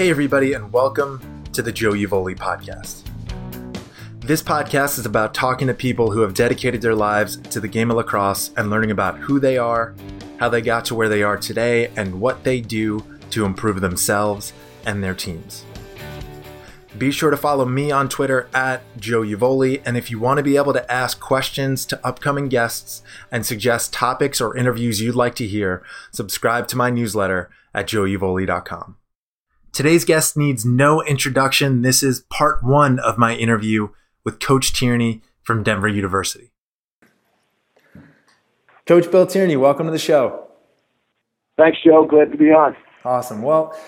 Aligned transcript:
Hey, 0.00 0.08
everybody, 0.08 0.54
and 0.54 0.72
welcome 0.72 1.20
to 1.52 1.60
the 1.60 1.70
Joe 1.70 1.92
Yevoli 1.92 2.34
podcast. 2.34 3.02
This 4.20 4.42
podcast 4.42 4.98
is 4.98 5.04
about 5.04 5.34
talking 5.34 5.66
to 5.66 5.74
people 5.74 6.10
who 6.10 6.22
have 6.22 6.32
dedicated 6.32 6.80
their 6.80 6.94
lives 6.94 7.36
to 7.36 7.60
the 7.60 7.68
game 7.68 7.90
of 7.90 7.98
lacrosse 7.98 8.50
and 8.56 8.70
learning 8.70 8.92
about 8.92 9.18
who 9.18 9.38
they 9.38 9.58
are, 9.58 9.94
how 10.38 10.48
they 10.48 10.62
got 10.62 10.86
to 10.86 10.94
where 10.94 11.10
they 11.10 11.22
are 11.22 11.36
today, 11.36 11.88
and 11.96 12.18
what 12.18 12.44
they 12.44 12.62
do 12.62 13.04
to 13.28 13.44
improve 13.44 13.82
themselves 13.82 14.54
and 14.86 15.04
their 15.04 15.12
teams. 15.12 15.66
Be 16.96 17.10
sure 17.10 17.30
to 17.30 17.36
follow 17.36 17.66
me 17.66 17.90
on 17.90 18.08
Twitter 18.08 18.48
at 18.54 18.80
Joe 18.96 19.20
Yevoli, 19.20 19.82
and 19.84 19.98
if 19.98 20.10
you 20.10 20.18
want 20.18 20.38
to 20.38 20.42
be 20.42 20.56
able 20.56 20.72
to 20.72 20.90
ask 20.90 21.20
questions 21.20 21.84
to 21.84 22.00
upcoming 22.06 22.48
guests 22.48 23.02
and 23.30 23.44
suggest 23.44 23.92
topics 23.92 24.40
or 24.40 24.56
interviews 24.56 25.02
you'd 25.02 25.14
like 25.14 25.34
to 25.34 25.46
hear, 25.46 25.82
subscribe 26.10 26.68
to 26.68 26.76
my 26.78 26.88
newsletter 26.88 27.50
at 27.74 27.86
joeyevoli.com. 27.86 28.96
Today's 29.72 30.04
guest 30.04 30.36
needs 30.36 30.64
no 30.64 31.00
introduction. 31.02 31.82
This 31.82 32.02
is 32.02 32.20
part 32.22 32.62
one 32.62 32.98
of 32.98 33.18
my 33.18 33.36
interview 33.36 33.90
with 34.24 34.40
Coach 34.40 34.72
Tierney 34.72 35.22
from 35.42 35.62
Denver 35.62 35.86
University. 35.86 36.50
Coach 38.84 39.10
Bill 39.12 39.26
Tierney, 39.26 39.56
welcome 39.56 39.86
to 39.86 39.92
the 39.92 39.98
show. 39.98 40.48
Thanks, 41.56 41.78
Joe. 41.84 42.04
Glad 42.04 42.32
to 42.32 42.36
be 42.36 42.50
on. 42.50 42.74
Awesome. 43.04 43.42
Well, 43.42 43.78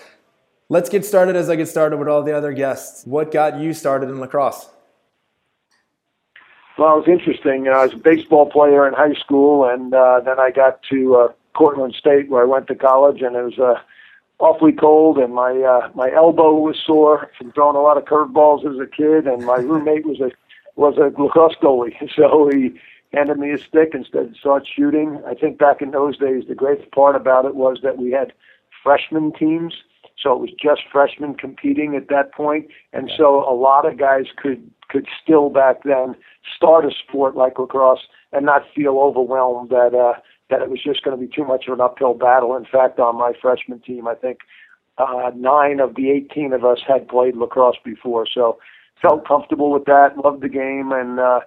let's 0.69 0.89
get 0.89 1.03
started 1.03 1.35
as 1.35 1.49
I 1.49 1.57
get 1.57 1.67
started 1.67 1.97
with 1.97 2.07
all 2.07 2.23
the 2.23 2.35
other 2.35 2.53
guests. 2.53 3.05
What 3.05 3.31
got 3.31 3.59
you 3.59 3.73
started 3.73 4.09
in 4.09 4.21
lacrosse? 4.21 4.69
Well, 6.77 6.95
it 6.95 7.07
was 7.07 7.07
interesting. 7.09 7.67
I 7.67 7.83
was 7.83 7.93
a 7.93 7.97
baseball 7.97 8.49
player 8.49 8.87
in 8.87 8.93
high 8.93 9.13
school, 9.19 9.69
and 9.69 9.93
uh, 9.93 10.21
then 10.21 10.39
I 10.39 10.49
got 10.49 10.81
to 10.91 11.15
uh, 11.15 11.27
Cortland 11.53 11.93
State, 11.93 12.29
where 12.29 12.41
I 12.41 12.45
went 12.45 12.67
to 12.67 12.75
college, 12.75 13.21
and 13.21 13.35
it 13.35 13.43
was 13.43 13.59
uh, 13.59 13.81
awfully 14.39 14.71
cold, 14.71 15.17
and 15.17 15.33
my 15.33 15.51
uh, 15.61 15.89
my 15.95 16.11
elbow 16.11 16.53
was 16.53 16.77
sore 16.85 17.29
from 17.37 17.51
throwing 17.51 17.75
a 17.75 17.81
lot 17.81 17.97
of 17.97 18.05
curveballs 18.05 18.65
as 18.65 18.79
a 18.79 18.87
kid, 18.89 19.27
and 19.27 19.45
my 19.45 19.57
roommate 19.57 20.05
was 20.05 20.19
a 20.19 20.31
was 20.75 20.97
a 20.97 21.21
lacrosse 21.21 21.55
goalie, 21.61 21.95
so 22.15 22.49
he 22.51 22.71
handed 23.13 23.37
me 23.37 23.51
a 23.51 23.57
stick 23.57 23.91
instead 23.93 24.25
of 24.25 24.37
start 24.37 24.67
shooting. 24.67 25.21
I 25.27 25.35
think 25.35 25.59
back 25.59 25.81
in 25.81 25.91
those 25.91 26.17
days, 26.17 26.45
the 26.47 26.55
great 26.55 26.91
part 26.91 27.15
about 27.15 27.45
it 27.45 27.55
was 27.55 27.79
that 27.83 27.97
we 27.97 28.11
had 28.11 28.33
freshman 28.83 29.31
teams, 29.31 29.75
so 30.21 30.33
it 30.33 30.39
was 30.39 30.51
just 30.61 30.81
freshmen 30.91 31.35
competing 31.35 31.95
at 31.95 32.09
that 32.09 32.33
point, 32.33 32.67
and 32.91 33.11
so 33.15 33.49
a 33.49 33.53
lot 33.53 33.85
of 33.85 33.97
guys 33.97 34.25
could 34.35 34.69
could 34.89 35.07
still 35.23 35.49
back 35.49 35.83
then 35.83 36.15
start 36.55 36.85
a 36.85 36.91
sport 36.91 37.35
like 37.35 37.57
lacrosse 37.57 38.05
and 38.31 38.45
not 38.45 38.63
feel 38.75 38.99
overwhelmed 38.99 39.69
that 39.69 39.95
uh, 39.95 40.19
that 40.53 40.61
it 40.61 40.69
was 40.69 40.83
just 40.83 41.03
going 41.03 41.17
to 41.17 41.25
be 41.25 41.33
too 41.33 41.43
much 41.43 41.65
of 41.67 41.73
an 41.73 41.81
uphill 41.81 42.13
battle. 42.13 42.55
In 42.55 42.65
fact, 42.65 42.99
on 42.99 43.17
my 43.17 43.33
freshman 43.41 43.79
team, 43.79 44.07
I 44.07 44.13
think 44.13 44.39
uh, 44.99 45.31
nine 45.35 45.79
of 45.79 45.95
the 45.95 46.11
18 46.11 46.53
of 46.53 46.63
us 46.63 46.79
had 46.87 47.07
played 47.07 47.35
lacrosse 47.35 47.77
before, 47.83 48.27
so 48.31 48.59
felt 49.01 49.27
comfortable 49.27 49.71
with 49.71 49.85
that. 49.85 50.15
Loved 50.23 50.43
the 50.43 50.49
game, 50.49 50.91
and 50.91 51.19
uh, 51.19 51.39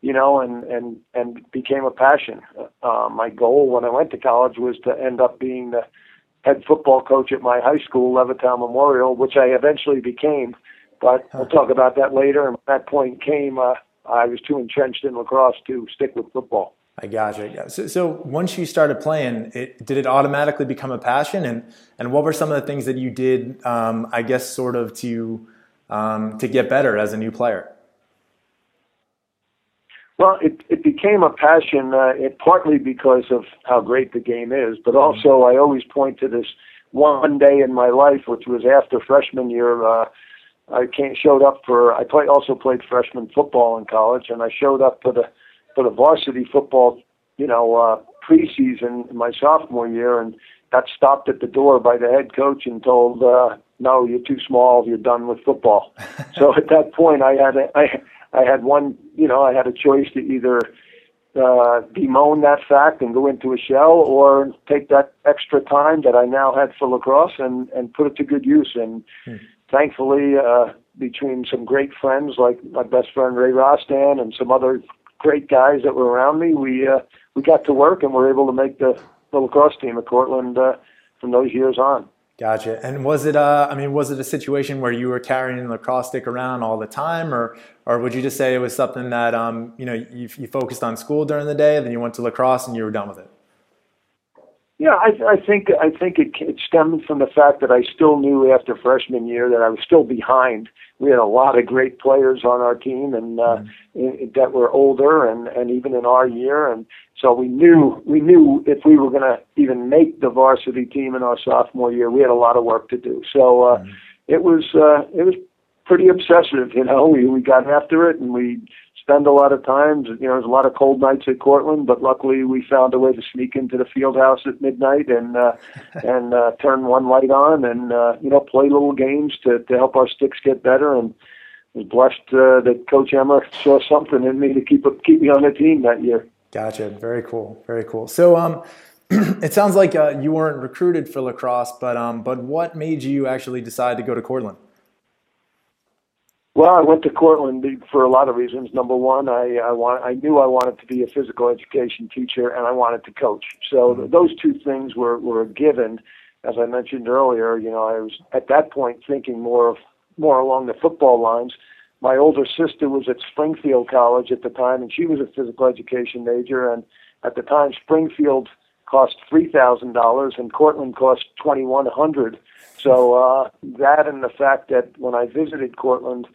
you 0.00 0.12
know, 0.12 0.40
and 0.40 0.62
and 0.64 0.96
and 1.12 1.44
became 1.50 1.84
a 1.84 1.90
passion. 1.90 2.40
Uh, 2.84 3.08
my 3.10 3.30
goal 3.30 3.68
when 3.68 3.84
I 3.84 3.90
went 3.90 4.12
to 4.12 4.16
college 4.16 4.58
was 4.58 4.76
to 4.84 4.92
end 4.92 5.20
up 5.20 5.40
being 5.40 5.72
the 5.72 5.82
head 6.42 6.62
football 6.66 7.02
coach 7.02 7.32
at 7.32 7.42
my 7.42 7.60
high 7.60 7.82
school, 7.84 8.14
Levittown 8.14 8.60
Memorial, 8.60 9.16
which 9.16 9.36
I 9.36 9.46
eventually 9.46 10.00
became. 10.00 10.54
But 11.00 11.28
we'll 11.34 11.46
talk 11.46 11.70
about 11.70 11.96
that 11.96 12.14
later. 12.14 12.46
And 12.46 12.56
when 12.64 12.78
that 12.78 12.86
point 12.86 13.20
came, 13.20 13.58
uh, 13.58 13.74
I 14.06 14.26
was 14.26 14.40
too 14.40 14.58
entrenched 14.58 15.04
in 15.04 15.16
lacrosse 15.16 15.56
to 15.66 15.88
stick 15.92 16.14
with 16.14 16.32
football. 16.32 16.76
I 16.98 17.06
gotcha. 17.06 17.70
So, 17.70 17.86
so 17.86 18.22
once 18.24 18.58
you 18.58 18.66
started 18.66 19.00
playing, 19.00 19.52
it, 19.54 19.84
did 19.84 19.96
it 19.96 20.06
automatically 20.06 20.66
become 20.66 20.90
a 20.90 20.98
passion? 20.98 21.44
And 21.44 21.72
and 21.98 22.12
what 22.12 22.22
were 22.22 22.34
some 22.34 22.52
of 22.52 22.60
the 22.60 22.66
things 22.66 22.84
that 22.84 22.98
you 22.98 23.10
did? 23.10 23.64
Um, 23.64 24.08
I 24.12 24.22
guess 24.22 24.48
sort 24.48 24.76
of 24.76 24.92
to 24.98 25.46
um, 25.88 26.38
to 26.38 26.48
get 26.48 26.68
better 26.68 26.98
as 26.98 27.12
a 27.12 27.16
new 27.16 27.30
player. 27.30 27.72
Well, 30.18 30.38
it 30.42 30.62
it 30.68 30.84
became 30.84 31.22
a 31.22 31.30
passion. 31.30 31.94
Uh, 31.94 32.12
it 32.14 32.38
partly 32.38 32.76
because 32.76 33.24
of 33.30 33.44
how 33.64 33.80
great 33.80 34.12
the 34.12 34.20
game 34.20 34.52
is, 34.52 34.76
but 34.84 34.92
mm-hmm. 34.92 34.98
also 34.98 35.42
I 35.42 35.56
always 35.56 35.84
point 35.84 36.20
to 36.20 36.28
this 36.28 36.46
one 36.90 37.38
day 37.38 37.60
in 37.60 37.72
my 37.72 37.88
life, 37.88 38.22
which 38.28 38.46
was 38.46 38.62
after 38.66 39.00
freshman 39.00 39.48
year. 39.48 39.82
Uh, 39.82 40.04
I 40.70 40.86
came, 40.86 41.14
showed 41.14 41.42
up 41.42 41.62
for. 41.66 41.94
I 41.94 42.04
play, 42.04 42.26
also 42.26 42.54
played 42.54 42.82
freshman 42.88 43.30
football 43.34 43.78
in 43.78 43.86
college, 43.86 44.26
and 44.28 44.42
I 44.42 44.50
showed 44.50 44.82
up 44.82 45.00
for 45.02 45.12
the 45.12 45.24
for 45.74 45.84
the 45.84 45.90
varsity 45.90 46.46
football, 46.50 47.00
you 47.36 47.46
know, 47.46 47.76
uh, 47.76 48.00
preseason 48.26 49.10
in 49.10 49.16
my 49.16 49.32
sophomore 49.32 49.88
year, 49.88 50.20
and 50.20 50.34
got 50.70 50.84
stopped 50.94 51.28
at 51.28 51.40
the 51.40 51.46
door 51.46 51.80
by 51.80 51.96
the 51.96 52.08
head 52.08 52.34
coach 52.34 52.66
and 52.66 52.82
told, 52.82 53.22
uh, 53.22 53.56
"No, 53.78 54.04
you're 54.04 54.20
too 54.20 54.38
small. 54.46 54.86
You're 54.86 54.96
done 54.96 55.26
with 55.26 55.42
football." 55.44 55.94
so 56.34 56.54
at 56.56 56.68
that 56.68 56.92
point, 56.92 57.22
I 57.22 57.32
had 57.32 57.56
a, 57.56 57.68
I 57.76 58.00
I 58.32 58.44
had 58.44 58.64
one, 58.64 58.96
you 59.16 59.28
know, 59.28 59.42
I 59.42 59.52
had 59.52 59.66
a 59.66 59.72
choice 59.72 60.10
to 60.14 60.20
either 60.20 60.60
uh, 61.34 61.80
bemoan 61.92 62.42
that 62.42 62.60
fact 62.68 63.00
and 63.02 63.14
go 63.14 63.26
into 63.26 63.52
a 63.52 63.58
shell, 63.58 63.92
or 63.92 64.52
take 64.68 64.88
that 64.88 65.14
extra 65.24 65.60
time 65.60 66.02
that 66.02 66.14
I 66.14 66.24
now 66.24 66.54
had 66.54 66.72
for 66.78 66.88
lacrosse 66.88 67.38
and 67.38 67.68
and 67.70 67.92
put 67.92 68.06
it 68.06 68.16
to 68.16 68.24
good 68.24 68.44
use. 68.44 68.72
And 68.74 69.02
hmm. 69.24 69.36
thankfully, 69.70 70.34
uh, 70.36 70.72
between 70.98 71.44
some 71.50 71.64
great 71.64 71.90
friends 71.98 72.34
like 72.38 72.58
my 72.70 72.82
best 72.82 73.08
friend 73.14 73.36
Ray 73.36 73.50
Rostan 73.50 74.20
and 74.20 74.34
some 74.36 74.50
other 74.50 74.82
great 75.22 75.48
guys 75.48 75.80
that 75.84 75.94
were 75.94 76.06
around 76.06 76.40
me, 76.40 76.54
we 76.54 76.86
uh, 76.86 76.98
we 77.34 77.42
got 77.42 77.64
to 77.64 77.72
work 77.72 78.02
and 78.02 78.12
were 78.12 78.28
able 78.28 78.46
to 78.46 78.52
make 78.52 78.78
the, 78.78 79.00
the 79.30 79.38
lacrosse 79.38 79.76
team 79.80 79.96
at 79.96 80.06
Cortland 80.06 80.58
uh, 80.58 80.74
from 81.20 81.30
those 81.30 81.52
years 81.52 81.78
on. 81.78 82.08
Gotcha. 82.38 82.84
And 82.84 83.04
was 83.04 83.24
it? 83.24 83.36
Uh, 83.36 83.68
I 83.70 83.74
mean, 83.74 83.92
was 83.92 84.10
it 84.10 84.18
a 84.18 84.24
situation 84.24 84.80
where 84.80 84.90
you 84.90 85.08
were 85.08 85.20
carrying 85.20 85.68
lacrosse 85.68 86.08
stick 86.08 86.26
around 86.26 86.62
all 86.62 86.78
the 86.78 86.86
time, 86.86 87.32
or 87.32 87.56
or 87.86 88.00
would 88.00 88.14
you 88.14 88.22
just 88.22 88.36
say 88.36 88.54
it 88.54 88.58
was 88.58 88.74
something 88.74 89.10
that 89.10 89.34
um, 89.34 89.74
you 89.78 89.86
know 89.86 89.94
you, 89.94 90.28
you 90.36 90.46
focused 90.46 90.82
on 90.82 90.96
school 90.96 91.24
during 91.24 91.46
the 91.46 91.54
day, 91.54 91.78
then 91.80 91.92
you 91.92 92.00
went 92.00 92.14
to 92.14 92.22
lacrosse 92.22 92.66
and 92.66 92.76
you 92.76 92.84
were 92.84 92.90
done 92.90 93.08
with 93.08 93.18
it? 93.18 93.30
Yeah, 94.82 94.96
I, 95.00 95.34
I 95.34 95.36
think 95.36 95.68
I 95.80 95.90
think 95.96 96.18
it, 96.18 96.32
it 96.40 96.56
stemmed 96.66 97.04
from 97.04 97.20
the 97.20 97.28
fact 97.32 97.60
that 97.60 97.70
I 97.70 97.82
still 97.94 98.18
knew 98.18 98.52
after 98.52 98.74
freshman 98.74 99.28
year 99.28 99.48
that 99.48 99.62
I 99.62 99.68
was 99.68 99.78
still 99.86 100.02
behind. 100.02 100.68
We 100.98 101.10
had 101.10 101.20
a 101.20 101.24
lot 101.24 101.56
of 101.56 101.66
great 101.66 102.00
players 102.00 102.42
on 102.42 102.60
our 102.60 102.74
team, 102.74 103.14
and 103.14 103.38
uh, 103.38 103.58
mm 103.58 103.68
in, 103.94 104.32
that 104.34 104.50
were 104.52 104.68
older, 104.72 105.24
and 105.24 105.46
and 105.46 105.70
even 105.70 105.94
in 105.94 106.04
our 106.04 106.26
year, 106.26 106.72
and 106.72 106.84
so 107.16 107.32
we 107.32 107.46
knew 107.46 108.02
we 108.04 108.20
knew 108.20 108.64
if 108.66 108.84
we 108.84 108.96
were 108.96 109.10
going 109.10 109.22
to 109.22 109.38
even 109.54 109.88
make 109.88 110.20
the 110.20 110.30
varsity 110.30 110.84
team 110.84 111.14
in 111.14 111.22
our 111.22 111.38
sophomore 111.38 111.92
year, 111.92 112.10
we 112.10 112.20
had 112.20 112.30
a 112.30 112.34
lot 112.34 112.56
of 112.56 112.64
work 112.64 112.88
to 112.88 112.96
do. 112.96 113.22
So 113.32 113.62
uh, 113.62 113.78
mm 113.78 113.88
it 114.28 114.42
was 114.42 114.64
uh, 114.74 115.02
it 115.16 115.24
was 115.24 115.34
pretty 115.84 116.08
obsessive. 116.08 116.74
You 116.74 116.84
know, 116.84 117.06
we 117.06 117.26
we 117.26 117.40
got 117.40 117.68
after 117.68 118.08
it, 118.10 118.18
and 118.20 118.32
we 118.32 118.60
spend 119.02 119.26
a 119.26 119.32
lot 119.32 119.52
of 119.52 119.64
times. 119.64 120.06
You 120.06 120.28
know, 120.28 120.34
there's 120.34 120.44
a 120.44 120.48
lot 120.48 120.64
of 120.64 120.74
cold 120.74 121.00
nights 121.00 121.24
at 121.26 121.40
Cortland, 121.40 121.86
but 121.86 122.02
luckily 122.02 122.44
we 122.44 122.64
found 122.68 122.94
a 122.94 122.98
way 122.98 123.12
to 123.12 123.22
sneak 123.32 123.56
into 123.56 123.76
the 123.76 123.84
field 123.84 124.16
house 124.16 124.40
at 124.46 124.60
midnight 124.60 125.08
and 125.08 125.36
uh, 125.36 125.52
and 126.04 126.32
uh, 126.32 126.52
turn 126.60 126.84
one 126.84 127.08
light 127.08 127.30
on 127.30 127.64
and 127.64 127.92
uh, 127.92 128.16
you 128.22 128.30
know 128.30 128.40
play 128.40 128.64
little 128.64 128.92
games 128.92 129.36
to 129.42 129.58
to 129.58 129.74
help 129.74 129.96
our 129.96 130.08
sticks 130.08 130.38
get 130.42 130.62
better. 130.62 130.96
And 130.96 131.14
was 131.74 131.86
blessed 131.86 132.28
uh, 132.28 132.60
that 132.60 132.84
Coach 132.88 133.12
Emmer 133.12 133.46
saw 133.62 133.80
something 133.88 134.24
in 134.24 134.38
me 134.38 134.52
to 134.52 134.60
keep 134.60 134.84
keep 135.04 135.20
me 135.20 135.28
on 135.28 135.42
the 135.42 135.50
team 135.50 135.82
that 135.82 136.02
year. 136.02 136.26
Gotcha. 136.52 136.90
Very 136.90 137.22
cool. 137.22 137.62
Very 137.66 137.84
cool. 137.84 138.08
So 138.08 138.36
um. 138.36 138.62
it 139.42 139.52
sounds 139.52 139.74
like 139.74 139.94
uh, 139.94 140.18
you 140.22 140.32
weren't 140.32 140.56
recruited 140.56 141.06
for 141.06 141.20
lacrosse, 141.20 141.70
but 141.78 141.98
um, 141.98 142.22
but 142.22 142.42
what 142.42 142.74
made 142.74 143.02
you 143.02 143.26
actually 143.26 143.60
decide 143.60 143.98
to 143.98 144.02
go 144.02 144.14
to 144.14 144.22
Cortland? 144.22 144.56
Well, 146.54 146.74
I 146.74 146.82
went 146.82 147.02
to 147.04 147.10
Cortland 147.10 147.64
for 147.90 148.04
a 148.04 148.10
lot 148.10 148.28
of 148.28 148.36
reasons. 148.36 148.70
Number 148.74 148.94
one, 148.94 149.28
I 149.28 149.56
I, 149.56 149.72
want, 149.72 150.04
I 150.04 150.14
knew 150.14 150.38
I 150.38 150.46
wanted 150.46 150.78
to 150.80 150.86
be 150.86 151.02
a 151.02 151.06
physical 151.06 151.48
education 151.48 152.10
teacher, 152.14 152.48
and 152.48 152.66
I 152.66 152.72
wanted 152.72 153.04
to 153.04 153.12
coach. 153.12 153.44
So 153.70 153.94
mm-hmm. 153.94 154.10
those 154.10 154.36
two 154.36 154.54
things 154.64 154.94
were 154.94 155.18
were 155.18 155.46
given. 155.46 156.00
As 156.44 156.56
I 156.60 156.66
mentioned 156.66 157.08
earlier, 157.08 157.56
you 157.56 157.70
know, 157.70 157.84
I 157.84 158.00
was 158.00 158.12
at 158.32 158.48
that 158.48 158.70
point 158.70 158.98
thinking 159.06 159.40
more 159.40 159.68
of 159.68 159.76
more 160.18 160.38
along 160.40 160.66
the 160.66 160.74
football 160.74 161.20
lines. 161.20 161.54
My 162.02 162.16
older 162.16 162.44
sister 162.44 162.88
was 162.88 163.08
at 163.08 163.16
Springfield 163.30 163.88
College 163.88 164.32
at 164.32 164.42
the 164.42 164.50
time, 164.50 164.82
and 164.82 164.92
she 164.92 165.06
was 165.06 165.20
a 165.20 165.32
physical 165.32 165.66
education 165.66 166.24
major. 166.24 166.70
And 166.70 166.82
at 167.24 167.36
the 167.36 167.42
time, 167.42 167.72
Springfield 167.72 168.48
cost 168.92 169.16
three 169.28 169.50
thousand 169.50 169.94
dollars, 169.94 170.34
and 170.36 170.52
Cortland 170.52 170.94
cost 170.94 171.24
twenty 171.42 171.64
one 171.64 171.86
hundred. 171.86 172.38
So 172.78 173.14
uh, 173.14 173.50
that 173.78 174.06
and 174.06 174.22
the 174.22 174.28
fact 174.28 174.68
that 174.68 174.92
when 174.98 175.14
I 175.14 175.26
visited 175.26 175.76
Cortland, 175.76 176.28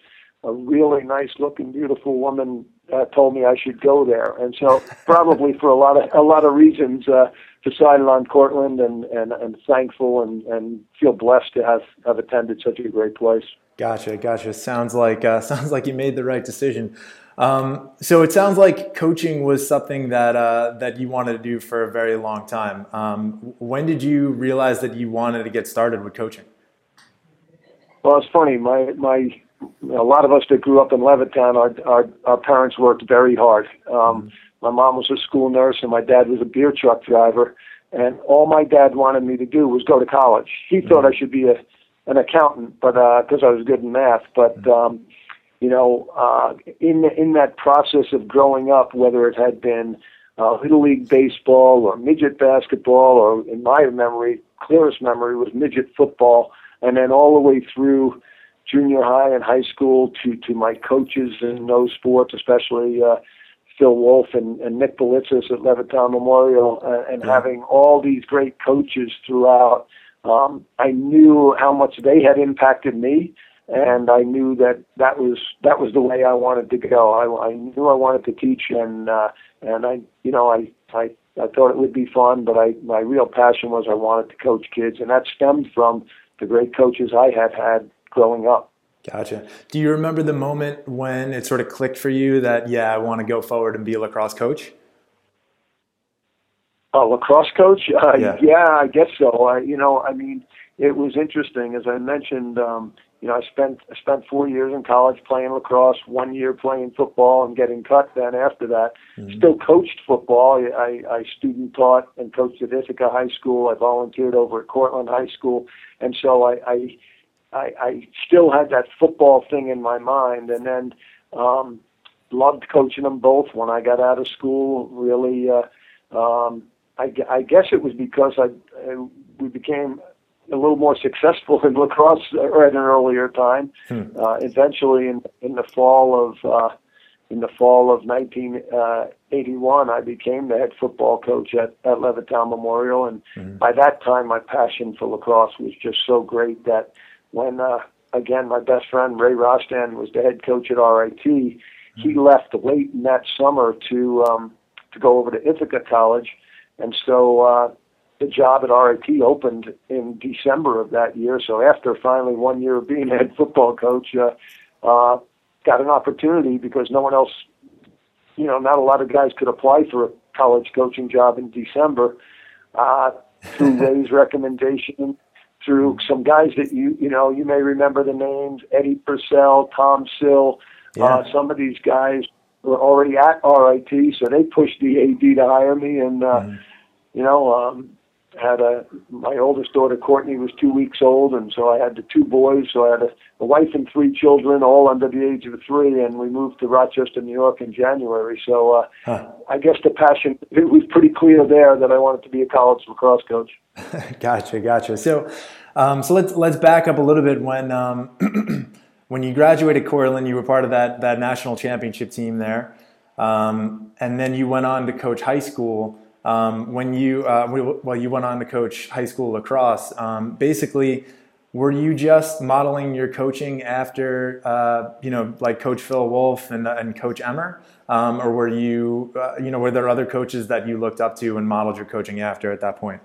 a 0.43 0.51
really 0.51 1.03
nice 1.03 1.33
looking, 1.37 1.71
beautiful 1.71 2.19
woman 2.19 2.65
uh, 2.91 3.05
told 3.05 3.35
me 3.35 3.45
I 3.45 3.55
should 3.55 3.79
go 3.79 4.03
there, 4.03 4.33
and 4.39 4.55
so 4.59 4.81
probably 5.05 5.53
for 5.53 5.69
a 5.69 5.75
lot 5.75 6.01
of 6.01 6.09
a 6.13 6.23
lot 6.23 6.43
of 6.43 6.53
reasons, 6.53 7.07
uh, 7.07 7.29
decided 7.63 8.07
on 8.07 8.25
Cortland, 8.25 8.79
and 8.79 9.05
and 9.05 9.31
and 9.33 9.55
thankful 9.67 10.23
and 10.23 10.43
and 10.47 10.81
feel 10.99 11.13
blessed 11.13 11.53
to 11.53 11.63
have 11.63 11.81
have 12.07 12.17
attended 12.17 12.61
such 12.65 12.79
a 12.79 12.89
great 12.89 13.15
place. 13.15 13.45
Gotcha, 13.77 14.17
gotcha. 14.17 14.51
Sounds 14.53 14.95
like 14.95 15.23
uh, 15.23 15.41
sounds 15.51 15.71
like 15.71 15.85
you 15.85 15.93
made 15.93 16.15
the 16.15 16.23
right 16.23 16.43
decision. 16.43 16.97
Um, 17.37 17.91
so 18.01 18.23
it 18.23 18.31
sounds 18.31 18.57
like 18.57 18.95
coaching 18.95 19.43
was 19.43 19.67
something 19.67 20.09
that 20.09 20.35
uh, 20.35 20.75
that 20.79 20.99
you 20.99 21.07
wanted 21.07 21.33
to 21.33 21.39
do 21.39 21.59
for 21.59 21.83
a 21.83 21.91
very 21.91 22.15
long 22.15 22.47
time. 22.47 22.87
Um, 22.91 23.53
when 23.59 23.85
did 23.85 24.01
you 24.01 24.29
realize 24.29 24.79
that 24.81 24.95
you 24.95 25.11
wanted 25.11 25.43
to 25.43 25.49
get 25.51 25.67
started 25.67 26.03
with 26.03 26.15
coaching? 26.15 26.45
Well, 28.03 28.17
it's 28.17 28.27
funny. 28.33 28.57
My 28.57 28.91
my 28.97 29.29
a 29.83 30.03
lot 30.03 30.25
of 30.25 30.31
us 30.31 30.43
that 30.49 30.61
grew 30.61 30.79
up 30.81 30.91
in 30.91 31.01
Levittown, 31.01 31.55
our 31.55 31.75
our, 31.87 32.09
our 32.25 32.37
parents 32.37 32.79
worked 32.79 33.07
very 33.07 33.35
hard. 33.35 33.67
Um, 33.87 33.93
mm-hmm. 33.95 34.27
My 34.61 34.71
mom 34.71 34.95
was 34.95 35.11
a 35.11 35.17
school 35.17 35.51
nurse, 35.51 35.77
and 35.83 35.91
my 35.91 36.01
dad 36.01 36.29
was 36.29 36.41
a 36.41 36.45
beer 36.45 36.73
truck 36.75 37.03
driver. 37.03 37.55
And 37.93 38.19
all 38.21 38.47
my 38.47 38.63
dad 38.63 38.95
wanted 38.95 39.23
me 39.23 39.37
to 39.37 39.45
do 39.45 39.67
was 39.67 39.83
go 39.83 39.99
to 39.99 40.05
college. 40.05 40.49
He 40.67 40.77
mm-hmm. 40.77 40.89
thought 40.89 41.05
I 41.05 41.15
should 41.15 41.31
be 41.31 41.43
a 41.43 41.55
an 42.07 42.17
accountant, 42.17 42.79
but 42.79 42.93
because 42.93 43.43
uh, 43.43 43.47
I 43.47 43.49
was 43.51 43.63
good 43.65 43.81
in 43.81 43.91
math. 43.91 44.23
But 44.35 44.59
mm-hmm. 44.61 44.71
um, 44.71 45.05
you 45.59 45.69
know, 45.69 46.07
uh, 46.15 46.53
in 46.79 47.05
in 47.17 47.33
that 47.33 47.57
process 47.57 48.13
of 48.13 48.27
growing 48.27 48.71
up, 48.71 48.93
whether 48.93 49.27
it 49.27 49.37
had 49.37 49.59
been 49.59 49.97
uh, 50.37 50.59
little 50.61 50.81
league 50.81 51.09
baseball 51.09 51.85
or 51.85 51.97
midget 51.97 52.37
basketball, 52.37 53.17
or 53.17 53.47
in 53.49 53.63
my 53.63 53.85
memory, 53.85 54.39
clearest 54.59 55.01
memory 55.01 55.35
was 55.35 55.49
midget 55.53 55.89
football, 55.95 56.51
and 56.81 56.97
then 56.97 57.11
all 57.11 57.33
the 57.33 57.41
way 57.41 57.59
through 57.73 58.21
junior 58.69 59.01
high 59.01 59.33
and 59.33 59.43
high 59.43 59.63
school 59.63 60.11
to 60.23 60.35
to 60.35 60.53
my 60.53 60.75
coaches 60.75 61.35
in 61.41 61.67
those 61.67 61.91
sports, 61.93 62.33
especially 62.33 63.01
uh, 63.01 63.15
Phil 63.77 63.95
Wolf 63.95 64.27
and, 64.33 64.59
and 64.61 64.79
Nick 64.79 64.97
Belitzis 64.97 65.51
at 65.51 65.59
Levittown 65.59 66.11
Memorial, 66.11 66.81
uh, 66.83 67.11
and 67.11 67.23
yeah. 67.23 67.33
having 67.33 67.63
all 67.63 68.01
these 68.01 68.23
great 68.25 68.57
coaches 68.63 69.11
throughout. 69.25 69.87
Um, 70.23 70.65
I 70.77 70.91
knew 70.91 71.55
how 71.57 71.71
much 71.71 71.97
they 72.03 72.21
had 72.21 72.37
impacted 72.37 72.95
me, 72.95 73.33
and 73.67 74.09
I 74.09 74.21
knew 74.21 74.55
that 74.55 74.83
that 74.95 75.17
was 75.17 75.37
that 75.63 75.79
was 75.79 75.93
the 75.93 76.01
way 76.01 76.23
I 76.23 76.33
wanted 76.33 76.69
to 76.69 76.77
go. 76.77 77.13
I, 77.13 77.47
I 77.47 77.53
knew 77.53 77.87
I 77.87 77.93
wanted 77.93 78.23
to 78.25 78.31
teach, 78.31 78.63
and 78.69 79.09
uh, 79.09 79.29
and 79.61 79.85
I, 79.85 79.99
you 80.23 80.31
know, 80.31 80.49
I 80.49 80.71
I 80.93 81.11
I 81.41 81.47
thought 81.47 81.69
it 81.69 81.77
would 81.77 81.93
be 81.93 82.05
fun, 82.05 82.45
but 82.45 82.57
I 82.57 82.75
my 82.83 82.99
real 82.99 83.25
passion 83.25 83.69
was 83.69 83.85
I 83.89 83.93
wanted 83.93 84.29
to 84.29 84.35
coach 84.37 84.67
kids, 84.73 84.97
and 84.99 85.09
that 85.09 85.23
stemmed 85.33 85.67
from 85.73 86.05
the 86.39 86.45
great 86.45 86.75
coaches 86.75 87.11
I 87.17 87.31
had 87.35 87.53
had 87.53 87.89
growing 88.09 88.47
up. 88.47 88.71
Gotcha. 89.11 89.47
Do 89.71 89.79
you 89.79 89.91
remember 89.91 90.23
the 90.23 90.33
moment 90.33 90.87
when 90.87 91.33
it 91.33 91.45
sort 91.45 91.61
of 91.61 91.69
clicked 91.69 91.97
for 91.97 92.09
you 92.09 92.41
that 92.41 92.69
yeah, 92.69 92.93
I 92.93 92.97
want 92.97 93.19
to 93.19 93.25
go 93.25 93.41
forward 93.41 93.75
and 93.75 93.85
be 93.85 93.93
a 93.93 93.99
lacrosse 93.99 94.33
coach? 94.33 94.73
A 96.93 96.99
lacrosse 96.99 97.51
coach? 97.55 97.81
Uh, 98.01 98.17
yeah. 98.17 98.37
yeah, 98.41 98.65
I 98.69 98.87
guess 98.87 99.07
so. 99.17 99.45
I, 99.45 99.59
you 99.59 99.77
know, 99.77 100.01
I 100.01 100.13
mean, 100.13 100.45
it 100.77 100.95
was 100.95 101.17
interesting 101.17 101.75
as 101.75 101.83
I 101.85 101.97
mentioned. 101.97 102.57
Um, 102.57 102.93
you 103.21 103.27
know, 103.27 103.35
I 103.35 103.41
spent 103.41 103.79
I 103.91 103.95
spent 103.99 104.25
four 104.29 104.47
years 104.47 104.73
in 104.73 104.83
college 104.83 105.23
playing 105.27 105.51
lacrosse, 105.51 105.97
one 106.05 106.35
year 106.35 106.53
playing 106.53 106.91
football 106.95 107.45
and 107.45 107.55
getting 107.55 107.83
cut. 107.83 108.11
Then 108.15 108.35
after 108.35 108.67
that, 108.67 108.91
mm-hmm. 109.17 109.35
still 109.37 109.57
coached 109.57 109.99
football. 110.05 110.63
I, 110.77 111.01
I 111.09 111.23
student 111.37 111.73
taught 111.73 112.07
and 112.17 112.33
coached 112.33 112.61
at 112.61 112.71
Ithaca 112.71 113.09
High 113.09 113.29
School. 113.29 113.69
I 113.69 113.73
volunteered 113.73 114.35
over 114.35 114.61
at 114.61 114.67
Cortland 114.67 115.09
High 115.09 115.27
School, 115.27 115.65
and 115.99 116.15
so 116.21 116.43
I, 116.43 116.57
I 116.67 116.97
I, 117.53 117.71
I 117.79 118.07
still 118.25 118.51
had 118.51 118.69
that 118.69 118.85
football 118.99 119.45
thing 119.49 119.69
in 119.69 119.81
my 119.81 119.97
mind, 119.97 120.49
and 120.49 120.65
then 120.65 120.93
um, 121.33 121.79
loved 122.31 122.67
coaching 122.71 123.03
them 123.03 123.19
both. 123.19 123.47
When 123.53 123.69
I 123.69 123.81
got 123.81 123.99
out 123.99 124.19
of 124.19 124.27
school, 124.27 124.87
really, 124.89 125.49
uh, 125.49 126.17
um, 126.17 126.63
I, 126.97 127.13
I 127.29 127.41
guess 127.41 127.65
it 127.71 127.81
was 127.81 127.93
because 127.93 128.33
I, 128.37 128.49
I 128.89 129.07
we 129.39 129.47
became 129.49 130.01
a 130.51 130.55
little 130.55 130.77
more 130.77 130.97
successful 130.97 131.61
in 131.65 131.73
lacrosse 131.73 132.25
at 132.33 132.71
an 132.71 132.77
earlier 132.77 133.27
time. 133.29 133.71
Hmm. 133.87 134.03
Uh, 134.17 134.35
eventually, 134.35 135.07
in 135.07 135.21
in 135.41 135.53
the 135.53 135.63
fall 135.63 136.29
of 136.29 136.37
uh, 136.49 136.75
in 137.29 137.41
the 137.41 137.49
fall 137.57 137.93
of 137.93 138.05
1981, 138.05 139.89
I 139.89 140.01
became 140.01 140.47
the 140.47 140.57
head 140.57 140.71
football 140.79 141.19
coach 141.19 141.53
at, 141.53 141.75
at 141.83 141.97
Levittown 141.97 142.49
Memorial, 142.49 143.05
and 143.05 143.21
hmm 143.35 143.57
by 143.57 143.71
that 143.73 144.01
time, 144.03 144.27
my 144.27 144.39
passion 144.39 144.95
for 144.97 145.07
lacrosse 145.07 145.57
was 145.59 145.73
just 145.81 145.97
so 146.05 146.21
great 146.21 146.63
that 146.65 146.93
when 147.31 147.59
uh, 147.59 147.79
again 148.13 148.47
my 148.47 148.59
best 148.59 148.85
friend 148.89 149.19
Ray 149.19 149.33
Rostan 149.33 149.93
was 149.93 150.09
the 150.13 150.21
head 150.21 150.43
coach 150.43 150.69
at 150.71 150.77
RIT, 150.77 151.21
he 151.23 151.59
hmm. 152.03 152.19
left 152.19 152.53
late 152.53 152.91
in 152.93 153.03
that 153.03 153.23
summer 153.37 153.75
to 153.89 154.23
um, 154.25 154.53
to 154.93 154.99
go 154.99 155.17
over 155.19 155.31
to 155.31 155.47
Ithaca 155.47 155.81
College, 155.81 156.29
and 156.79 156.95
so. 157.05 157.41
Uh, 157.41 157.71
the 158.19 158.27
job 158.27 158.63
at 158.63 158.69
RIT 158.69 159.21
opened 159.21 159.73
in 159.89 160.19
December 160.19 160.81
of 160.81 160.91
that 160.91 161.15
year. 161.15 161.39
So 161.45 161.61
after 161.61 161.95
finally 161.95 162.35
one 162.35 162.61
year 162.61 162.77
of 162.77 162.87
being 162.87 163.07
head 163.09 163.33
football 163.37 163.75
coach, 163.75 164.15
uh, 164.15 164.31
uh, 164.83 165.19
got 165.65 165.81
an 165.81 165.89
opportunity 165.89 166.57
because 166.57 166.89
no 166.89 167.01
one 167.01 167.13
else, 167.13 167.31
you 168.35 168.45
know, 168.45 168.59
not 168.59 168.77
a 168.77 168.81
lot 168.81 169.01
of 169.01 169.11
guys 169.11 169.31
could 169.37 169.47
apply 169.47 169.83
for 169.89 170.05
a 170.05 170.09
college 170.35 170.71
coaching 170.73 171.09
job 171.09 171.37
in 171.37 171.51
December. 171.51 172.17
Uh, 172.75 173.11
through 173.41 173.77
Ray's 173.79 174.11
recommendation, 174.11 175.17
through 175.63 175.97
some 176.07 176.23
guys 176.23 176.49
that 176.57 176.71
you 176.71 176.97
you 176.99 177.09
know 177.09 177.29
you 177.29 177.45
may 177.45 177.61
remember 177.61 178.03
the 178.03 178.13
names 178.13 178.61
Eddie 178.71 178.95
Purcell, 178.95 179.69
Tom 179.75 180.05
Sill, 180.19 180.59
yeah. 180.95 181.05
uh, 181.05 181.23
some 181.31 181.51
of 181.51 181.57
these 181.57 181.77
guys 181.83 182.23
were 182.63 182.79
already 182.79 183.17
at 183.17 183.39
RIT, 183.43 184.15
so 184.19 184.27
they 184.29 184.43
pushed 184.43 184.79
the 184.79 185.01
AD 185.01 185.19
to 185.19 185.45
hire 185.45 185.75
me, 185.75 185.99
and 185.99 186.23
uh, 186.23 186.41
mm. 186.41 186.59
you 187.13 187.23
know 187.23 187.53
um, 187.53 187.96
had 188.39 188.61
a 188.61 188.85
my 189.09 189.37
oldest 189.37 189.73
daughter 189.73 189.97
Courtney 189.97 190.37
was 190.37 190.51
two 190.59 190.73
weeks 190.73 190.99
old, 191.01 191.33
and 191.33 191.51
so 191.55 191.69
I 191.69 191.77
had 191.77 191.95
the 191.95 192.03
two 192.13 192.23
boys. 192.23 192.65
So 192.71 192.85
I 192.85 192.91
had 192.91 193.01
a, 193.01 193.09
a 193.39 193.45
wife 193.45 193.69
and 193.73 193.87
three 193.91 194.13
children, 194.13 194.63
all 194.63 194.89
under 194.89 195.07
the 195.07 195.27
age 195.27 195.45
of 195.45 195.59
three, 195.65 196.03
and 196.03 196.17
we 196.17 196.29
moved 196.29 196.59
to 196.59 196.67
Rochester, 196.67 197.21
New 197.21 197.33
York 197.33 197.61
in 197.61 197.73
January. 197.73 198.41
So 198.45 198.71
uh, 198.73 198.87
huh. 199.05 199.31
I 199.49 199.57
guess 199.57 199.75
the 199.83 199.89
passion 199.89 200.37
it 200.51 200.69
was 200.69 200.83
pretty 200.89 201.09
clear 201.09 201.47
there 201.47 201.77
that 201.77 201.91
I 201.91 201.97
wanted 201.97 202.23
to 202.23 202.29
be 202.29 202.41
a 202.41 202.47
college 202.47 202.83
lacrosse 202.87 203.23
coach. 203.27 203.51
gotcha, 204.19 204.59
gotcha. 204.59 204.97
So, 204.97 205.29
um, 205.75 206.03
so 206.03 206.13
let's 206.13 206.35
let's 206.35 206.57
back 206.57 206.87
up 206.87 206.97
a 206.97 207.03
little 207.03 207.23
bit 207.23 207.41
when. 207.41 207.71
Um, 207.71 208.73
when 209.07 209.23
you 209.23 209.33
graduated 209.33 209.85
Cortland, 209.85 210.27
you 210.27 210.35
were 210.35 210.43
part 210.43 210.63
of 210.63 210.71
that 210.71 211.01
that 211.01 211.19
national 211.19 211.55
championship 211.55 212.11
team 212.11 212.37
there, 212.37 212.75
um, 213.17 213.91
and 213.99 214.19
then 214.19 214.33
you 214.33 214.47
went 214.47 214.65
on 214.65 214.85
to 214.87 214.93
coach 214.93 215.21
high 215.21 215.39
school. 215.39 215.99
Um, 216.27 216.73
when 216.73 216.93
you 216.93 217.25
uh, 217.25 217.79
well, 217.83 217.95
you 217.95 218.09
went 218.09 218.25
on 218.25 218.37
to 218.39 218.45
coach 218.45 218.89
high 218.89 219.05
school 219.05 219.31
lacrosse. 219.31 219.93
Um, 219.97 220.31
basically, 220.31 221.05
were 221.53 221.71
you 221.71 221.93
just 221.93 222.41
modeling 222.41 222.93
your 222.93 223.07
coaching 223.07 223.63
after 223.63 224.41
uh, 224.43 224.89
you 225.01 225.09
know 225.09 225.33
like 225.39 225.61
Coach 225.61 225.81
Phil 225.81 226.09
Wolf 226.09 226.51
and, 226.51 226.67
and 226.67 226.97
Coach 226.97 227.21
Emmer, 227.21 227.61
um, 227.87 228.19
or 228.19 228.33
were 228.33 228.49
you 228.49 229.13
uh, 229.15 229.35
you 229.41 229.51
know 229.51 229.59
were 229.59 229.71
there 229.71 229.87
other 229.87 230.05
coaches 230.05 230.47
that 230.49 230.67
you 230.67 230.77
looked 230.77 230.99
up 230.99 231.15
to 231.19 231.37
and 231.37 231.47
modeled 231.47 231.77
your 231.77 231.85
coaching 231.85 232.19
after 232.19 232.51
at 232.51 232.59
that 232.59 232.75
point? 232.75 233.01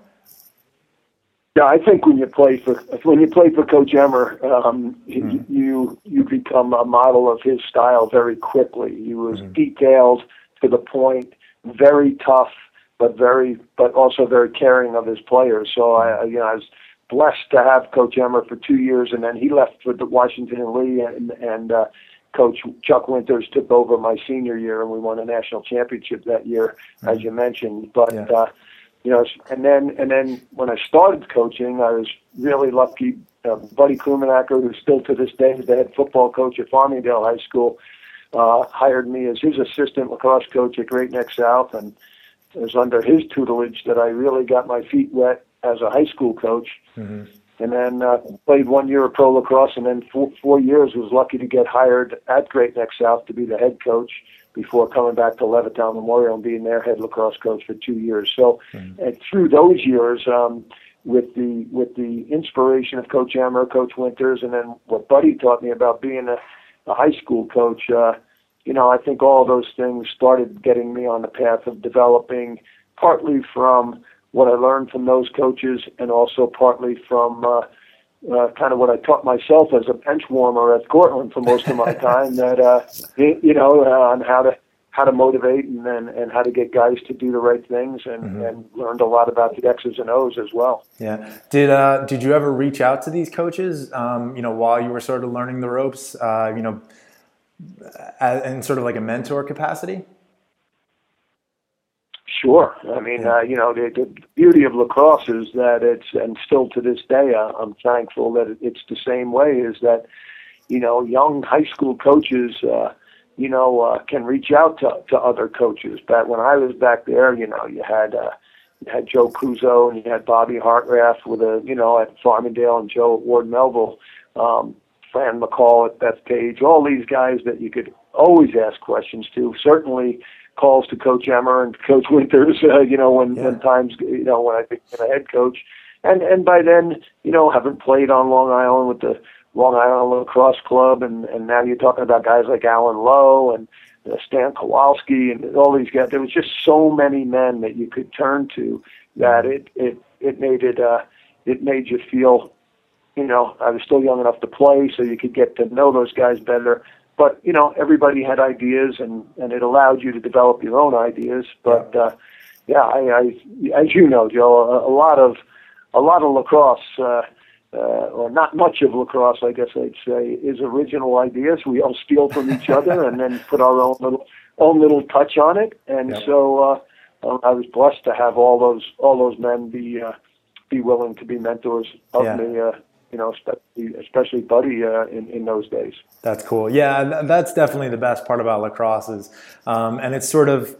Yeah, 1.55 1.63
I 1.63 1.77
think 1.77 2.05
when 2.05 2.17
you 2.17 2.27
play 2.27 2.57
for 2.57 2.73
when 3.03 3.21
you 3.21 3.27
play 3.27 3.51
for 3.51 3.65
Coach 3.65 3.93
Emmer, 3.93 4.37
um, 4.45 4.97
mm-hmm. 5.07 5.41
you 5.47 5.97
you 6.03 6.25
become 6.25 6.73
a 6.73 6.83
model 6.83 7.31
of 7.31 7.41
his 7.41 7.61
style 7.69 8.07
very 8.07 8.35
quickly. 8.35 9.01
He 9.01 9.13
was 9.13 9.39
mm-hmm. 9.39 9.53
detailed 9.53 10.23
to 10.61 10.67
the 10.67 10.77
point, 10.77 11.35
very 11.63 12.15
tough 12.15 12.51
but 12.99 13.17
very, 13.17 13.57
but 13.77 13.93
also 13.93 14.25
very 14.25 14.49
caring 14.49 14.95
of 14.95 15.05
his 15.05 15.19
players. 15.19 15.71
So 15.73 15.95
I, 15.95 16.23
you 16.25 16.39
know, 16.39 16.47
I 16.47 16.55
was 16.55 16.69
blessed 17.09 17.49
to 17.51 17.57
have 17.57 17.91
Coach 17.91 18.17
Emmer 18.17 18.43
for 18.45 18.55
two 18.55 18.77
years, 18.77 19.11
and 19.11 19.23
then 19.23 19.35
he 19.35 19.49
left 19.49 19.83
for 19.83 19.93
the 19.93 20.05
Washington 20.05 20.61
and 20.61 20.73
Lee, 20.73 21.01
and, 21.01 21.31
and 21.31 21.71
uh, 21.71 21.85
Coach 22.33 22.59
Chuck 22.83 23.07
Winters 23.07 23.47
took 23.51 23.69
over 23.71 23.97
my 23.97 24.17
senior 24.27 24.57
year, 24.57 24.81
and 24.81 24.89
we 24.89 24.99
won 24.99 25.19
a 25.19 25.25
national 25.25 25.61
championship 25.61 26.25
that 26.25 26.47
year, 26.47 26.75
mm-hmm. 26.97 27.09
as 27.09 27.21
you 27.21 27.31
mentioned. 27.31 27.91
But 27.93 28.13
yeah. 28.13 28.23
uh, 28.23 28.47
you 29.03 29.11
know, 29.11 29.25
and 29.49 29.63
then 29.63 29.95
and 29.99 30.09
then 30.09 30.41
when 30.51 30.69
I 30.69 30.75
started 30.77 31.29
coaching, 31.29 31.81
I 31.81 31.91
was 31.91 32.09
really 32.37 32.71
lucky. 32.71 33.17
Uh, 33.45 33.55
Buddy 33.55 33.97
Krumenacker, 33.97 34.61
who's 34.61 34.77
still 34.81 35.01
to 35.01 35.13
this 35.13 35.31
day 35.33 35.53
the 35.53 35.75
head 35.75 35.93
football 35.95 36.31
coach 36.31 36.59
at 36.59 36.69
Farmingdale 36.69 37.25
High 37.25 37.43
School, 37.43 37.77
uh, 38.33 38.63
hired 38.71 39.07
me 39.07 39.27
as 39.27 39.39
his 39.41 39.59
assistant 39.59 40.09
lacrosse 40.09 40.47
coach 40.51 40.79
at 40.79 40.87
Great 40.87 41.11
Neck 41.11 41.29
South, 41.31 41.73
and 41.73 41.93
it 42.53 42.61
was 42.61 42.75
under 42.75 43.01
his 43.01 43.23
tutelage 43.33 43.83
that 43.85 43.97
I 43.97 44.07
really 44.07 44.45
got 44.45 44.67
my 44.67 44.81
feet 44.83 45.09
wet 45.11 45.45
as 45.63 45.81
a 45.81 45.89
high 45.89 46.05
school 46.05 46.33
coach. 46.33 46.69
Mm-hmm. 46.97 47.31
And 47.59 47.71
then 47.71 48.01
uh, 48.01 48.17
played 48.45 48.67
one 48.67 48.87
year 48.87 49.05
of 49.05 49.13
pro 49.13 49.31
lacrosse, 49.31 49.73
and 49.75 49.85
then 49.85 50.01
four, 50.11 50.31
four 50.41 50.59
years 50.59 50.93
was 50.95 51.11
lucky 51.11 51.37
to 51.37 51.45
get 51.45 51.67
hired 51.67 52.15
at 52.27 52.49
Great 52.49 52.75
Neck 52.75 52.89
South 52.99 53.25
to 53.27 53.33
be 53.33 53.45
the 53.45 53.57
head 53.57 53.77
coach 53.83 54.11
before 54.53 54.87
coming 54.89 55.15
back 55.15 55.37
to 55.37 55.43
Levittown 55.43 55.95
Memorial 55.95 56.35
and 56.35 56.43
being 56.43 56.63
their 56.63 56.81
head 56.81 56.99
lacrosse 56.99 57.37
coach 57.37 57.63
for 57.65 57.75
two 57.75 57.99
years. 57.99 58.31
So, 58.35 58.59
mm-hmm. 58.73 59.01
and 59.01 59.17
through 59.29 59.49
those 59.49 59.85
years, 59.85 60.27
um, 60.27 60.65
with 61.05 61.35
the 61.35 61.65
with 61.71 61.95
the 61.95 62.25
inspiration 62.31 62.97
of 62.97 63.09
Coach 63.09 63.35
Emmer, 63.35 63.65
Coach 63.65 63.93
Winters, 63.97 64.39
and 64.41 64.53
then 64.53 64.75
what 64.85 65.07
Buddy 65.07 65.35
taught 65.35 65.61
me 65.61 65.69
about 65.69 66.01
being 66.01 66.27
a, 66.29 66.37
a 66.89 66.93
high 66.93 67.11
school 67.21 67.45
coach, 67.47 67.83
uh, 67.89 68.13
you 68.65 68.73
know, 68.73 68.89
I 68.89 68.97
think 68.97 69.21
all 69.21 69.45
those 69.45 69.67
things 69.75 70.07
started 70.13 70.63
getting 70.63 70.93
me 70.93 71.05
on 71.05 71.21
the 71.21 71.27
path 71.27 71.67
of 71.67 71.81
developing, 71.81 72.59
partly 72.95 73.41
from 73.53 74.01
what 74.31 74.47
I 74.47 74.55
learned 74.55 74.89
from 74.89 75.05
those 75.05 75.29
coaches, 75.29 75.81
and 75.99 76.09
also 76.09 76.47
partly 76.47 76.95
from 77.07 77.43
uh, 77.43 77.61
uh, 78.31 78.51
kind 78.57 78.71
of 78.71 78.79
what 78.79 78.89
I 78.89 78.97
taught 78.97 79.25
myself 79.25 79.73
as 79.73 79.83
a 79.89 79.93
bench 79.93 80.23
warmer 80.29 80.75
at 80.75 80.87
Cortland 80.87 81.33
for 81.33 81.41
most 81.41 81.67
of 81.67 81.75
my 81.75 81.93
time. 82.09 82.35
that 82.37 82.59
uh, 82.59 82.85
you 83.17 83.53
know, 83.53 83.83
uh, 83.85 84.11
on 84.11 84.21
how 84.21 84.43
to 84.43 84.57
how 84.91 85.03
to 85.03 85.11
motivate 85.11 85.65
and 85.65 85.85
and, 85.85 86.09
and 86.09 86.31
how 86.31 86.41
to 86.41 86.51
get 86.51 86.73
guys 86.73 86.97
to 87.07 87.13
do 87.13 87.31
the 87.31 87.39
right 87.39 87.67
things, 87.67 88.01
and, 88.05 88.23
mm-hmm. 88.23 88.43
and 88.43 88.65
learned 88.75 89.01
a 89.01 89.05
lot 89.05 89.27
about 89.27 89.55
the 89.55 89.67
X's 89.67 89.99
and 89.99 90.09
O's 90.09 90.37
as 90.37 90.53
well. 90.53 90.85
Yeah. 90.99 91.37
Did 91.49 91.69
uh, 91.69 92.05
did 92.05 92.23
you 92.23 92.33
ever 92.33 92.51
reach 92.51 92.79
out 92.79 93.01
to 93.03 93.09
these 93.09 93.29
coaches? 93.29 93.91
Um, 93.91 94.35
you 94.35 94.41
know, 94.41 94.51
while 94.51 94.81
you 94.81 94.89
were 94.89 95.01
sort 95.01 95.23
of 95.23 95.31
learning 95.33 95.59
the 95.59 95.69
ropes, 95.69 96.15
uh, 96.15 96.53
you 96.55 96.61
know, 96.61 96.81
in 98.21 98.63
sort 98.63 98.79
of 98.79 98.85
like 98.85 98.95
a 98.95 99.01
mentor 99.01 99.43
capacity. 99.43 100.05
Sure. 102.25 102.75
I 102.95 102.99
mean, 102.99 103.21
yeah. 103.21 103.35
uh, 103.35 103.41
you 103.41 103.55
know, 103.55 103.73
the, 103.73 103.91
the 103.93 104.13
beauty 104.35 104.63
of 104.63 104.75
lacrosse 104.75 105.29
is 105.29 105.53
that 105.53 105.81
it's, 105.81 106.07
and 106.13 106.37
still 106.45 106.67
to 106.69 106.81
this 106.81 106.99
day, 107.07 107.33
uh, 107.33 107.51
I'm 107.53 107.75
thankful 107.75 108.33
that 108.33 108.57
it's 108.59 108.81
the 108.89 108.97
same 108.97 109.31
way. 109.31 109.51
Is 109.51 109.77
that, 109.81 110.05
you 110.67 110.79
know, 110.79 111.03
young 111.03 111.43
high 111.43 111.65
school 111.65 111.95
coaches. 111.95 112.63
Uh, 112.63 112.93
you 113.35 113.49
know, 113.49 113.81
uh, 113.81 113.97
can 114.03 114.25
reach 114.25 114.51
out 114.51 114.77
to, 114.79 115.03
to 115.09 115.17
other 115.17 115.47
coaches. 115.47 115.99
But 116.07 116.27
when 116.27 116.39
I 116.39 116.55
was 116.55 116.75
back 116.75 117.05
there, 117.05 117.33
you 117.33 117.47
know, 117.47 117.65
you 117.65 117.81
had 117.81 118.13
uh, 118.13 118.29
you 118.85 118.91
had 118.91 119.07
Joe 119.07 119.29
Cuozzo 119.29 119.91
and 119.91 120.05
you 120.05 120.11
had 120.11 120.23
Bobby 120.25 120.55
Hartranft 120.55 121.25
with 121.25 121.41
a, 121.41 121.61
you 121.65 121.73
know, 121.73 121.99
at 121.99 122.15
Farmingdale 122.21 122.79
and 122.79 122.89
Joe 122.89 123.15
at 123.15 123.21
Ward 123.21 123.49
Melville, 123.49 123.97
um, 124.35 124.75
Fran 125.13 125.39
McCall 125.39 125.87
at 125.87 125.99
Bethpage, 125.99 126.61
all 126.61 126.83
these 126.83 127.05
guys 127.05 127.39
that 127.45 127.61
you 127.61 127.69
could 127.69 127.93
always 128.13 128.49
ask 128.55 128.81
questions 128.81 129.29
to. 129.35 129.53
Certainly 129.63 130.19
calls 130.57 130.87
to 130.87 130.97
Coach 130.97 131.29
Emmer 131.29 131.63
and 131.63 131.77
Coach 131.87 132.07
Winters, 132.11 132.57
uh, 132.63 132.81
you 132.81 132.97
know, 132.97 133.11
when, 133.11 133.35
yeah. 133.35 133.45
when 133.45 133.59
times, 133.61 133.95
you 133.99 134.23
know, 134.23 134.41
when 134.41 134.55
I 134.55 134.63
became 134.63 134.99
a 134.99 135.07
head 135.07 135.31
coach. 135.31 135.59
And, 136.03 136.21
and 136.21 136.43
by 136.43 136.61
then, 136.61 137.01
you 137.23 137.31
know, 137.31 137.49
haven't 137.49 137.79
played 137.79 138.09
on 138.09 138.29
Long 138.29 138.51
Island 138.51 138.89
with 138.89 138.99
the 138.99 139.21
Long 139.55 139.75
Island 139.75 140.09
Lacrosse 140.09 140.59
Club, 140.65 141.03
and 141.03 141.25
and 141.25 141.45
now 141.47 141.61
you're 141.61 141.75
talking 141.75 142.03
about 142.03 142.25
guys 142.25 142.45
like 142.49 142.65
Alan 142.65 142.97
Lowe 142.97 143.53
and 143.53 143.67
uh, 144.11 144.17
Stan 144.25 144.53
Kowalski 144.53 145.31
and 145.31 145.55
all 145.55 145.77
these 145.77 145.91
guys. 145.91 146.09
There 146.09 146.19
was 146.19 146.31
just 146.31 146.49
so 146.65 146.89
many 146.89 147.23
men 147.23 147.61
that 147.61 147.75
you 147.75 147.87
could 147.87 148.11
turn 148.11 148.49
to 148.55 148.83
that 149.15 149.45
it 149.45 149.69
it 149.75 149.97
it 150.19 150.39
made 150.39 150.63
it 150.63 150.79
uh 150.79 151.03
it 151.45 151.61
made 151.61 151.87
you 151.89 151.99
feel, 152.09 152.53
you 153.15 153.23
know, 153.23 153.55
I 153.59 153.69
was 153.69 153.81
still 153.83 154.03
young 154.03 154.19
enough 154.19 154.39
to 154.41 154.47
play, 154.47 154.91
so 154.95 155.03
you 155.03 155.17
could 155.17 155.33
get 155.33 155.55
to 155.57 155.73
know 155.73 155.91
those 155.91 156.11
guys 156.13 156.39
better. 156.39 156.83
But 157.17 157.39
you 157.43 157.53
know, 157.53 157.73
everybody 157.77 158.23
had 158.23 158.39
ideas, 158.39 158.95
and 158.99 159.25
and 159.37 159.53
it 159.53 159.61
allowed 159.61 160.01
you 160.01 160.11
to 160.11 160.19
develop 160.19 160.63
your 160.63 160.79
own 160.79 160.95
ideas. 160.95 161.45
But 161.63 161.95
uh, 161.95 162.15
yeah, 162.67 162.81
I, 162.81 162.99
I 163.09 163.79
as 163.79 163.93
you 163.93 164.07
know, 164.07 164.29
Joe, 164.29 164.71
a, 164.71 164.87
a 164.87 164.93
lot 164.93 165.19
of 165.19 165.37
a 165.93 165.99
lot 165.99 166.23
of 166.23 166.33
lacrosse. 166.33 166.79
Uh, 166.97 167.21
uh, 167.75 168.11
or 168.13 168.29
not 168.29 168.55
much 168.55 168.83
of 168.83 168.93
lacrosse, 168.93 169.39
I 169.41 169.51
guess 169.51 169.69
I'd 169.75 169.95
say, 170.07 170.33
is 170.43 170.59
original 170.61 171.17
ideas. 171.17 171.61
We 171.65 171.81
all 171.81 171.97
steal 172.03 172.29
from 172.29 172.51
each 172.51 172.69
other 172.69 173.03
and 173.03 173.19
then 173.19 173.39
put 173.49 173.61
our 173.61 173.81
own 173.81 173.95
little 173.99 174.27
own 174.59 174.79
little 174.79 175.01
touch 175.03 175.37
on 175.37 175.57
it. 175.57 175.79
And 175.87 176.15
so 176.23 176.59
uh, 176.63 176.79
uh, 177.27 177.39
I 177.43 177.51
was 177.51 177.65
blessed 177.73 178.03
to 178.03 178.13
have 178.13 178.37
all 178.37 178.59
those 178.59 178.83
all 178.97 179.17
those 179.17 179.39
men 179.39 179.69
be 179.69 180.01
uh, 180.01 180.11
be 180.69 180.81
willing 180.81 181.15
to 181.15 181.25
be 181.25 181.39
mentors 181.39 181.87
of 182.13 182.25
yeah. 182.25 182.35
me. 182.35 182.59
Uh, 182.59 182.71
you 183.13 183.17
know, 183.19 183.33
especially, 183.99 184.41
Buddy 184.41 184.83
uh, 184.83 185.05
in 185.05 185.29
in 185.29 185.45
those 185.45 185.69
days. 185.69 185.93
That's 186.21 186.43
cool. 186.43 186.69
Yeah, 186.69 187.21
that's 187.23 187.53
definitely 187.53 187.89
the 187.89 187.97
best 187.97 188.25
part 188.25 188.41
about 188.41 188.61
lacrosse 188.61 189.07
is, 189.07 189.31
um, 189.65 189.99
and 189.99 190.13
it's 190.13 190.27
sort 190.27 190.49
of 190.49 190.75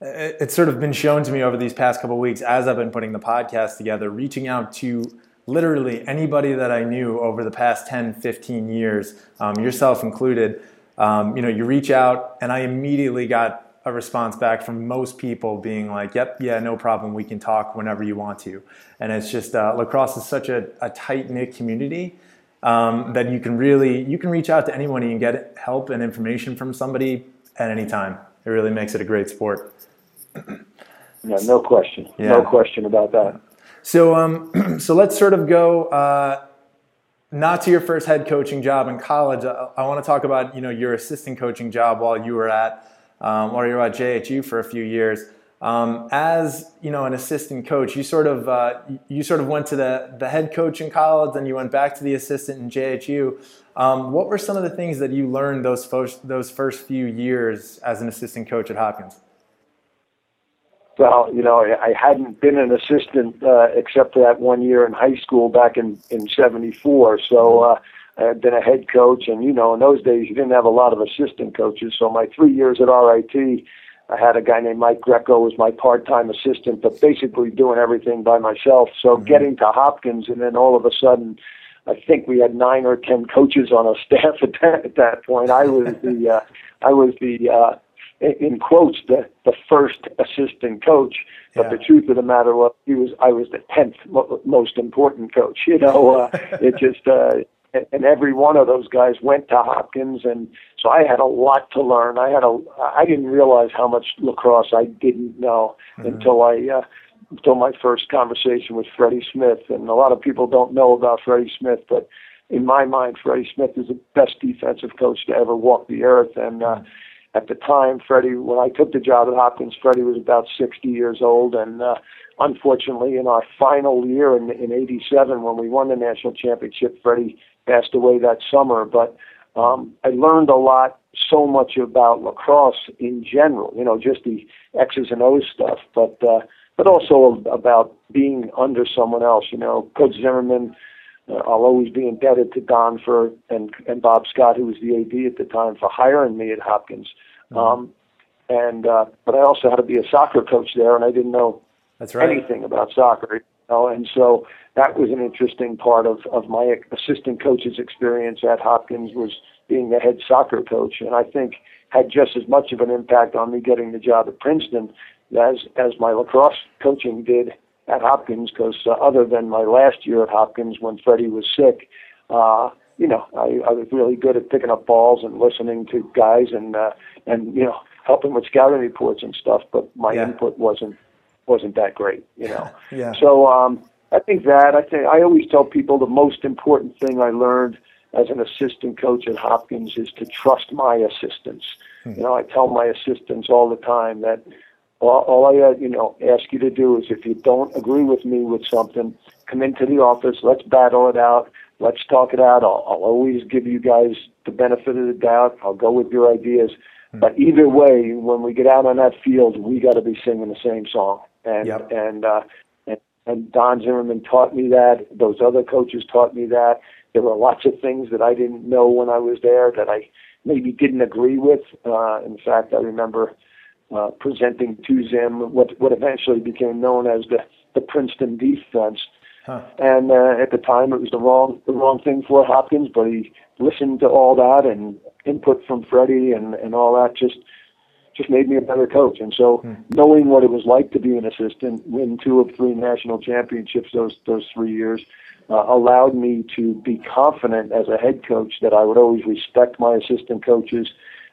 it's 0.00 0.54
sort 0.54 0.68
of 0.68 0.80
been 0.80 0.92
shown 0.92 1.22
to 1.24 1.32
me 1.32 1.42
over 1.42 1.56
these 1.56 1.72
past 1.72 2.00
couple 2.00 2.18
weeks 2.18 2.42
as 2.42 2.68
I've 2.68 2.76
been 2.76 2.90
putting 2.90 3.12
the 3.12 3.18
podcast 3.18 3.78
together, 3.78 4.10
reaching 4.10 4.48
out 4.48 4.72
to 4.74 5.04
literally 5.46 6.06
anybody 6.08 6.52
that 6.52 6.70
I 6.70 6.84
knew 6.84 7.18
over 7.20 7.44
the 7.44 7.50
past 7.50 7.86
10, 7.86 8.14
15 8.14 8.68
years, 8.68 9.14
um, 9.40 9.58
yourself 9.58 10.02
included, 10.02 10.62
um, 10.98 11.36
you 11.36 11.42
know, 11.42 11.48
you 11.48 11.64
reach 11.64 11.90
out 11.90 12.36
and 12.40 12.52
I 12.52 12.60
immediately 12.60 13.26
got 13.26 13.63
a 13.84 13.92
response 13.92 14.36
back 14.36 14.62
from 14.62 14.86
most 14.88 15.18
people 15.18 15.58
being 15.58 15.90
like, 15.90 16.14
yep, 16.14 16.38
yeah, 16.40 16.58
no 16.58 16.76
problem. 16.76 17.12
We 17.12 17.24
can 17.24 17.38
talk 17.38 17.76
whenever 17.76 18.02
you 18.02 18.16
want 18.16 18.38
to. 18.40 18.62
And 19.00 19.12
it's 19.12 19.30
just, 19.30 19.54
uh, 19.54 19.74
lacrosse 19.76 20.16
is 20.16 20.24
such 20.24 20.48
a, 20.48 20.68
a 20.80 20.88
tight 20.90 21.28
knit 21.28 21.54
community 21.54 22.16
um, 22.62 23.12
that 23.12 23.30
you 23.30 23.40
can 23.40 23.58
really, 23.58 24.02
you 24.02 24.16
can 24.16 24.30
reach 24.30 24.48
out 24.48 24.64
to 24.66 24.74
anyone 24.74 25.02
and 25.02 25.20
get 25.20 25.54
help 25.58 25.90
and 25.90 26.02
information 26.02 26.56
from 26.56 26.72
somebody 26.72 27.26
at 27.56 27.70
any 27.70 27.86
time. 27.86 28.18
It 28.46 28.50
really 28.50 28.70
makes 28.70 28.94
it 28.94 29.00
a 29.00 29.04
great 29.04 29.28
sport. 29.28 29.74
Yeah, 31.26 31.38
no 31.44 31.60
question. 31.60 32.06
Yeah. 32.18 32.28
No 32.28 32.42
question 32.42 32.84
about 32.84 33.12
that. 33.12 33.40
So, 33.82 34.14
um, 34.14 34.78
so 34.78 34.94
let's 34.94 35.18
sort 35.18 35.32
of 35.32 35.48
go 35.48 35.84
uh, 35.86 36.46
not 37.32 37.62
to 37.62 37.70
your 37.70 37.80
first 37.80 38.06
head 38.06 38.26
coaching 38.26 38.62
job 38.62 38.88
in 38.88 38.98
college. 38.98 39.44
I, 39.44 39.68
I 39.76 39.86
want 39.86 40.04
to 40.04 40.06
talk 40.06 40.24
about 40.24 40.54
you 40.54 40.60
know 40.60 40.70
your 40.70 40.92
assistant 40.94 41.38
coaching 41.38 41.70
job 41.70 42.00
while 42.00 42.22
you 42.22 42.34
were 42.34 42.50
at 42.50 42.93
um, 43.24 43.52
while 43.52 43.66
you 43.66 43.74
were 43.74 43.80
at 43.80 43.94
JHU 43.94 44.44
for 44.44 44.60
a 44.60 44.64
few 44.64 44.84
years. 44.84 45.24
Um, 45.62 46.08
as 46.12 46.70
you 46.82 46.90
know, 46.90 47.06
an 47.06 47.14
assistant 47.14 47.66
coach, 47.66 47.96
you 47.96 48.02
sort 48.02 48.26
of 48.26 48.48
uh, 48.48 48.80
you 49.08 49.22
sort 49.22 49.40
of 49.40 49.48
went 49.48 49.66
to 49.68 49.76
the 49.76 50.14
the 50.18 50.28
head 50.28 50.52
coach 50.52 50.80
in 50.80 50.90
college, 50.90 51.32
then 51.32 51.46
you 51.46 51.54
went 51.54 51.72
back 51.72 51.96
to 51.96 52.04
the 52.04 52.14
assistant 52.14 52.60
in 52.60 52.68
JHU. 52.68 53.42
Um, 53.76 54.12
what 54.12 54.28
were 54.28 54.38
some 54.38 54.56
of 54.56 54.62
the 54.62 54.70
things 54.70 54.98
that 54.98 55.10
you 55.10 55.26
learned 55.26 55.64
those 55.64 55.86
first 55.86 56.28
those 56.28 56.50
first 56.50 56.86
few 56.86 57.06
years 57.06 57.78
as 57.78 58.02
an 58.02 58.08
assistant 58.08 58.48
coach 58.48 58.70
at 58.70 58.76
Hopkins? 58.76 59.20
well, 60.98 61.28
you 61.34 61.42
know, 61.42 61.60
I 61.60 61.92
hadn't 61.98 62.40
been 62.40 62.58
an 62.58 62.70
assistant 62.70 63.42
uh, 63.42 63.68
except 63.74 64.14
for 64.14 64.20
that 64.20 64.40
one 64.40 64.62
year 64.62 64.86
in 64.86 64.92
high 64.92 65.16
school 65.16 65.48
back 65.48 65.76
in 65.76 65.98
in 66.10 66.28
'74. 66.28 67.20
So 67.28 67.60
uh, 67.60 67.80
I 68.16 68.22
had 68.22 68.40
been 68.40 68.54
a 68.54 68.60
head 68.60 68.86
coach, 68.92 69.24
and 69.26 69.42
you 69.42 69.52
know, 69.52 69.74
in 69.74 69.80
those 69.80 70.02
days 70.02 70.28
you 70.28 70.34
didn't 70.34 70.52
have 70.52 70.64
a 70.64 70.70
lot 70.70 70.92
of 70.92 71.00
assistant 71.00 71.56
coaches. 71.56 71.94
So 71.98 72.08
my 72.08 72.26
three 72.34 72.52
years 72.52 72.80
at 72.80 72.88
RIT, 72.88 73.64
I 74.08 74.16
had 74.18 74.36
a 74.36 74.42
guy 74.42 74.60
named 74.60 74.78
Mike 74.78 75.00
Greco 75.00 75.46
as 75.50 75.58
my 75.58 75.70
part-time 75.70 76.30
assistant, 76.30 76.82
but 76.82 77.00
basically 77.00 77.50
doing 77.50 77.78
everything 77.78 78.22
by 78.22 78.38
myself. 78.38 78.90
So 79.00 79.16
mm-hmm. 79.16 79.24
getting 79.24 79.56
to 79.56 79.66
Hopkins, 79.66 80.28
and 80.28 80.40
then 80.40 80.56
all 80.56 80.76
of 80.76 80.84
a 80.84 80.90
sudden. 80.92 81.38
I 81.86 82.00
think 82.00 82.26
we 82.26 82.38
had 82.38 82.54
nine 82.54 82.86
or 82.86 82.96
ten 82.96 83.26
coaches 83.26 83.70
on 83.70 83.86
our 83.86 83.96
staff 84.06 84.36
at 84.40 84.52
that, 84.62 84.86
at 84.86 84.94
that 84.94 85.26
point. 85.26 85.50
I 85.50 85.66
was 85.66 85.94
the 86.02 86.30
uh, 86.36 86.40
I 86.80 86.94
was 86.94 87.12
the 87.20 87.50
uh, 87.50 87.78
in 88.20 88.58
quotes 88.58 88.98
the 89.08 89.28
the 89.44 89.52
first 89.68 90.08
assistant 90.18 90.84
coach 90.84 91.16
but 91.54 91.64
yeah. 91.64 91.68
the 91.70 91.78
truth 91.78 92.08
of 92.08 92.16
the 92.16 92.22
matter 92.22 92.54
was 92.54 92.72
he 92.86 92.94
was 92.94 93.10
I 93.20 93.32
was 93.32 93.48
the 93.50 93.62
tenth 93.74 93.96
mo- 94.06 94.40
most 94.44 94.78
important 94.78 95.34
coach 95.34 95.60
you 95.66 95.78
know 95.78 96.20
uh, 96.20 96.30
it 96.60 96.76
just 96.78 97.06
uh 97.06 97.44
and 97.92 98.04
every 98.04 98.32
one 98.32 98.56
of 98.56 98.66
those 98.66 98.88
guys 98.88 99.14
went 99.22 99.48
to 99.48 99.56
Hopkins 99.56 100.22
and 100.24 100.48
so 100.80 100.88
I 100.88 101.02
had 101.02 101.20
a 101.20 101.24
lot 101.24 101.70
to 101.72 101.82
learn 101.82 102.18
I 102.18 102.28
had 102.28 102.44
a 102.44 102.58
I 102.78 103.04
didn't 103.04 103.26
realize 103.26 103.70
how 103.76 103.88
much 103.88 104.06
lacrosse 104.18 104.72
I 104.74 104.84
didn't 104.84 105.38
know 105.38 105.76
mm-hmm. 105.98 106.14
until 106.14 106.42
I 106.42 106.54
uh 106.72 106.82
until 107.30 107.54
my 107.54 107.72
first 107.80 108.08
conversation 108.10 108.76
with 108.76 108.86
Freddie 108.96 109.26
Smith 109.32 109.60
and 109.68 109.88
a 109.88 109.94
lot 109.94 110.12
of 110.12 110.20
people 110.20 110.46
don't 110.46 110.74
know 110.74 110.92
about 110.92 111.20
Freddie 111.24 111.52
Smith 111.58 111.80
but 111.88 112.08
in 112.50 112.64
my 112.64 112.84
mind 112.84 113.16
Freddie 113.22 113.50
Smith 113.54 113.70
is 113.76 113.88
the 113.88 113.98
best 114.14 114.40
defensive 114.40 114.96
coach 114.98 115.26
to 115.26 115.32
ever 115.32 115.56
walk 115.56 115.88
the 115.88 116.04
earth 116.04 116.36
and 116.36 116.62
uh 116.62 116.76
mm-hmm 116.76 116.88
at 117.34 117.48
the 117.48 117.54
time, 117.56 118.00
Freddie, 118.06 118.36
when 118.36 118.58
I 118.58 118.68
took 118.68 118.92
the 118.92 119.00
job 119.00 119.26
at 119.26 119.34
Hopkins, 119.34 119.74
Freddie 119.80 120.02
was 120.02 120.16
about 120.16 120.46
60 120.56 120.86
years 120.86 121.18
old. 121.20 121.54
And 121.54 121.82
uh, 121.82 121.96
unfortunately, 122.38 123.16
in 123.16 123.26
our 123.26 123.42
final 123.58 124.06
year 124.06 124.36
in, 124.36 124.50
in 124.50 124.72
87, 124.72 125.42
when 125.42 125.56
we 125.56 125.68
won 125.68 125.88
the 125.88 125.96
national 125.96 126.32
championship, 126.32 126.96
Freddie 127.02 127.36
passed 127.66 127.94
away 127.94 128.18
that 128.18 128.38
summer. 128.50 128.84
But 128.84 129.16
um, 129.56 129.94
I 130.04 130.08
learned 130.08 130.50
a 130.50 130.56
lot, 130.56 130.98
so 131.30 131.46
much 131.46 131.76
about 131.76 132.22
lacrosse 132.22 132.90
in 132.98 133.24
general, 133.24 133.72
you 133.76 133.84
know, 133.84 133.98
just 133.98 134.24
the 134.24 134.46
X's 134.78 135.08
and 135.10 135.22
O's 135.22 135.44
stuff, 135.52 135.78
but, 135.94 136.18
uh, 136.26 136.40
but 136.76 136.88
also 136.88 137.40
about 137.50 137.94
being 138.10 138.50
under 138.58 138.84
someone 138.84 139.22
else. 139.22 139.46
You 139.52 139.58
know, 139.58 139.88
Coach 139.96 140.14
Zimmerman, 140.16 140.74
uh, 141.28 141.34
I'll 141.34 141.64
always 141.64 141.92
be 141.92 142.08
indebted 142.08 142.52
to 142.52 142.60
Don 142.60 142.98
for 142.98 143.30
and 143.48 143.72
and 143.86 144.02
Bob 144.02 144.24
Scott, 144.26 144.56
who 144.56 144.66
was 144.66 144.76
the 144.82 144.96
AD 144.96 145.26
at 145.32 145.38
the 145.38 145.44
time, 145.50 145.76
for 145.76 145.88
hiring 145.90 146.36
me 146.36 146.52
at 146.52 146.58
Hopkins. 146.58 147.08
Mm-hmm. 147.52 147.58
Um, 147.58 147.90
and 148.48 148.86
uh, 148.86 149.06
but 149.24 149.34
I 149.34 149.42
also 149.42 149.70
had 149.70 149.76
to 149.76 149.82
be 149.82 149.98
a 149.98 150.08
soccer 150.10 150.42
coach 150.42 150.70
there, 150.76 150.94
and 150.94 151.04
I 151.04 151.10
didn't 151.10 151.32
know 151.32 151.62
That's 151.98 152.14
right. 152.14 152.28
anything 152.28 152.64
about 152.64 152.92
soccer. 152.92 153.42
Know? 153.68 153.88
And 153.88 154.08
so 154.12 154.46
that 154.76 154.98
was 154.98 155.10
an 155.10 155.20
interesting 155.20 155.76
part 155.76 156.06
of 156.06 156.18
of 156.32 156.48
my 156.48 156.76
assistant 156.92 157.42
coach's 157.42 157.78
experience 157.78 158.40
at 158.48 158.60
Hopkins 158.60 159.12
was 159.14 159.32
being 159.68 159.90
the 159.90 159.98
head 159.98 160.18
soccer 160.26 160.62
coach, 160.62 160.96
and 161.00 161.14
I 161.14 161.22
think 161.22 161.54
had 161.88 162.10
just 162.10 162.36
as 162.36 162.46
much 162.48 162.72
of 162.72 162.80
an 162.80 162.90
impact 162.90 163.34
on 163.34 163.52
me 163.52 163.60
getting 163.60 163.92
the 163.92 163.98
job 163.98 164.28
at 164.28 164.40
Princeton 164.40 164.92
as 165.32 165.56
as 165.76 165.92
my 165.98 166.12
lacrosse 166.12 166.56
coaching 166.82 167.24
did 167.24 167.52
at 167.88 168.00
Hopkins 168.00 168.50
because 168.50 168.76
uh, 168.86 168.92
other 168.92 169.24
than 169.24 169.48
my 169.48 169.62
last 169.62 170.06
year 170.06 170.22
at 170.22 170.28
Hopkins 170.28 170.78
when 170.80 170.98
Freddie 170.98 171.28
was 171.28 171.46
sick, 171.54 171.88
uh, 172.30 172.70
you 172.98 173.06
know, 173.06 173.26
I, 173.36 173.68
I 173.68 173.72
was 173.72 173.88
really 173.92 174.16
good 174.16 174.36
at 174.36 174.50
picking 174.50 174.70
up 174.70 174.86
balls 174.86 175.20
and 175.22 175.38
listening 175.38 175.86
to 175.86 176.10
guys 176.14 176.48
and 176.52 176.76
uh, 176.76 176.90
and 177.26 177.54
you 177.54 177.64
know 177.64 177.76
helping 178.04 178.34
with 178.34 178.46
scouting 178.46 178.80
reports 178.80 179.22
and 179.22 179.34
stuff. 179.34 179.62
But 179.72 179.94
my 179.96 180.12
yeah. 180.12 180.24
input 180.24 180.58
wasn't 180.58 180.96
wasn't 181.46 181.74
that 181.76 181.94
great, 181.94 182.24
you 182.36 182.48
know. 182.48 182.70
yeah. 182.90 183.12
So 183.20 183.46
um, 183.46 183.84
I 184.12 184.20
think 184.20 184.44
that 184.44 184.74
I 184.74 184.82
think 184.82 185.06
I 185.06 185.22
always 185.22 185.48
tell 185.50 185.64
people 185.64 185.98
the 185.98 186.06
most 186.06 186.44
important 186.44 186.98
thing 186.98 187.20
I 187.20 187.30
learned 187.30 187.78
as 188.14 188.30
an 188.30 188.40
assistant 188.40 189.00
coach 189.00 189.26
at 189.26 189.36
Hopkins 189.36 189.96
is 189.96 190.10
to 190.12 190.26
trust 190.26 190.72
my 190.72 190.96
assistants. 190.96 191.64
Hmm. 192.04 192.12
You 192.12 192.22
know, 192.22 192.34
I 192.34 192.42
tell 192.42 192.68
my 192.68 192.84
assistants 192.84 193.48
all 193.48 193.68
the 193.68 193.76
time 193.76 194.20
that 194.20 194.44
all, 195.00 195.22
all 195.22 195.46
I, 195.46 195.68
uh, 195.68 195.74
you 195.78 195.88
know, 195.88 196.16
ask 196.22 196.52
you 196.52 196.58
to 196.60 196.70
do 196.70 196.96
is 196.98 197.06
if 197.10 197.24
you 197.26 197.34
don't 197.34 197.74
agree 197.76 198.04
with 198.04 198.24
me 198.24 198.40
with 198.40 198.64
something, 198.66 199.16
come 199.46 199.62
into 199.62 199.86
the 199.86 199.98
office. 199.98 200.38
Let's 200.42 200.62
battle 200.62 201.08
it 201.08 201.16
out. 201.16 201.50
Let's 201.80 202.04
talk 202.06 202.32
it 202.32 202.40
out. 202.40 202.62
I'll, 202.62 202.84
I'll 202.86 203.02
always 203.02 203.42
give 203.44 203.66
you 203.66 203.80
guys 203.80 204.16
the 204.46 204.52
benefit 204.52 204.96
of 204.96 205.06
the 205.06 205.18
doubt. 205.18 205.58
I'll 205.62 205.74
go 205.74 205.90
with 205.90 206.12
your 206.12 206.32
ideas. 206.32 206.70
Hmm. 207.10 207.18
But 207.18 207.38
either 207.38 207.68
way, 207.68 208.12
when 208.12 208.42
we 208.42 208.54
get 208.54 208.66
out 208.66 208.86
on 208.86 208.96
that 208.98 209.14
field, 209.24 209.58
we 209.58 209.80
got 209.80 209.94
to 209.94 210.02
be 210.02 210.18
singing 210.24 210.48
the 210.48 210.60
same 210.62 210.86
song. 210.86 211.20
And 211.44 211.66
yep. 211.66 211.90
and, 211.90 212.24
uh, 212.24 212.42
and 212.86 212.98
and 213.26 213.52
Don 213.52 213.80
Zimmerman 213.80 214.22
taught 214.22 214.54
me 214.54 214.68
that. 214.68 215.06
Those 215.12 215.36
other 215.44 215.62
coaches 215.62 216.04
taught 216.10 216.34
me 216.34 216.46
that. 216.46 216.80
There 217.12 217.22
were 217.22 217.36
lots 217.36 217.64
of 217.64 217.80
things 217.80 218.10
that 218.10 218.20
I 218.20 218.34
didn't 218.34 218.68
know 218.68 218.88
when 218.88 219.08
I 219.08 219.18
was 219.18 219.38
there 219.42 219.72
that 219.76 219.88
I 219.88 220.08
maybe 220.44 220.72
didn't 220.72 221.00
agree 221.00 221.38
with. 221.38 221.60
Uh, 221.84 222.22
in 222.24 222.38
fact, 222.44 222.72
I 222.74 222.78
remember 222.78 223.32
uh, 223.94 224.10
presenting 224.18 224.76
to 224.86 225.08
Zim 225.08 225.52
what 225.52 225.78
what 225.80 225.92
eventually 225.92 226.40
became 226.40 226.80
known 226.80 227.06
as 227.06 227.24
the 227.28 227.38
the 227.74 227.80
Princeton 227.80 228.36
defense. 228.36 229.00
Huh. 229.46 229.60
And 229.78 230.10
uh, 230.10 230.36
at 230.40 230.50
the 230.52 230.58
time, 230.58 230.92
it 230.92 231.00
was 231.00 231.10
the 231.10 231.18
wrong 231.18 231.60
the 231.66 231.72
wrong 231.72 232.00
thing 232.02 232.24
for 232.26 232.44
Hopkins, 232.44 232.88
but 232.92 233.06
he 233.06 233.32
listened 233.58 234.00
to 234.00 234.06
all 234.06 234.34
that 234.36 234.68
and 234.68 234.96
input 235.24 235.62
from 235.66 235.84
Freddie 235.84 236.32
and 236.32 236.54
and 236.54 236.74
all 236.74 236.94
that 236.94 237.16
just 237.16 237.38
just 238.16 238.30
made 238.30 238.48
me 238.48 238.56
a 238.56 238.60
better 238.60 238.86
coach. 238.86 239.18
And 239.20 239.34
so, 239.34 239.58
hmm. 239.58 239.74
knowing 239.90 240.28
what 240.28 240.44
it 240.44 240.50
was 240.50 240.64
like 240.64 240.92
to 240.92 240.98
be 240.98 241.16
an 241.16 241.26
assistant, 241.26 241.86
win 241.86 242.18
two 242.18 242.40
of 242.40 242.54
three 242.54 242.74
national 242.74 243.18
championships 243.18 243.90
those 243.92 244.16
those 244.26 244.46
three 244.54 244.72
years, 244.72 245.04
uh, 245.50 245.64
allowed 245.66 246.14
me 246.14 246.44
to 246.56 246.74
be 246.74 246.98
confident 246.98 247.72
as 247.72 247.88
a 247.88 247.96
head 247.96 248.26
coach 248.26 248.54
that 248.62 248.72
I 248.72 248.84
would 248.84 248.96
always 248.96 249.24
respect 249.24 249.78
my 249.78 249.96
assistant 249.96 250.44
coaches, 250.44 250.92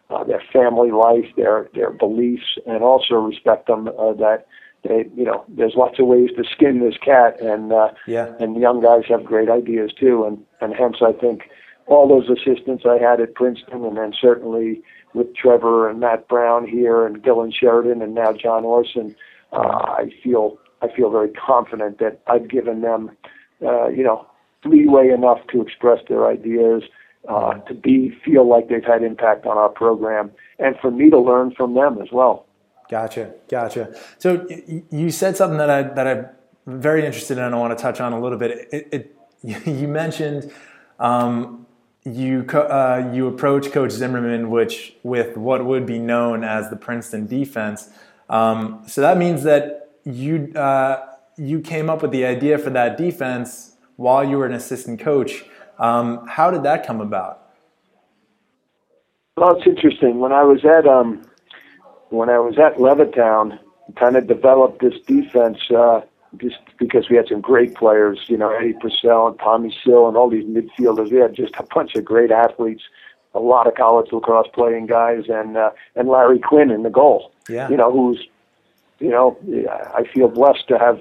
uh, 0.09 0.23
their 0.23 0.43
family 0.51 0.91
life, 0.91 1.25
their 1.35 1.69
their 1.73 1.91
beliefs, 1.91 2.57
and 2.65 2.83
also 2.83 3.15
respect 3.15 3.67
them 3.67 3.87
uh, 3.87 4.13
that 4.13 4.47
they 4.83 5.05
you 5.15 5.25
know 5.25 5.45
there's 5.47 5.75
lots 5.75 5.99
of 5.99 6.07
ways 6.07 6.29
to 6.35 6.43
skin 6.43 6.79
this 6.79 6.97
cat, 6.97 7.39
and 7.39 7.71
uh, 7.71 7.91
yeah, 8.07 8.33
and 8.39 8.59
young 8.59 8.81
guys 8.81 9.03
have 9.07 9.23
great 9.23 9.49
ideas 9.49 9.93
too, 9.93 10.25
and 10.25 10.43
and 10.59 10.75
hence 10.75 10.97
I 11.01 11.13
think 11.13 11.49
all 11.91 12.07
those 12.07 12.29
assistants 12.29 12.83
I 12.85 12.97
had 12.97 13.19
at 13.21 13.35
Princeton, 13.35 13.83
and 13.85 13.97
then 13.97 14.13
certainly 14.19 14.81
with 15.13 15.35
Trevor 15.35 15.89
and 15.89 15.99
Matt 15.99 16.27
Brown 16.27 16.67
here, 16.67 17.05
and 17.05 17.21
Dylan 17.21 17.53
Sheridan, 17.53 18.01
and 18.01 18.15
now 18.15 18.33
John 18.33 18.63
Orson, 18.63 19.15
uh, 19.51 19.57
I 19.57 20.11
feel 20.23 20.57
I 20.81 20.87
feel 20.95 21.11
very 21.11 21.29
confident 21.29 21.99
that 21.99 22.21
I've 22.25 22.49
given 22.49 22.81
them 22.81 23.11
uh, 23.63 23.87
you 23.89 24.03
know, 24.03 24.25
leeway 24.65 25.09
enough 25.09 25.39
to 25.51 25.61
express 25.61 25.99
their 26.07 26.27
ideas, 26.27 26.83
uh, 27.29 27.53
to 27.53 27.73
be 27.73 28.11
feel 28.25 28.47
like 28.47 28.69
they've 28.69 28.83
had 28.83 29.03
impact 29.03 29.45
on 29.45 29.57
our 29.57 29.69
program, 29.69 30.31
and 30.59 30.75
for 30.81 30.89
me 30.89 31.09
to 31.09 31.19
learn 31.19 31.53
from 31.55 31.75
them 31.75 32.01
as 32.01 32.07
well. 32.11 32.47
Gotcha, 32.89 33.33
gotcha. 33.49 33.93
So 34.17 34.47
you 34.89 35.11
said 35.11 35.37
something 35.37 35.59
that 35.59 35.69
I 35.69 35.83
that 35.83 36.07
I'm 36.07 36.25
very 36.65 37.05
interested 37.05 37.37
in. 37.37 37.43
and 37.43 37.55
I 37.55 37.57
want 37.57 37.77
to 37.77 37.81
touch 37.81 38.01
on 38.01 38.13
a 38.13 38.19
little 38.19 38.37
bit. 38.37 38.67
It, 38.71 38.87
it 38.91 39.15
you 39.67 39.87
mentioned 39.87 40.51
um, 40.99 41.65
you 42.03 42.45
uh, 42.49 43.09
you 43.13 43.27
approach 43.27 43.71
Coach 43.71 43.91
Zimmerman, 43.91 44.49
which 44.49 44.95
with 45.03 45.37
what 45.37 45.65
would 45.65 45.85
be 45.85 45.99
known 45.99 46.43
as 46.43 46.69
the 46.69 46.75
Princeton 46.75 47.27
defense. 47.27 47.89
Um, 48.29 48.83
so 48.87 49.01
that 49.01 49.17
means 49.17 49.43
that 49.43 49.91
you 50.03 50.51
uh, 50.55 51.05
you 51.37 51.61
came 51.61 51.89
up 51.89 52.01
with 52.01 52.11
the 52.11 52.25
idea 52.25 52.57
for 52.57 52.71
that 52.71 52.97
defense 52.97 53.75
while 53.97 54.23
you 54.23 54.37
were 54.37 54.45
an 54.45 54.53
assistant 54.53 54.99
coach. 54.99 55.45
Um, 55.77 56.27
how 56.27 56.49
did 56.49 56.63
that 56.63 56.85
come 56.85 57.01
about? 57.01 57.49
Well, 59.37 59.57
it's 59.57 59.67
interesting. 59.67 60.19
When 60.19 60.31
I 60.31 60.43
was 60.43 60.65
at 60.65 60.87
um, 60.87 61.23
when 62.09 62.29
I 62.29 62.39
was 62.39 62.57
at 62.57 62.77
Levittown, 62.77 63.59
kind 63.95 64.15
of 64.15 64.27
developed 64.27 64.81
this 64.81 64.99
defense 65.05 65.57
uh, 65.75 66.01
just 66.37 66.57
because 66.81 67.07
we 67.09 67.15
had 67.15 67.27
some 67.27 67.41
great 67.41 67.75
players. 67.75 68.19
You 68.25 68.37
know, 68.37 68.49
Eddie 68.49 68.73
Purcell 68.73 69.27
and 69.27 69.39
Tommy 69.39 69.73
Sill 69.85 70.07
and 70.07 70.17
all 70.17 70.29
these 70.29 70.43
midfielders. 70.43 71.11
We 71.11 71.19
had 71.19 71.35
just 71.35 71.53
a 71.59 71.65
bunch 71.73 71.95
of 71.95 72.03
great 72.03 72.31
athletes. 72.31 72.81
A 73.35 73.39
lot 73.39 73.67
of 73.67 73.75
college 73.75 74.11
lacrosse 74.11 74.47
playing 74.53 74.87
guys, 74.87 75.25
and 75.29 75.55
uh, 75.55 75.69
and 75.95 76.09
Larry 76.09 76.39
Quinn 76.39 76.71
in 76.71 76.83
the 76.83 76.89
goal. 76.89 77.31
Yeah. 77.47 77.69
You 77.69 77.77
know, 77.77 77.91
who's, 77.91 78.27
you 78.99 79.09
know, 79.09 79.37
I 79.95 80.03
feel 80.11 80.27
blessed 80.27 80.67
to 80.69 80.79
have 80.79 80.99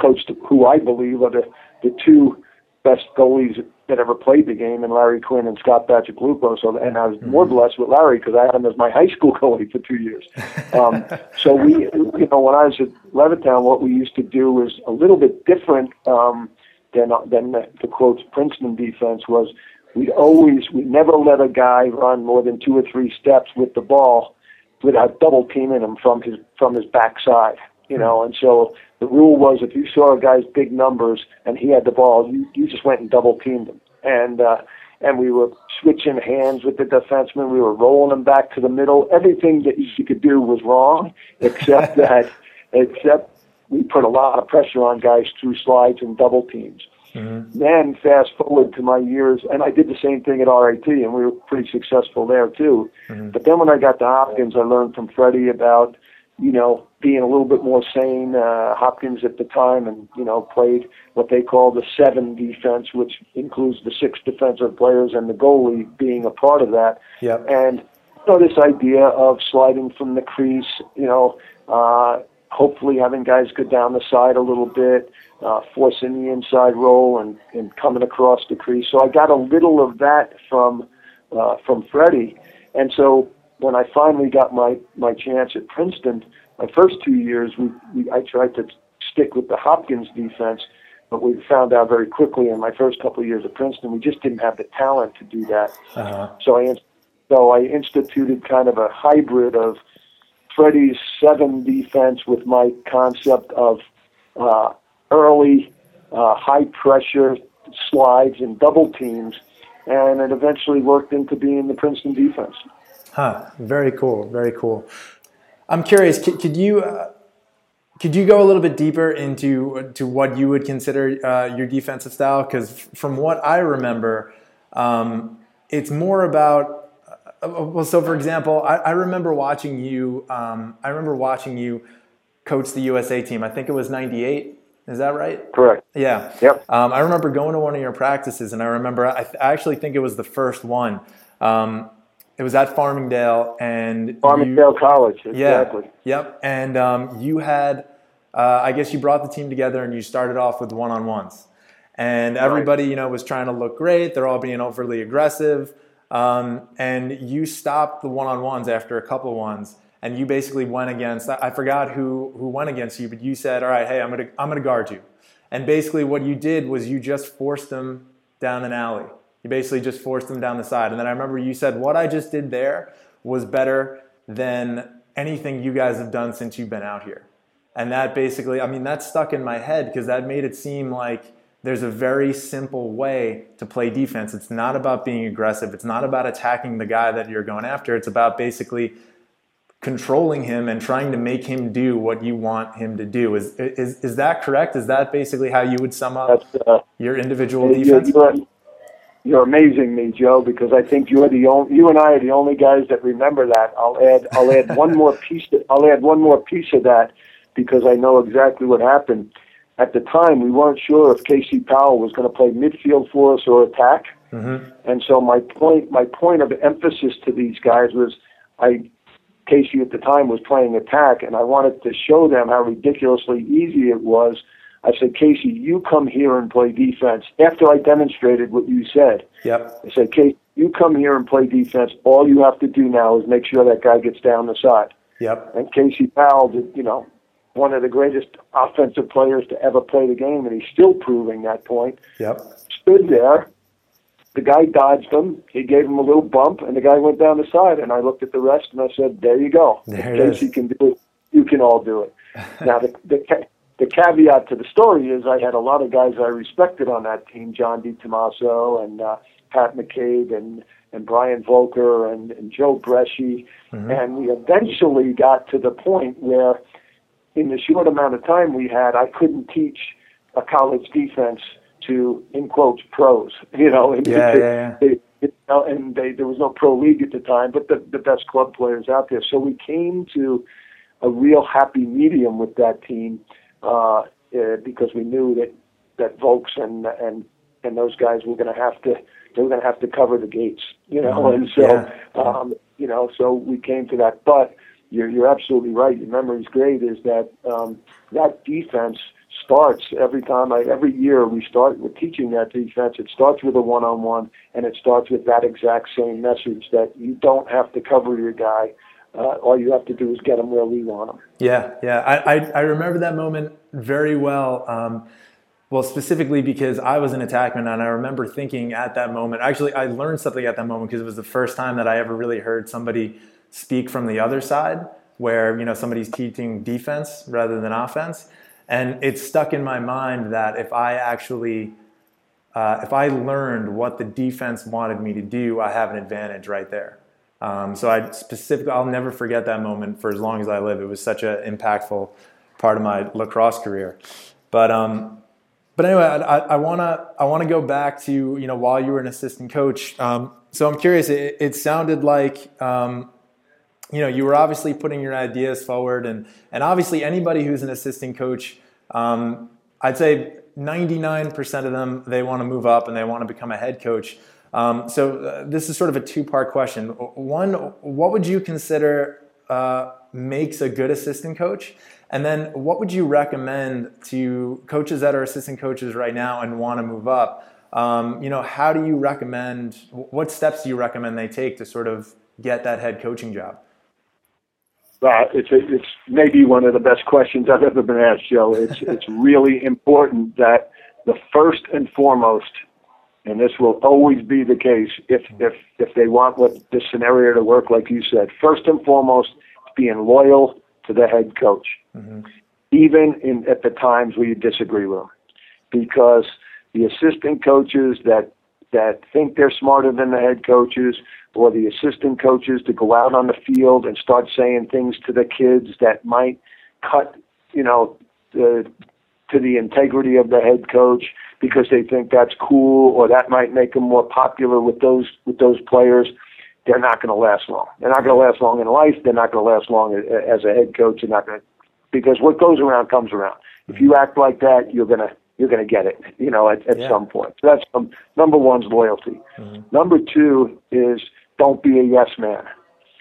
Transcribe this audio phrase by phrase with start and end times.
[0.00, 1.48] coached who I believe are the,
[1.82, 2.42] the two
[2.82, 6.58] best goalies that ever played the game, and Larry Quinn and Scott Bacigalupo.
[6.60, 7.30] So, and I was mm-hmm.
[7.30, 9.96] more blessed with Larry because I had him as my high school goalie for two
[9.96, 10.26] years.
[10.72, 11.04] Um,
[11.38, 14.80] so we, you know, when I was at Levittown, what we used to do was
[14.86, 16.48] a little bit different um,
[16.94, 19.52] than than the, the quotes Princeton defense was.
[19.94, 23.72] We'd always, we never let a guy run more than two or three steps with
[23.72, 24.36] the ball
[24.82, 27.56] without double teaming him from his from his backside
[27.88, 31.58] you know, and so the rule was if you saw a guy's big numbers and
[31.58, 34.58] he had the ball, you you just went and double teamed him, and uh,
[35.00, 38.68] and we were switching hands with the defenseman, we were rolling him back to the
[38.68, 39.08] middle.
[39.12, 42.30] Everything that you could do was wrong, except that
[42.72, 43.30] except
[43.68, 46.86] we put a lot of pressure on guys through slides and double teams.
[47.14, 47.58] Mm-hmm.
[47.58, 51.14] Then fast forward to my years, and I did the same thing at RIT, and
[51.14, 52.90] we were pretty successful there too.
[53.08, 53.30] Mm-hmm.
[53.30, 55.96] But then when I got to Hopkins, I learned from Freddie about
[56.38, 58.34] you know, being a little bit more sane.
[58.34, 62.92] Uh, Hopkins at the time, and you know, played what they call the seven defense,
[62.92, 67.00] which includes the six defensive players and the goalie being a part of that.
[67.22, 67.46] Yep.
[67.48, 72.20] And you know, this idea of sliding from the crease, you know, uh,
[72.50, 75.10] hopefully having guys go down the side a little bit,
[75.42, 78.86] uh, forcing the inside roll and, and coming across the crease.
[78.90, 80.88] So I got a little of that from
[81.32, 82.36] uh, from Freddie,
[82.74, 86.24] and so when I finally got my my chance at Princeton,
[86.58, 88.66] my first two years, we, we I tried to
[89.10, 90.62] stick with the Hopkins defense,
[91.10, 93.98] but we found out very quickly in my first couple of years at Princeton, we
[93.98, 95.70] just didn't have the talent to do that.
[95.94, 96.30] Uh-huh.
[96.42, 96.74] So I
[97.28, 99.78] so I instituted kind of a hybrid of
[100.54, 103.80] Freddie's seven defense with my concept of
[104.36, 104.72] uh,
[105.10, 105.72] early
[106.12, 107.36] uh, high pressure
[107.90, 109.34] slides and double teams,
[109.86, 112.54] and it eventually worked into being the Princeton defense.
[113.16, 113.46] Huh.
[113.58, 114.28] Very cool.
[114.28, 114.86] Very cool.
[115.70, 116.22] I'm curious.
[116.22, 117.12] Could, could you uh,
[117.98, 121.66] could you go a little bit deeper into to what you would consider uh, your
[121.66, 122.42] defensive style?
[122.42, 124.34] Because from what I remember,
[124.74, 125.38] um,
[125.70, 126.90] it's more about.
[127.42, 130.26] Uh, well, so for example, I, I remember watching you.
[130.28, 131.86] Um, I remember watching you
[132.44, 133.42] coach the USA team.
[133.42, 134.60] I think it was '98.
[134.88, 135.50] Is that right?
[135.54, 135.86] Correct.
[135.94, 136.34] Yeah.
[136.42, 136.66] Yep.
[136.68, 139.54] Um, I remember going to one of your practices, and I remember I, th- I
[139.54, 141.00] actually think it was the first one.
[141.40, 141.90] Um,
[142.38, 145.20] it was at Farmingdale and Farmingdale you, College.
[145.24, 145.84] Exactly.
[146.04, 146.18] Yeah.
[146.18, 146.40] Yep.
[146.42, 147.86] And um, you had,
[148.34, 151.06] uh, I guess, you brought the team together and you started off with one on
[151.06, 151.46] ones,
[151.94, 152.90] and everybody, right.
[152.90, 154.14] you know, was trying to look great.
[154.14, 155.74] They're all being overly aggressive.
[156.10, 160.26] um, and you stopped the one on ones after a couple of ones, and you
[160.26, 161.28] basically went against.
[161.28, 164.28] I forgot who who went against you, but you said, "All right, hey, I'm gonna
[164.38, 165.02] I'm gonna guard you,"
[165.50, 168.06] and basically what you did was you just forced them
[168.40, 169.06] down an alley.
[169.46, 171.94] You basically just forced them down the side, and then I remember you said, "What
[171.94, 176.82] I just did there was better than anything you guys have done since you've been
[176.82, 177.26] out here."
[177.76, 180.90] And that basically, I mean, that stuck in my head because that made it seem
[180.90, 181.32] like
[181.62, 184.34] there's a very simple way to play defense.
[184.34, 185.72] It's not about being aggressive.
[185.72, 187.94] It's not about attacking the guy that you're going after.
[187.94, 188.94] It's about basically
[189.80, 193.36] controlling him and trying to make him do what you want him to do.
[193.36, 194.74] Is is is that correct?
[194.74, 198.08] Is that basically how you would sum up uh, your individual defense?
[198.08, 198.46] You're, you're,
[199.26, 202.30] you're, amazing me, Joe, because I think you're the only you and I are the
[202.30, 203.74] only guys that remember that.
[203.76, 205.46] I'll add I'll add one more piece.
[205.48, 207.12] To, I'll add one more piece of that
[207.54, 209.32] because I know exactly what happened
[209.78, 213.34] at the time, we weren't sure if Casey Powell was going to play midfield for
[213.34, 214.06] us or attack.
[214.32, 214.70] Mm-hmm.
[214.90, 218.16] And so my point, my point of emphasis to these guys was,
[218.58, 218.90] I,
[219.46, 223.42] Casey at the time was playing attack, and I wanted to show them how ridiculously
[223.42, 224.42] easy it was.
[224.86, 227.24] I said, Casey, you come here and play defense.
[227.44, 229.80] After I demonstrated what you said, yep.
[229.84, 231.92] I said, Casey, you come here and play defense.
[232.04, 234.94] All you have to do now is make sure that guy gets down the side.
[235.20, 235.54] Yep.
[235.56, 237.06] And Casey Powell did, you know,
[237.54, 241.42] one of the greatest offensive players to ever play the game, and he's still proving
[241.42, 241.98] that point.
[242.20, 242.40] Yep.
[242.80, 243.50] Stood there.
[244.34, 245.42] The guy dodged him.
[245.50, 247.78] He gave him a little bump, and the guy went down the side.
[247.78, 249.80] And I looked at the rest, and I said, "There you go.
[249.86, 251.00] There Casey can do it.
[251.32, 252.14] You can all do it."
[252.66, 253.24] now, the, the
[253.78, 257.02] the caveat to the story is I had a lot of guys I respected on
[257.02, 259.16] that team: John DiTomaso and uh,
[259.50, 263.44] Pat McCabe and and Brian Voelker and, and Joe Breschi.
[263.72, 263.90] Mm-hmm.
[263.90, 266.60] And we eventually got to the point where
[267.34, 269.78] in the short amount of time we had, I couldn't teach
[270.34, 271.40] a college defense
[271.86, 273.32] to, in quotes, pros.
[273.56, 274.76] You know, and yeah, yeah, yeah.
[274.80, 277.82] They, you know, and they, there was no pro league at the time, but the,
[277.90, 279.22] the best club players out there.
[279.28, 280.44] So we came to
[281.02, 283.20] a real happy medium with that team
[283.66, 284.00] uh,
[284.38, 285.52] uh, because we knew that
[285.98, 287.24] that Volks and and
[287.64, 288.94] and those guys were going to have to
[289.34, 291.34] they were going to have to cover the gates, you know, mm-hmm.
[291.42, 292.20] and so yeah.
[292.20, 294.56] um, you know, so we came to that, but
[294.90, 295.96] you're, you're absolutely right.
[295.96, 296.82] Your memory's great.
[296.82, 297.78] Is that um,
[298.12, 298.98] that defense
[299.44, 302.96] starts every time I every year we start with teaching that defense.
[302.98, 307.14] It starts with a one-on-one, and it starts with that exact same message that you
[307.14, 308.72] don't have to cover your guy.
[309.16, 311.20] Uh, all you have to do is get them where we want them.
[311.38, 312.00] Yeah, yeah.
[312.00, 314.64] I, I, I remember that moment very well.
[314.68, 315.08] Um,
[315.70, 319.42] well, specifically because I was an attackman, and I remember thinking at that moment.
[319.42, 321.98] Actually, I learned something at that moment because it was the first time that I
[321.98, 323.18] ever really heard somebody
[323.50, 324.86] speak from the other side
[325.18, 328.28] where you know somebody's teaching defense rather than offense
[328.68, 331.72] and it stuck in my mind that if i actually
[332.54, 336.48] uh, if i learned what the defense wanted me to do i have an advantage
[336.48, 336.98] right there
[337.40, 340.80] um, so i specifically i'll never forget that moment for as long as i live
[340.80, 342.08] it was such an impactful
[342.58, 343.98] part of my lacrosse career
[344.50, 345.22] but um,
[345.76, 348.92] but anyway, I want to I want to go back to you know while you
[348.92, 349.98] were an assistant coach.
[350.00, 351.10] Um, so I'm curious.
[351.10, 353.10] It, it sounded like um,
[353.92, 357.68] you know, you were obviously putting your ideas forward, and and obviously anybody who's an
[357.68, 358.56] assistant coach,
[358.90, 363.32] um, I'd say 99% of them they want to move up and they want to
[363.32, 364.16] become a head coach.
[364.52, 366.88] Um, so uh, this is sort of a two-part question.
[366.90, 371.74] One, what would you consider uh, makes a good assistant coach?
[372.10, 376.58] And then, what would you recommend to coaches that are assistant coaches right now and
[376.58, 377.52] want to move up?
[377.72, 379.76] Um, you know, how do you recommend?
[379.90, 383.58] What steps do you recommend they take to sort of get that head coaching job?
[385.02, 388.54] Uh, it's it's maybe one of the best questions I've ever been asked, Joe.
[388.54, 390.70] It's it's really important that
[391.04, 392.50] the first and foremost,
[393.26, 397.34] and this will always be the case if if if they want what this scenario
[397.34, 399.30] to work, like you said, first and foremost,
[399.76, 402.20] being loyal to the head coach, mm-hmm.
[402.70, 405.10] even in at the times where you disagree with them,
[405.70, 406.24] because
[406.72, 408.32] the assistant coaches that
[408.72, 410.96] that think they're smarter than the head coaches
[411.34, 415.12] or the assistant coaches to go out on the field and start saying things to
[415.12, 416.40] the kids that might
[416.82, 417.14] cut,
[417.52, 417.96] you know,
[418.32, 418.64] the,
[419.30, 421.06] to the integrity of the head coach
[421.40, 425.38] because they think that's cool or that might make them more popular with those with
[425.38, 426.08] those players.
[426.66, 427.66] They're not going to last long.
[427.78, 428.96] They're not going to last long in life.
[429.04, 431.00] They're not going to last long as a head coach.
[431.00, 431.46] They're not going to
[431.92, 433.36] because what goes around comes around.
[433.68, 436.48] If you act like that, you're going to you're going to get it, you know,
[436.48, 436.88] at, at yeah.
[436.88, 437.34] some point.
[437.40, 439.20] So that's um, number one's loyalty.
[439.38, 439.62] Mm-hmm.
[439.74, 441.02] Number two is
[441.38, 442.44] don't be a yes man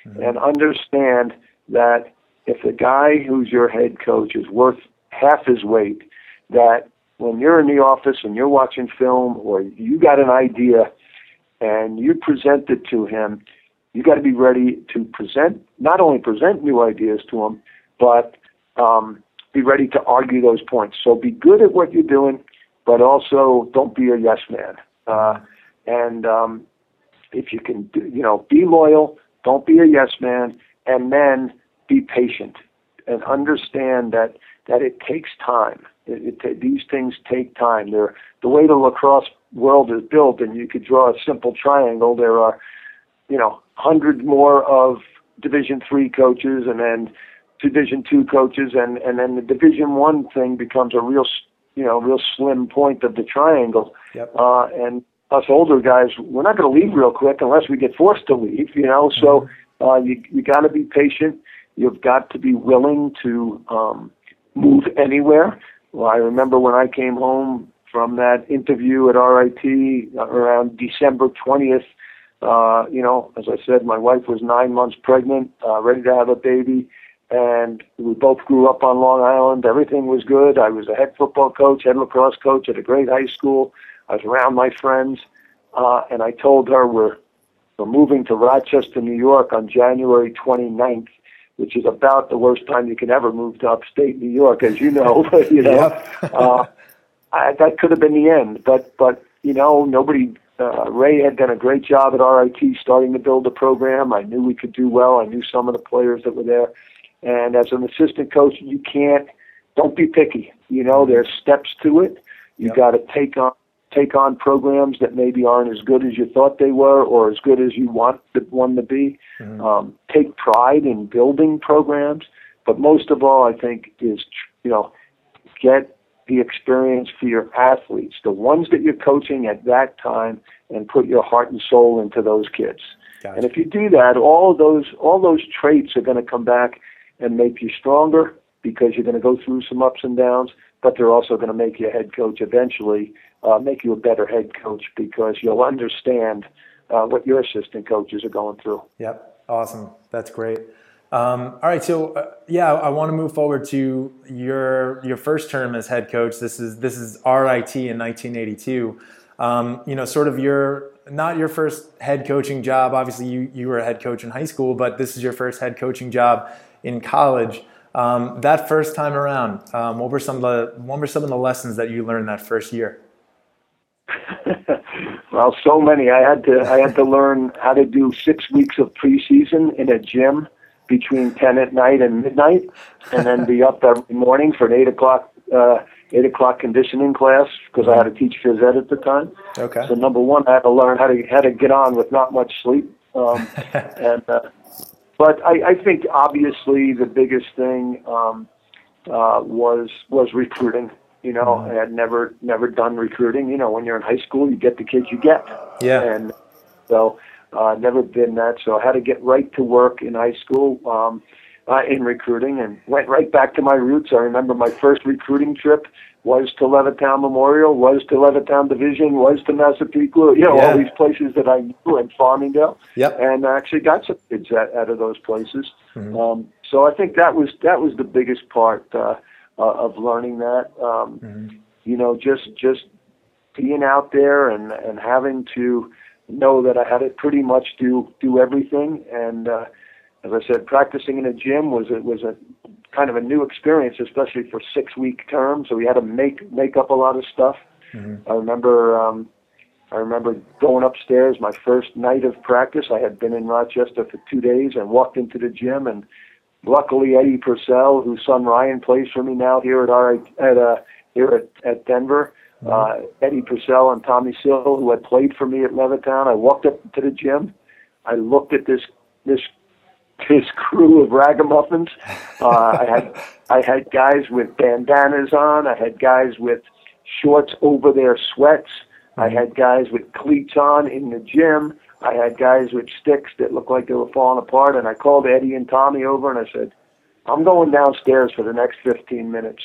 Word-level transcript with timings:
mm-hmm. 0.06 0.22
and 0.22 0.38
understand 0.38 1.34
that 1.70 2.14
if 2.46 2.58
the 2.64 2.72
guy 2.72 3.20
who's 3.26 3.50
your 3.50 3.70
head 3.70 3.98
coach 4.04 4.36
is 4.36 4.48
worth 4.50 4.80
half 5.10 5.46
his 5.46 5.64
weight, 5.64 6.02
that 6.50 6.90
when 7.18 7.40
you're 7.40 7.60
in 7.60 7.68
the 7.68 7.82
office 7.82 8.18
and 8.24 8.36
you're 8.36 8.50
watching 8.50 8.88
film 8.88 9.38
or 9.38 9.62
you 9.62 10.00
got 10.00 10.20
an 10.20 10.30
idea, 10.30 10.92
and 11.62 12.00
you 12.00 12.14
present 12.14 12.70
it 12.70 12.86
to 12.90 13.06
him, 13.06 13.42
you 13.94 14.04
got 14.04 14.16
to 14.16 14.22
be 14.22 14.34
ready 14.34 14.78
to 14.94 15.06
present, 15.06 15.62
not 15.80 16.02
only 16.02 16.20
present 16.20 16.64
new 16.64 16.82
ideas 16.82 17.22
to 17.30 17.46
him, 17.46 17.62
but 18.00 18.36
um, 18.76 19.24
be 19.54 19.62
ready 19.62 19.88
to 19.88 20.02
argue 20.04 20.42
those 20.42 20.62
points. 20.62 20.98
So 21.02 21.16
be 21.16 21.32
good 21.32 21.62
at 21.62 21.74
what 21.74 21.94
you're 21.94 22.04
doing, 22.04 22.44
but 22.86 23.02
also 23.02 23.70
don't 23.74 23.96
be 23.96 24.10
a 24.10 24.18
yes 24.18 24.40
man. 24.50 24.76
Uh, 25.08 25.40
and 25.88 26.26
um, 26.26 26.66
if 27.32 27.54
you 27.54 27.60
can, 27.60 27.84
do, 27.94 28.02
you 28.14 28.22
know, 28.22 28.46
be 28.50 28.66
loyal, 28.66 29.18
don't 29.46 29.66
be 29.66 29.80
a 29.80 29.86
yes 29.86 30.10
man, 30.20 30.60
and 30.86 31.12
then 31.12 31.54
be 31.88 32.02
patient 32.02 32.58
and 33.08 33.24
understand 33.24 34.12
that 34.12 34.38
that 34.68 34.82
it 34.82 35.00
takes 35.00 35.30
time. 35.44 35.86
It, 36.08 36.38
it, 36.44 36.62
these 36.62 36.82
things 36.90 37.16
take 37.30 37.56
time. 37.56 37.92
They're, 37.92 38.16
the 38.42 38.50
way 38.50 38.68
the 38.68 38.76
lacrosse 38.76 39.30
world 39.54 39.90
is 39.92 40.02
built, 40.10 40.42
and 40.42 40.56
you 40.56 40.68
could 40.68 40.84
draw 40.84 41.10
a 41.10 41.14
simple 41.26 41.54
triangle. 41.54 42.16
There 42.16 42.40
are, 42.40 42.60
you 43.30 43.38
know, 43.38 43.62
hundreds 43.74 44.24
more 44.24 44.64
of 44.66 44.98
Division 45.42 45.82
three 45.88 46.10
coaches, 46.10 46.64
and 46.68 46.80
then 46.80 47.12
Division 47.62 48.04
two 48.10 48.26
coaches, 48.26 48.72
and 48.74 48.98
and 49.00 49.18
then 49.20 49.36
the 49.36 49.42
Division 49.42 49.96
one 49.96 50.28
thing 50.30 50.56
becomes 50.58 50.94
a 50.94 51.02
real, 51.02 51.26
you 51.76 51.84
know, 51.84 52.00
real 52.00 52.22
slim 52.36 52.68
point 52.68 53.04
of 53.04 53.16
the 53.16 53.24
triangle. 53.24 53.96
Yep. 54.14 54.34
Uh, 54.38 54.68
and 54.76 55.04
us 55.32 55.46
older 55.50 55.80
guys, 55.82 56.10
we're 56.20 56.44
not 56.44 56.58
going 56.58 56.72
to 56.72 56.80
leave 56.80 56.96
real 56.96 57.12
quick 57.12 57.38
unless 57.42 57.68
we 57.70 57.78
get 57.78 57.96
forced 57.96 58.28
to 58.28 58.36
leave. 58.36 58.76
You 58.76 58.84
know, 58.86 59.12
so 59.20 59.48
Mm-hmm. 59.82 59.86
uh, 59.86 59.98
you 59.98 60.24
you 60.32 60.42
got 60.42 60.62
to 60.62 60.70
be 60.70 60.84
patient. 60.84 61.38
You've 61.76 62.02
got 62.02 62.30
to 62.30 62.40
be 62.40 62.54
willing 62.54 63.14
to 63.24 63.62
um, 63.68 64.12
move 64.54 64.86
anywhere. 64.98 65.60
Well, 65.96 66.12
I 66.12 66.18
remember 66.18 66.60
when 66.60 66.76
I 66.76 66.88
came 66.88 67.16
home 67.16 67.72
from 67.90 68.18
that 68.18 68.46
interview 68.50 69.08
at 69.08 69.16
RIT 69.16 70.10
around 70.18 70.76
December 70.78 71.30
20th. 71.30 71.86
Uh, 72.42 72.86
you 72.92 73.02
know, 73.02 73.32
as 73.38 73.46
I 73.48 73.56
said, 73.66 73.86
my 73.86 73.98
wife 73.98 74.28
was 74.28 74.42
nine 74.42 74.74
months 74.74 74.98
pregnant, 75.02 75.52
uh, 75.66 75.82
ready 75.82 76.02
to 76.02 76.14
have 76.14 76.28
a 76.28 76.36
baby, 76.36 76.90
and 77.32 77.82
we 77.98 78.14
both 78.14 78.40
grew 78.40 78.68
up 78.68 78.84
on 78.84 79.00
Long 79.00 79.22
Island. 79.22 79.66
Everything 79.66 80.08
was 80.08 80.26
good. 80.26 80.58
I 80.58 80.68
was 80.68 80.90
a 80.90 80.96
head 80.96 81.14
football 81.18 81.50
coach, 81.50 81.86
head 81.86 81.96
lacrosse 81.96 82.36
coach 82.36 82.68
at 82.68 82.78
a 82.78 82.82
great 82.82 83.08
high 83.08 83.28
school. 83.28 83.74
I 84.10 84.18
was 84.18 84.26
around 84.26 84.54
my 84.54 84.72
friends, 84.72 85.22
uh, 85.76 86.02
and 86.12 86.22
I 86.22 86.32
told 86.32 86.68
her 86.68 86.86
we're 86.86 87.16
we're 87.80 87.86
moving 87.86 88.26
to 88.26 88.36
Rochester, 88.36 89.00
New 89.00 89.16
York 89.16 89.54
on 89.54 89.70
January 89.70 90.32
29th, 90.34 91.08
which 91.58 91.76
is 91.76 91.86
about 91.86 92.30
the 92.30 92.38
worst 92.38 92.66
time 92.68 92.88
you 92.88 92.96
can 92.96 93.10
ever 93.10 93.32
move 93.32 93.60
to 93.60 93.70
upstate 93.70 94.20
New 94.22 94.30
York, 94.30 94.64
as 94.64 94.80
you 94.80 94.92
know. 94.92 95.28
you 95.52 95.62
know, 95.62 95.80
uh, 96.22 96.66
I, 97.32 97.54
that 97.54 97.78
could 97.80 97.92
have 97.92 98.00
been 98.00 98.14
the 98.14 98.30
end. 98.30 98.64
But 98.64 98.96
but 98.98 99.24
you 99.44 99.54
know, 99.54 99.86
nobody. 99.86 100.34
Uh, 100.58 100.90
Ray 100.90 101.22
had 101.22 101.36
done 101.36 101.50
a 101.50 101.56
great 101.58 101.84
job 101.84 102.14
at 102.14 102.22
RIT 102.22 102.78
starting 102.80 103.12
to 103.12 103.20
build 103.20 103.44
the 103.44 103.52
program. 103.52 104.14
I 104.14 104.22
knew 104.22 104.42
we 104.42 104.54
could 104.56 104.72
do 104.72 104.88
well. 104.88 105.20
I 105.20 105.26
knew 105.26 105.44
some 105.44 105.68
of 105.68 105.74
the 105.74 105.82
players 105.82 106.24
that 106.24 106.34
were 106.34 106.44
there, 106.44 106.68
and 107.22 107.58
as 107.58 107.74
an 107.74 107.84
assistant 107.84 108.32
coach, 108.34 108.56
you 108.62 108.80
can't. 108.80 109.28
Don't 109.76 109.96
be 109.98 110.08
picky. 110.08 110.54
You 110.70 110.84
know, 110.86 111.06
there's 111.06 111.28
steps 111.42 111.76
to 111.84 112.00
it. 112.00 112.24
You 112.58 112.68
Yep. 112.68 112.76
got 112.78 112.92
to 112.92 113.00
take 113.14 113.36
on 113.36 113.52
take 113.96 114.16
on 114.16 114.36
programs 114.36 114.98
that 115.00 115.16
maybe 115.16 115.46
aren't 115.46 115.72
as 115.72 115.82
good 115.84 116.06
as 116.06 116.18
you 116.18 116.26
thought 116.26 116.60
they 116.60 116.72
were 116.72 117.04
or 117.04 117.32
as 117.32 117.38
good 117.40 117.62
as 117.62 117.76
you 117.76 117.90
want 117.90 118.20
the 118.34 118.42
one 118.50 118.76
to 118.76 118.82
be. 118.82 119.18
Mhm. 119.40 119.62
Um, 119.62 119.96
take 120.12 120.36
pride 120.36 120.86
in 120.86 121.06
building 121.06 121.60
programs, 121.60 122.26
but 122.66 122.80
most 122.80 123.10
of 123.10 123.24
all, 123.24 123.44
I 123.44 123.54
think 123.54 123.92
is 124.00 124.26
you 124.64 124.72
know 124.72 124.92
get 125.62 125.96
the 126.28 126.40
experience 126.40 127.10
for 127.20 127.28
your 127.28 127.50
athletes, 127.56 128.16
the 128.24 128.32
ones 128.32 128.70
that 128.72 128.82
you're 128.82 128.94
coaching 128.94 129.46
at 129.46 129.64
that 129.66 129.98
time, 130.00 130.42
and 130.70 130.88
put 130.88 131.06
your 131.06 131.22
heart 131.22 131.52
and 131.52 131.62
soul 131.62 132.00
into 132.02 132.22
those 132.22 132.50
kids. 132.50 132.82
Gotcha. 133.22 133.36
And 133.36 133.46
if 133.46 133.56
you 133.58 133.66
do 133.66 133.90
that, 133.90 134.18
all 134.18 134.52
of 134.52 134.58
those 134.58 134.86
all 135.00 135.20
those 135.20 135.42
traits 135.48 135.96
are 135.96 136.02
going 136.02 136.18
to 136.18 136.24
come 136.24 136.44
back 136.44 136.82
and 137.20 137.38
make 137.38 137.62
you 137.62 137.70
stronger 137.70 138.36
because 138.62 138.94
you're 138.96 139.04
going 139.04 139.16
to 139.16 139.22
go 139.22 139.38
through 139.38 139.62
some 139.62 139.82
ups 139.82 140.02
and 140.04 140.18
downs. 140.18 140.52
But 140.82 140.96
they're 140.98 141.12
also 141.12 141.36
going 141.36 141.48
to 141.48 141.54
make 141.54 141.80
you 141.80 141.88
a 141.88 141.92
head 141.92 142.16
coach 142.16 142.42
eventually, 142.42 143.14
uh, 143.46 143.60
make 143.60 143.84
you 143.84 143.94
a 143.94 143.96
better 143.96 144.26
head 144.26 144.52
coach 144.62 144.84
because 144.96 145.38
you'll 145.42 145.62
understand 145.62 146.46
uh, 146.90 147.04
what 147.04 147.26
your 147.26 147.40
assistant 147.40 147.88
coaches 147.88 148.24
are 148.24 148.30
going 148.30 148.58
through. 148.58 148.82
Yep. 149.00 149.44
Awesome. 149.48 149.90
That's 150.12 150.32
great. 150.32 150.60
Um, 151.12 151.60
all 151.62 151.70
right. 151.70 151.84
So 151.84 152.14
uh, 152.14 152.32
yeah, 152.48 152.74
I 152.74 152.90
want 152.90 153.10
to 153.10 153.16
move 153.16 153.34
forward 153.34 153.66
to 153.70 154.14
your 154.30 155.06
your 155.06 155.18
first 155.18 155.50
term 155.50 155.76
as 155.76 155.88
head 155.88 156.10
coach. 156.10 156.40
This 156.40 156.60
is 156.60 156.80
this 156.80 156.98
is 156.98 157.18
RIT 157.26 157.76
in 157.76 158.00
1982. 158.00 159.00
Um, 159.38 159.82
you 159.86 159.96
know, 159.96 160.06
sort 160.06 160.28
of 160.28 160.40
your 160.40 160.92
not 161.10 161.38
your 161.38 161.48
first 161.48 161.90
head 162.02 162.26
coaching 162.26 162.64
job. 162.64 162.94
Obviously, 162.94 163.28
you 163.28 163.52
you 163.54 163.68
were 163.68 163.78
a 163.78 163.86
head 163.86 164.02
coach 164.02 164.24
in 164.24 164.32
high 164.32 164.46
school, 164.46 164.74
but 164.74 164.98
this 164.98 165.16
is 165.16 165.22
your 165.22 165.34
first 165.34 165.60
head 165.60 165.78
coaching 165.78 166.10
job 166.10 166.50
in 166.84 167.00
college. 167.00 167.64
Um, 167.94 168.42
that 168.42 168.68
first 168.68 168.96
time 168.96 169.14
around, 169.14 169.74
um, 169.74 170.00
what 170.00 170.10
were 170.10 170.20
some 170.20 170.38
of 170.38 170.42
the 170.42 170.74
what 170.82 171.00
were 171.00 171.08
some 171.08 171.24
of 171.24 171.30
the 171.30 171.38
lessons 171.38 171.76
that 171.78 171.92
you 171.92 172.04
learned 172.04 172.28
that 172.28 172.42
first 172.42 172.74
year? 172.74 173.05
well, 175.32 175.56
so 175.64 175.82
many. 175.82 176.10
I 176.10 176.20
had 176.20 176.44
to 176.46 176.62
I 176.62 176.80
had 176.80 176.96
to 176.96 177.04
learn 177.04 177.52
how 177.62 177.74
to 177.74 177.86
do 177.86 178.12
six 178.14 178.50
weeks 178.52 178.78
of 178.78 178.94
preseason 178.94 179.74
in 179.76 179.92
a 179.92 180.00
gym 180.00 180.48
between 180.88 181.34
ten 181.34 181.58
at 181.58 181.74
night 181.74 182.02
and 182.02 182.22
midnight, 182.22 182.70
and 183.12 183.26
then 183.26 183.46
be 183.46 183.64
up 183.64 183.84
every 183.84 184.16
morning 184.16 184.54
for 184.54 184.68
an 184.68 184.74
eight 184.74 184.88
o'clock 184.88 185.32
uh, 185.54 185.80
eight 186.12 186.26
o'clock 186.26 186.60
conditioning 186.60 187.14
class 187.14 187.48
because 187.68 187.88
I 187.88 187.98
had 187.98 188.04
to 188.04 188.12
teach 188.12 188.36
phys 188.44 188.62
ed 188.62 188.78
at 188.78 188.90
the 188.90 188.98
time. 188.98 189.32
Okay. 189.58 189.86
So 189.88 189.96
number 189.96 190.20
one, 190.20 190.48
I 190.48 190.54
had 190.54 190.64
to 190.64 190.72
learn 190.72 190.98
how 190.98 191.08
to 191.08 191.24
how 191.30 191.42
to 191.42 191.52
get 191.52 191.72
on 191.72 191.96
with 191.96 192.12
not 192.12 192.34
much 192.34 192.54
sleep. 192.62 192.90
Um, 193.16 193.48
and 193.74 194.24
uh, 194.28 194.42
but 195.18 195.44
I, 195.46 195.70
I 195.70 195.76
think 195.84 196.06
obviously 196.12 196.94
the 196.94 197.06
biggest 197.06 197.48
thing 197.56 198.04
um, 198.08 198.48
uh, 199.08 199.42
was 199.44 199.90
was 200.10 200.34
recruiting. 200.34 200.92
You 201.26 201.34
know, 201.34 201.66
I 201.70 201.74
had 201.74 201.92
never 201.92 202.36
never 202.44 202.68
done 202.70 202.98
recruiting. 202.98 203.50
You 203.50 203.58
know, 203.58 203.72
when 203.72 203.84
you're 203.84 203.96
in 203.96 204.04
high 204.04 204.24
school, 204.28 204.48
you 204.50 204.56
get 204.56 204.78
the 204.78 204.84
kids 204.84 205.08
you 205.12 205.18
get. 205.18 205.44
Yeah. 205.82 206.04
And 206.04 206.32
so, 206.88 207.18
uh, 207.52 207.76
never 207.80 208.04
been 208.04 208.36
that. 208.36 208.58
So 208.64 208.80
I 208.80 208.86
had 208.86 208.92
to 208.92 209.02
get 209.02 209.22
right 209.24 209.52
to 209.54 209.64
work 209.64 210.04
in 210.04 210.14
high 210.14 210.34
school 210.34 210.80
um, 210.88 211.24
uh, 211.68 211.82
in 211.90 212.04
recruiting, 212.04 212.60
and 212.60 212.80
went 212.86 213.08
right 213.10 213.32
back 213.32 213.56
to 213.56 213.64
my 213.64 213.74
roots. 213.74 214.10
I 214.12 214.18
remember 214.18 214.54
my 214.54 214.70
first 214.70 215.04
recruiting 215.04 215.56
trip 215.56 215.88
was 216.24 216.54
to 216.60 216.66
Levittown 216.66 217.22
Memorial, 217.22 217.76
was 217.76 218.02
to 218.10 218.16
Levittown 218.16 218.70
Division, 218.70 219.14
was 219.14 219.42
to 219.48 219.54
Massapequa. 219.54 220.36
You 220.36 220.44
know, 220.46 220.56
Yeah. 220.58 220.72
all 220.72 220.78
these 220.78 220.92
places 220.96 221.34
that 221.36 221.48
I 221.48 221.62
knew 221.62 221.98
in 221.98 222.10
Farmingdale 222.10 222.78
Yep. 222.96 223.18
and 223.20 223.46
I 223.48 223.58
actually 223.58 223.82
got 223.82 224.06
some 224.06 224.18
kids 224.30 224.52
out, 224.52 224.74
out 224.76 224.90
of 224.90 224.98
those 225.00 225.18
places. 225.20 225.72
Mhm. 225.96 226.20
Um, 226.20 226.48
so 226.70 226.86
I 226.88 226.94
think 226.94 227.16
that 227.16 227.36
was 227.36 227.50
that 227.62 227.82
was 227.82 227.96
the 227.96 228.04
biggest 228.04 228.50
part 228.50 228.84
uh, 228.94 229.16
uh, 229.58 229.72
of 229.72 229.98
learning 229.98 230.40
that. 230.40 230.70
Um, 230.82 231.20
Mhm. 231.20 231.60
You 231.84 231.98
know, 231.98 232.16
just 232.16 232.56
just 232.56 232.86
being 233.56 233.84
out 233.84 234.12
there 234.12 234.50
and 234.50 234.72
and 234.72 235.00
having 235.00 235.46
to 235.56 235.92
know 236.28 236.62
that 236.64 236.78
I 236.78 236.84
had 236.84 237.00
to 237.00 237.10
pretty 237.10 237.44
much 237.44 237.78
do 237.78 238.12
do 238.20 238.40
everything. 238.40 239.06
And 239.14 239.48
uh, 239.48 239.66
as 240.24 240.32
I 240.34 240.42
said, 240.46 240.66
practicing 240.66 241.18
in 241.20 241.26
a 241.26 241.34
gym 241.34 241.70
was 241.72 241.88
it 241.92 242.04
was 242.04 242.24
a 242.24 242.36
kind 242.92 243.10
of 243.10 243.16
a 243.16 243.22
new 243.22 243.44
experience, 243.44 243.98
especially 244.00 244.50
for 244.50 244.60
six 244.74 244.98
week 244.98 245.30
term. 245.30 245.66
So 245.68 245.76
we 245.76 245.86
had 245.86 245.94
to 245.94 246.02
make 246.02 246.52
make 246.52 246.76
up 246.76 246.90
a 246.90 246.96
lot 246.96 247.16
of 247.16 247.26
stuff. 247.26 247.58
Mhm. 247.94 248.22
I 248.28 248.34
remember 248.34 249.00
um, 249.00 249.30
I 249.92 249.98
remember 249.98 250.36
going 250.60 250.84
upstairs 250.84 251.40
my 251.40 251.52
first 251.52 251.96
night 251.96 252.24
of 252.26 252.42
practice. 252.42 252.88
I 252.92 253.00
had 253.00 253.20
been 253.20 253.34
in 253.34 253.46
Rochester 253.46 254.04
for 254.04 254.20
two 254.30 254.42
days 254.42 254.72
and 254.76 254.90
walked 254.90 255.16
into 255.18 255.38
the 255.38 255.50
gym 255.50 255.86
and 255.86 256.04
luckily 256.66 257.16
Eddie 257.16 257.38
Purcell, 257.38 258.02
whose 258.02 258.22
son 258.26 258.46
Ryan 258.46 258.80
plays 258.80 259.08
for 259.14 259.24
me 259.24 259.34
now 259.34 259.62
here 259.62 259.84
at 259.84 259.90
our 259.90 260.16
at 260.40 260.58
uh, 260.58 260.78
here 261.14 261.30
at, 261.30 261.70
at 261.70 261.86
Denver. 261.86 262.34
Uh, 262.66 263.02
Eddie 263.22 263.42
Purcell 263.42 263.92
and 263.92 264.04
Tommy 264.04 264.36
Sill, 264.42 264.78
who 264.80 264.90
had 264.90 265.04
played 265.04 265.36
for 265.36 265.46
me 265.46 265.64
at 265.64 265.72
Levittown. 265.72 266.26
I 266.28 266.34
walked 266.34 266.66
up 266.66 266.80
to 266.94 267.02
the 267.02 267.12
gym. 267.12 267.54
I 268.06 268.16
looked 268.16 268.54
at 268.54 268.66
this 268.66 268.82
this 269.26 269.42
this 270.30 270.46
crew 270.56 271.04
of 271.04 271.12
ragamuffins. 271.12 271.90
Uh, 272.42 272.48
I 272.50 272.86
had 272.86 273.16
I 273.50 273.62
had 273.62 273.92
guys 273.92 274.30
with 274.30 274.56
bandanas 274.58 275.34
on. 275.34 275.68
I 275.68 275.78
had 275.78 276.00
guys 276.00 276.40
with 276.40 276.62
shorts 277.22 277.54
over 277.62 277.92
their 277.92 278.18
sweats. 278.18 278.70
I 279.18 279.30
had 279.30 279.56
guys 279.56 279.88
with 279.92 280.12
cleats 280.14 280.58
on 280.58 280.90
in 280.90 281.10
the 281.10 281.20
gym. 281.20 281.74
I 282.06 282.14
had 282.14 282.38
guys 282.38 282.72
with 282.72 282.86
sticks 283.02 283.32
that 283.40 283.54
looked 283.54 283.72
like 283.72 283.88
they 283.88 283.94
were 283.94 284.12
falling 284.12 284.38
apart. 284.42 284.76
And 284.76 284.88
I 284.88 284.94
called 284.94 285.26
Eddie 285.26 285.56
and 285.56 285.68
Tommy 285.68 286.04
over 286.04 286.30
and 286.30 286.48
I 286.48 286.52
said, 286.52 286.72
I'm 287.26 287.44
going 287.44 287.72
downstairs 287.72 288.32
for 288.36 288.44
the 288.44 288.54
next 288.54 288.78
15 288.84 289.32
minutes. 289.32 289.64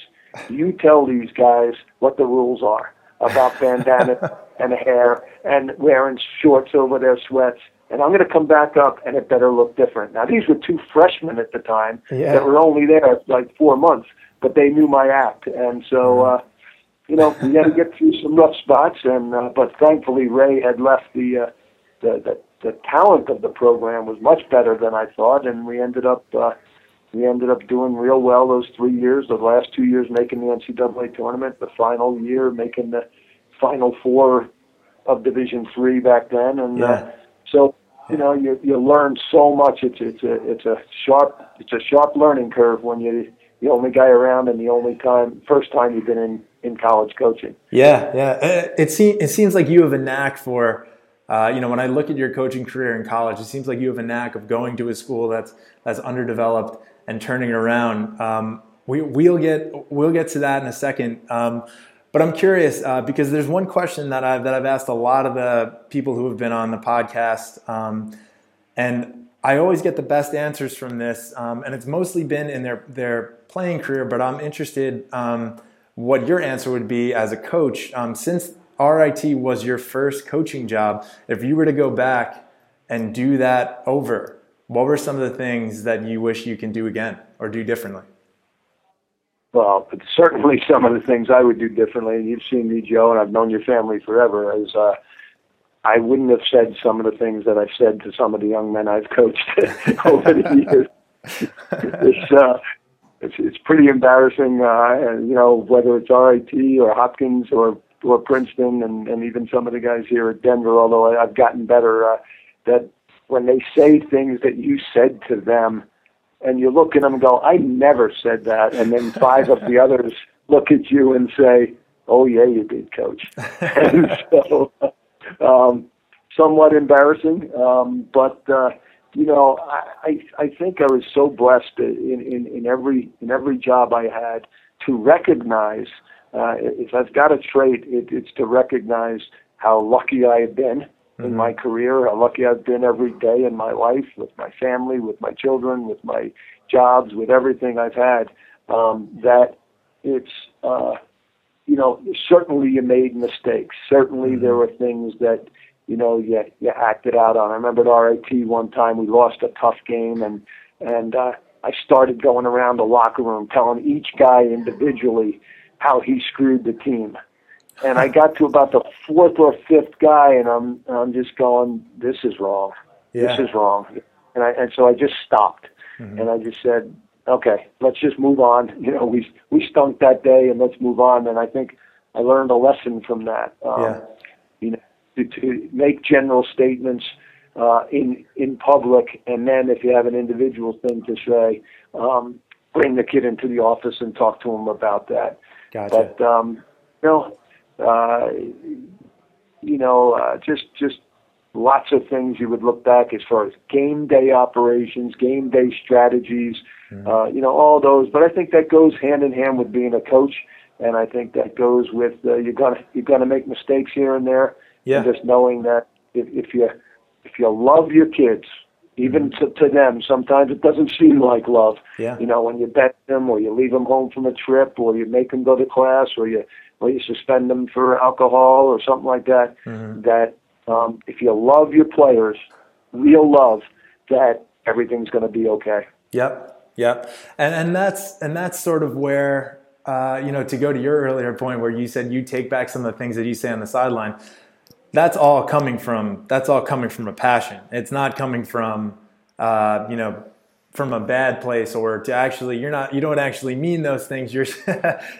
You 0.48 0.72
tell 0.72 1.06
these 1.06 1.30
guys 1.32 1.74
what 1.98 2.16
the 2.16 2.24
rules 2.24 2.62
are 2.62 2.94
about 3.20 3.58
bandana 3.60 4.38
and 4.58 4.72
hair 4.72 5.22
and 5.44 5.72
wearing 5.78 6.18
shorts 6.40 6.70
over 6.74 6.98
their 6.98 7.18
sweats. 7.28 7.60
And 7.90 8.00
I'm 8.00 8.08
going 8.10 8.20
to 8.20 8.32
come 8.32 8.46
back 8.46 8.76
up 8.76 8.98
and 9.04 9.16
it 9.16 9.28
better 9.28 9.52
look 9.52 9.76
different. 9.76 10.14
Now, 10.14 10.24
these 10.24 10.46
were 10.48 10.54
two 10.54 10.78
freshmen 10.92 11.38
at 11.38 11.52
the 11.52 11.58
time 11.58 12.00
Yeah. 12.10 12.34
that 12.34 12.44
were 12.44 12.58
only 12.58 12.86
there 12.86 13.20
like 13.26 13.54
four 13.56 13.76
months, 13.76 14.08
but 14.40 14.54
they 14.54 14.68
knew 14.68 14.86
my 14.86 15.08
act. 15.08 15.46
And 15.48 15.84
so, 15.90 16.22
uh, 16.22 16.40
you 17.08 17.16
know, 17.16 17.36
we 17.42 17.54
had 17.54 17.64
to 17.64 17.72
get 17.72 17.92
through 17.98 18.12
some 18.22 18.36
rough 18.36 18.54
spots. 18.56 19.00
And, 19.02 19.34
uh, 19.34 19.50
but 19.54 19.76
thankfully, 19.78 20.28
Ray 20.28 20.60
had 20.62 20.80
left 20.80 21.12
the, 21.14 21.38
uh, 21.38 21.50
the, 22.00 22.20
the 22.24 22.40
the 22.62 22.78
talent 22.90 23.30
of 23.30 23.40
the 23.40 23.48
program 23.48 24.06
was 24.06 24.18
much 24.20 24.42
better 24.50 24.76
than 24.76 24.94
I 24.94 25.06
thought, 25.06 25.46
and 25.46 25.66
we 25.66 25.80
ended 25.80 26.04
up 26.04 26.24
uh, 26.34 26.52
we 27.12 27.26
ended 27.26 27.50
up 27.50 27.66
doing 27.66 27.94
real 27.96 28.20
well 28.20 28.46
those 28.46 28.68
three 28.76 28.98
years. 28.98 29.26
The 29.28 29.34
last 29.34 29.72
two 29.74 29.84
years 29.84 30.06
making 30.10 30.40
the 30.40 30.46
NCAA 30.46 31.16
tournament, 31.16 31.58
the 31.60 31.68
final 31.76 32.18
year 32.20 32.50
making 32.50 32.90
the 32.90 33.08
Final 33.60 33.96
Four 34.02 34.48
of 35.06 35.24
Division 35.24 35.66
Three 35.74 36.00
back 36.00 36.30
then, 36.30 36.58
and 36.58 36.82
uh, 36.82 36.86
yeah. 36.86 36.92
uh, 36.92 37.10
so 37.50 37.74
you 38.10 38.16
know 38.16 38.32
you 38.32 38.60
you 38.62 38.78
learn 38.78 39.16
so 39.30 39.54
much. 39.54 39.80
It's 39.82 39.98
it's 40.00 40.22
a 40.22 40.34
it's 40.50 40.66
a 40.66 40.76
sharp 41.06 41.40
it's 41.58 41.72
a 41.72 41.80
sharp 41.80 42.14
learning 42.16 42.50
curve 42.50 42.82
when 42.82 43.00
you 43.00 43.32
the 43.60 43.70
only 43.70 43.90
guy 43.90 44.06
around 44.06 44.48
and 44.48 44.58
the 44.58 44.68
only 44.68 44.96
time 44.96 45.42
first 45.46 45.72
time 45.72 45.94
you've 45.94 46.06
been 46.06 46.18
in 46.18 46.42
in 46.62 46.76
college 46.76 47.14
coaching. 47.18 47.56
Yeah, 47.70 48.14
yeah. 48.14 48.30
Uh, 48.42 48.68
it 48.78 48.90
seems 48.90 49.16
it 49.20 49.28
seems 49.28 49.54
like 49.54 49.68
you 49.68 49.82
have 49.82 49.92
a 49.92 49.98
knack 49.98 50.36
for. 50.36 50.86
Uh, 51.30 51.52
you 51.54 51.60
know, 51.60 51.68
when 51.68 51.78
I 51.78 51.86
look 51.86 52.10
at 52.10 52.16
your 52.16 52.34
coaching 52.34 52.64
career 52.64 53.00
in 53.00 53.06
college, 53.06 53.38
it 53.38 53.44
seems 53.44 53.68
like 53.68 53.78
you 53.78 53.86
have 53.86 53.98
a 53.98 54.02
knack 54.02 54.34
of 54.34 54.48
going 54.48 54.76
to 54.78 54.88
a 54.88 54.94
school 54.94 55.28
that's 55.28 55.54
that's 55.84 56.00
underdeveloped 56.00 56.84
and 57.06 57.22
turning 57.22 57.50
it 57.50 57.54
around. 57.54 58.20
Um, 58.20 58.62
we, 58.86 59.00
we'll 59.00 59.38
get 59.38 59.92
we'll 59.92 60.10
get 60.10 60.26
to 60.28 60.40
that 60.40 60.60
in 60.62 60.68
a 60.68 60.72
second. 60.72 61.20
Um, 61.30 61.62
but 62.10 62.20
I'm 62.20 62.32
curious 62.32 62.82
uh, 62.82 63.02
because 63.02 63.30
there's 63.30 63.46
one 63.46 63.66
question 63.66 64.10
that 64.10 64.24
I've 64.24 64.42
that 64.42 64.54
I've 64.54 64.64
asked 64.64 64.88
a 64.88 64.92
lot 64.92 65.24
of 65.24 65.34
the 65.34 65.78
people 65.88 66.16
who 66.16 66.28
have 66.28 66.36
been 66.36 66.50
on 66.50 66.72
the 66.72 66.78
podcast, 66.78 67.68
um, 67.68 68.18
and 68.76 69.28
I 69.44 69.56
always 69.58 69.82
get 69.82 69.94
the 69.94 70.02
best 70.02 70.34
answers 70.34 70.76
from 70.76 70.98
this, 70.98 71.32
um, 71.36 71.62
and 71.62 71.76
it's 71.76 71.86
mostly 71.86 72.24
been 72.24 72.50
in 72.50 72.64
their 72.64 72.84
their 72.88 73.38
playing 73.46 73.78
career. 73.78 74.04
But 74.04 74.20
I'm 74.20 74.40
interested 74.40 75.06
um, 75.12 75.60
what 75.94 76.26
your 76.26 76.40
answer 76.40 76.72
would 76.72 76.88
be 76.88 77.14
as 77.14 77.30
a 77.30 77.36
coach 77.36 77.92
um, 77.94 78.16
since 78.16 78.54
RIT 78.80 79.36
was 79.36 79.64
your 79.64 79.78
first 79.78 80.26
coaching 80.26 80.66
job. 80.66 81.04
If 81.28 81.44
you 81.44 81.54
were 81.54 81.66
to 81.66 81.72
go 81.72 81.90
back 81.90 82.50
and 82.88 83.14
do 83.14 83.36
that 83.36 83.82
over, 83.86 84.40
what 84.68 84.86
were 84.86 84.96
some 84.96 85.20
of 85.20 85.30
the 85.30 85.36
things 85.36 85.82
that 85.84 86.04
you 86.04 86.20
wish 86.20 86.46
you 86.46 86.56
can 86.56 86.72
do 86.72 86.86
again 86.86 87.18
or 87.38 87.48
do 87.48 87.62
differently? 87.62 88.02
Well, 89.52 89.88
certainly 90.16 90.62
some 90.70 90.84
of 90.84 90.94
the 90.94 91.06
things 91.06 91.28
I 91.28 91.42
would 91.42 91.58
do 91.58 91.68
differently. 91.68 92.16
And 92.16 92.28
you've 92.28 92.42
seen 92.48 92.68
me, 92.72 92.80
Joe, 92.80 93.10
and 93.10 93.20
I've 93.20 93.30
known 93.30 93.50
your 93.50 93.62
family 93.64 93.98
forever. 93.98 94.54
Is 94.56 94.74
uh, 94.74 94.92
I 95.84 95.98
wouldn't 95.98 96.30
have 96.30 96.40
said 96.50 96.76
some 96.82 97.00
of 97.04 97.10
the 97.10 97.18
things 97.18 97.44
that 97.46 97.58
I've 97.58 97.74
said 97.76 98.00
to 98.04 98.12
some 98.16 98.32
of 98.34 98.40
the 98.40 98.46
young 98.46 98.72
men 98.72 98.86
I've 98.86 99.10
coached 99.10 99.50
over 100.04 100.34
the 100.34 100.66
years. 100.70 100.86
it's, 101.72 102.32
uh, 102.32 102.58
it's 103.20 103.34
it's 103.38 103.58
pretty 103.64 103.88
embarrassing. 103.88 104.62
Uh, 104.62 105.18
you 105.20 105.34
know, 105.34 105.66
whether 105.68 105.96
it's 105.96 106.10
RIT 106.10 106.78
or 106.80 106.94
Hopkins 106.94 107.48
or 107.50 107.76
or 108.02 108.18
Princeton, 108.18 108.82
and 108.82 109.08
and 109.08 109.24
even 109.24 109.48
some 109.52 109.66
of 109.66 109.72
the 109.72 109.80
guys 109.80 110.04
here 110.08 110.30
at 110.30 110.42
Denver. 110.42 110.78
Although 110.78 111.12
I, 111.12 111.22
I've 111.22 111.34
gotten 111.34 111.66
better, 111.66 112.10
uh, 112.10 112.16
that 112.66 112.88
when 113.28 113.46
they 113.46 113.64
say 113.76 114.00
things 114.00 114.40
that 114.42 114.56
you 114.56 114.78
said 114.92 115.20
to 115.28 115.36
them 115.36 115.84
and 116.42 116.58
you 116.58 116.70
look 116.70 116.96
at 116.96 117.02
them 117.02 117.14
and 117.14 117.22
go, 117.22 117.40
I 117.40 117.56
never 117.56 118.12
said 118.22 118.44
that. 118.44 118.74
And 118.74 118.92
then 118.92 119.12
five 119.12 119.48
of 119.48 119.60
the 119.60 119.78
others 119.82 120.12
look 120.48 120.70
at 120.70 120.90
you 120.90 121.14
and 121.14 121.30
say, 121.36 121.74
Oh, 122.08 122.26
yeah, 122.26 122.44
you 122.44 122.64
did, 122.64 122.90
coach. 122.92 123.30
and 123.60 124.10
so, 124.30 124.72
um, 125.40 125.86
somewhat 126.36 126.72
embarrassing. 126.72 127.52
Um, 127.56 128.08
but, 128.12 128.42
uh, 128.50 128.70
you 129.14 129.26
know, 129.26 129.58
I, 130.02 130.18
I 130.36 130.48
think 130.48 130.80
I 130.80 130.92
was 130.92 131.04
so 131.14 131.28
blessed 131.28 131.78
in, 131.78 132.20
in, 132.20 132.46
in 132.48 132.66
every 132.66 133.10
in 133.20 133.30
every 133.30 133.58
job 133.58 133.92
I 133.92 134.04
had 134.04 134.46
to 134.86 134.96
recognize 134.96 135.86
uh, 136.32 136.54
if 136.58 136.94
I've 136.94 137.12
got 137.12 137.32
a 137.32 137.38
trait, 137.38 137.84
it, 137.86 138.08
it's 138.10 138.32
to 138.36 138.46
recognize 138.46 139.20
how 139.56 139.80
lucky 139.80 140.24
I 140.24 140.40
have 140.40 140.54
been 140.54 140.80
mm-hmm. 140.80 141.24
in 141.24 141.34
my 141.34 141.52
career, 141.52 142.06
how 142.06 142.20
lucky 142.20 142.46
I've 142.46 142.64
been 142.64 142.84
every 142.84 143.12
day 143.12 143.44
in 143.44 143.56
my 143.56 143.72
life 143.72 144.06
with 144.16 144.30
my 144.38 144.50
family, 144.60 145.00
with 145.00 145.20
my 145.20 145.32
children, 145.32 145.88
with 145.88 146.02
my 146.04 146.32
jobs, 146.70 147.14
with 147.14 147.30
everything 147.30 147.78
I've 147.78 147.94
had. 147.94 148.28
Um, 148.68 149.08
that 149.22 149.58
it's, 150.04 150.30
uh, 150.62 150.94
you 151.66 151.76
know, 151.76 152.00
certainly 152.28 152.70
you 152.70 152.82
made 152.82 153.16
mistakes. 153.16 153.74
Certainly 153.88 154.30
mm-hmm. 154.30 154.42
there 154.42 154.54
were 154.54 154.70
things 154.78 155.14
that, 155.18 155.46
you 155.88 155.96
know, 155.96 156.18
you, 156.18 156.44
you 156.60 156.70
acted 156.70 157.16
out 157.16 157.36
on. 157.36 157.50
I 157.50 157.54
remember 157.54 157.82
at 157.82 157.90
RIT 157.90 158.46
one 158.46 158.70
time 158.70 158.96
we 158.96 159.08
lost 159.08 159.42
a 159.42 159.48
tough 159.60 159.78
game 159.86 160.22
and, 160.22 160.42
and, 160.80 161.14
uh, 161.14 161.32
I 161.62 161.72
started 161.84 162.22
going 162.22 162.46
around 162.46 162.78
the 162.78 162.84
locker 162.84 163.22
room 163.22 163.46
telling 163.48 163.84
each 163.84 164.08
guy 164.18 164.44
individually 164.44 165.42
how 165.80 166.00
he 166.00 166.22
screwed 166.32 166.64
the 166.64 166.72
team 166.72 167.18
and 167.84 167.98
I 167.98 168.08
got 168.08 168.36
to 168.36 168.44
about 168.44 168.72
the 168.72 168.82
fourth 169.06 169.38
or 169.38 169.54
fifth 169.68 169.98
guy, 170.00 170.34
and 170.34 170.48
I'm 170.48 170.80
I'm 170.88 171.12
just 171.12 171.36
going, 171.36 171.84
this 171.98 172.16
is 172.24 172.38
wrong, 172.38 172.72
yeah. 173.12 173.28
this 173.28 173.48
is 173.48 173.54
wrong, 173.54 173.86
and 174.34 174.44
I 174.44 174.50
and 174.50 174.72
so 174.74 174.86
I 174.86 174.92
just 174.92 175.14
stopped, 175.24 175.66
mm-hmm. 175.98 176.18
and 176.18 176.30
I 176.30 176.38
just 176.38 176.58
said, 176.62 176.94
okay, 177.26 177.66
let's 177.80 178.00
just 178.00 178.18
move 178.18 178.40
on. 178.40 178.72
You 178.80 178.92
know, 178.92 179.06
we 179.06 179.30
we 179.50 179.66
stunk 179.68 179.98
that 180.00 180.22
day, 180.22 180.48
and 180.48 180.58
let's 180.58 180.80
move 180.80 181.00
on. 181.00 181.26
And 181.26 181.38
I 181.38 181.46
think 181.46 181.76
I 182.14 182.20
learned 182.20 182.50
a 182.50 182.56
lesson 182.56 183.02
from 183.06 183.24
that. 183.24 183.56
Um, 183.64 183.82
yeah. 183.82 184.00
You 184.60 184.70
know, 184.72 184.80
to, 185.16 185.24
to 185.24 185.68
make 185.72 186.02
general 186.02 186.46
statements 186.52 187.04
uh, 187.56 187.84
in 187.90 188.24
in 188.36 188.56
public, 188.56 189.22
and 189.26 189.48
then 189.48 189.70
if 189.70 189.82
you 189.82 189.94
have 189.94 190.06
an 190.06 190.14
individual 190.14 190.78
thing 190.86 191.02
to 191.06 191.16
say, 191.26 191.62
um, 191.94 192.40
bring 192.74 192.96
the 192.96 193.04
kid 193.04 193.24
into 193.24 193.48
the 193.48 193.58
office 193.58 193.96
and 194.00 194.14
talk 194.14 194.42
to 194.42 194.54
him 194.54 194.68
about 194.68 195.08
that. 195.08 195.38
Gotcha. 195.72 196.14
But 196.18 196.24
um, 196.24 196.62
you 197.02 197.08
know, 197.08 197.38
uh, 197.78 198.28
you 199.62 199.78
know, 199.78 200.12
uh, 200.12 200.38
just 200.38 200.64
just 200.78 200.98
lots 201.54 201.88
of 201.92 202.06
things 202.08 202.36
you 202.38 202.48
would 202.48 202.62
look 202.62 202.84
back 202.84 203.12
as 203.12 203.20
far 203.28 203.46
as 203.46 203.52
game 203.68 204.06
day 204.06 204.30
operations, 204.30 205.14
game 205.16 205.50
day 205.50 205.74
strategies, 205.84 206.56
mm-hmm. 206.90 207.06
uh, 207.06 207.26
you 207.26 207.40
know, 207.40 207.50
all 207.50 207.80
those. 207.80 208.08
But 208.12 208.22
I 208.22 208.28
think 208.28 208.50
that 208.52 208.68
goes 208.68 208.92
hand 209.00 209.22
in 209.22 209.32
hand 209.32 209.58
with 209.58 209.72
being 209.72 209.94
a 209.94 210.00
coach, 210.00 210.34
and 210.78 210.96
I 210.96 211.06
think 211.06 211.32
that 211.34 211.56
goes 211.56 211.86
with 211.92 212.14
uh, 212.24 212.36
you're 212.36 212.52
gonna 212.52 212.82
you're 212.92 213.04
gonna 213.04 213.26
make 213.26 213.46
mistakes 213.46 213.92
here 213.94 214.14
and 214.14 214.26
there. 214.26 214.56
Yeah. 214.84 215.02
And 215.02 215.14
just 215.14 215.24
knowing 215.24 215.62
that 215.62 215.86
if, 216.14 216.26
if 216.28 216.54
you 216.54 216.68
if 217.24 217.38
you 217.38 217.48
love 217.48 217.90
your 217.92 218.06
kids, 218.06 218.44
even 219.00 219.30
mm-hmm. 219.30 219.44
to, 219.44 219.50
to 219.60 219.68
them, 219.68 220.02
sometimes 220.02 220.50
it 220.50 220.60
doesn't 220.60 220.90
seem 220.90 221.20
like 221.20 221.48
love. 221.48 221.76
Yeah. 221.98 222.18
You 222.18 222.26
know, 222.26 222.42
when 222.42 222.58
you 222.58 222.66
bet 222.66 222.96
them 223.06 223.28
or 223.30 223.40
you 223.40 223.54
leave 223.54 223.70
them 223.70 223.84
home 223.84 224.10
from 224.10 224.26
a 224.26 224.32
trip 224.32 224.78
or 224.78 224.96
you 224.96 225.06
make 225.06 225.30
them 225.30 225.42
go 225.42 225.56
to 225.56 225.66
class 225.66 226.08
or 226.16 226.28
you 226.28 226.44
or 226.80 226.90
you 226.90 227.00
suspend 227.00 227.50
them 227.50 227.66
for 227.68 228.00
alcohol 228.02 228.66
or 228.66 228.80
something 228.82 229.06
like 229.06 229.26
that. 229.26 229.56
Mm-hmm. 229.64 230.02
That 230.02 230.36
um, 230.66 231.00
if 231.06 231.20
you 231.22 231.32
love 231.32 231.72
your 231.72 231.84
players, 231.84 232.36
real 232.92 233.30
love, 233.30 233.60
that 234.08 234.46
everything's 234.66 235.10
going 235.10 235.22
to 235.22 235.30
be 235.30 235.46
okay. 235.48 235.86
Yep, 236.12 236.72
yep, 236.76 237.10
and 237.38 237.54
and 237.54 237.76
that's 237.76 238.20
and 238.20 238.36
that's 238.36 238.58
sort 238.58 238.82
of 238.82 238.96
where. 238.96 239.58
Uh, 239.86 240.20
you 240.22 240.30
know, 240.30 240.44
to 240.44 240.58
go 240.58 240.74
to 240.74 240.80
your 240.80 241.00
earlier 241.00 241.32
point 241.32 241.58
where 241.58 241.70
you 241.70 241.88
said 241.88 242.12
you 242.12 242.22
take 242.22 242.50
back 242.50 242.68
some 242.68 242.84
of 242.84 242.92
the 242.92 242.98
things 242.98 243.16
that 243.16 243.24
you 243.24 243.32
say 243.32 243.50
on 243.50 243.60
the 243.60 243.66
sideline, 243.66 244.14
that's 244.92 245.16
all 245.16 245.44
coming 245.44 245.78
from 245.78 246.24
that's 246.28 246.48
all 246.48 246.62
coming 246.62 246.90
from 246.90 247.08
a 247.08 247.12
passion. 247.12 247.60
It's 247.70 247.92
not 247.92 248.16
coming 248.16 248.44
from 248.44 248.98
uh, 249.38 249.86
you 249.90 249.96
know 249.96 250.24
from 250.72 250.92
a 250.92 251.00
bad 251.00 251.40
place 251.40 251.74
or 251.74 251.98
to 251.98 252.14
actually 252.14 252.58
you're 252.58 252.70
not 252.70 252.94
you 252.94 253.00
don't 253.00 253.18
actually 253.18 253.56
mean 253.56 253.82
those 253.82 254.06
things 254.06 254.32
you're 254.34 254.46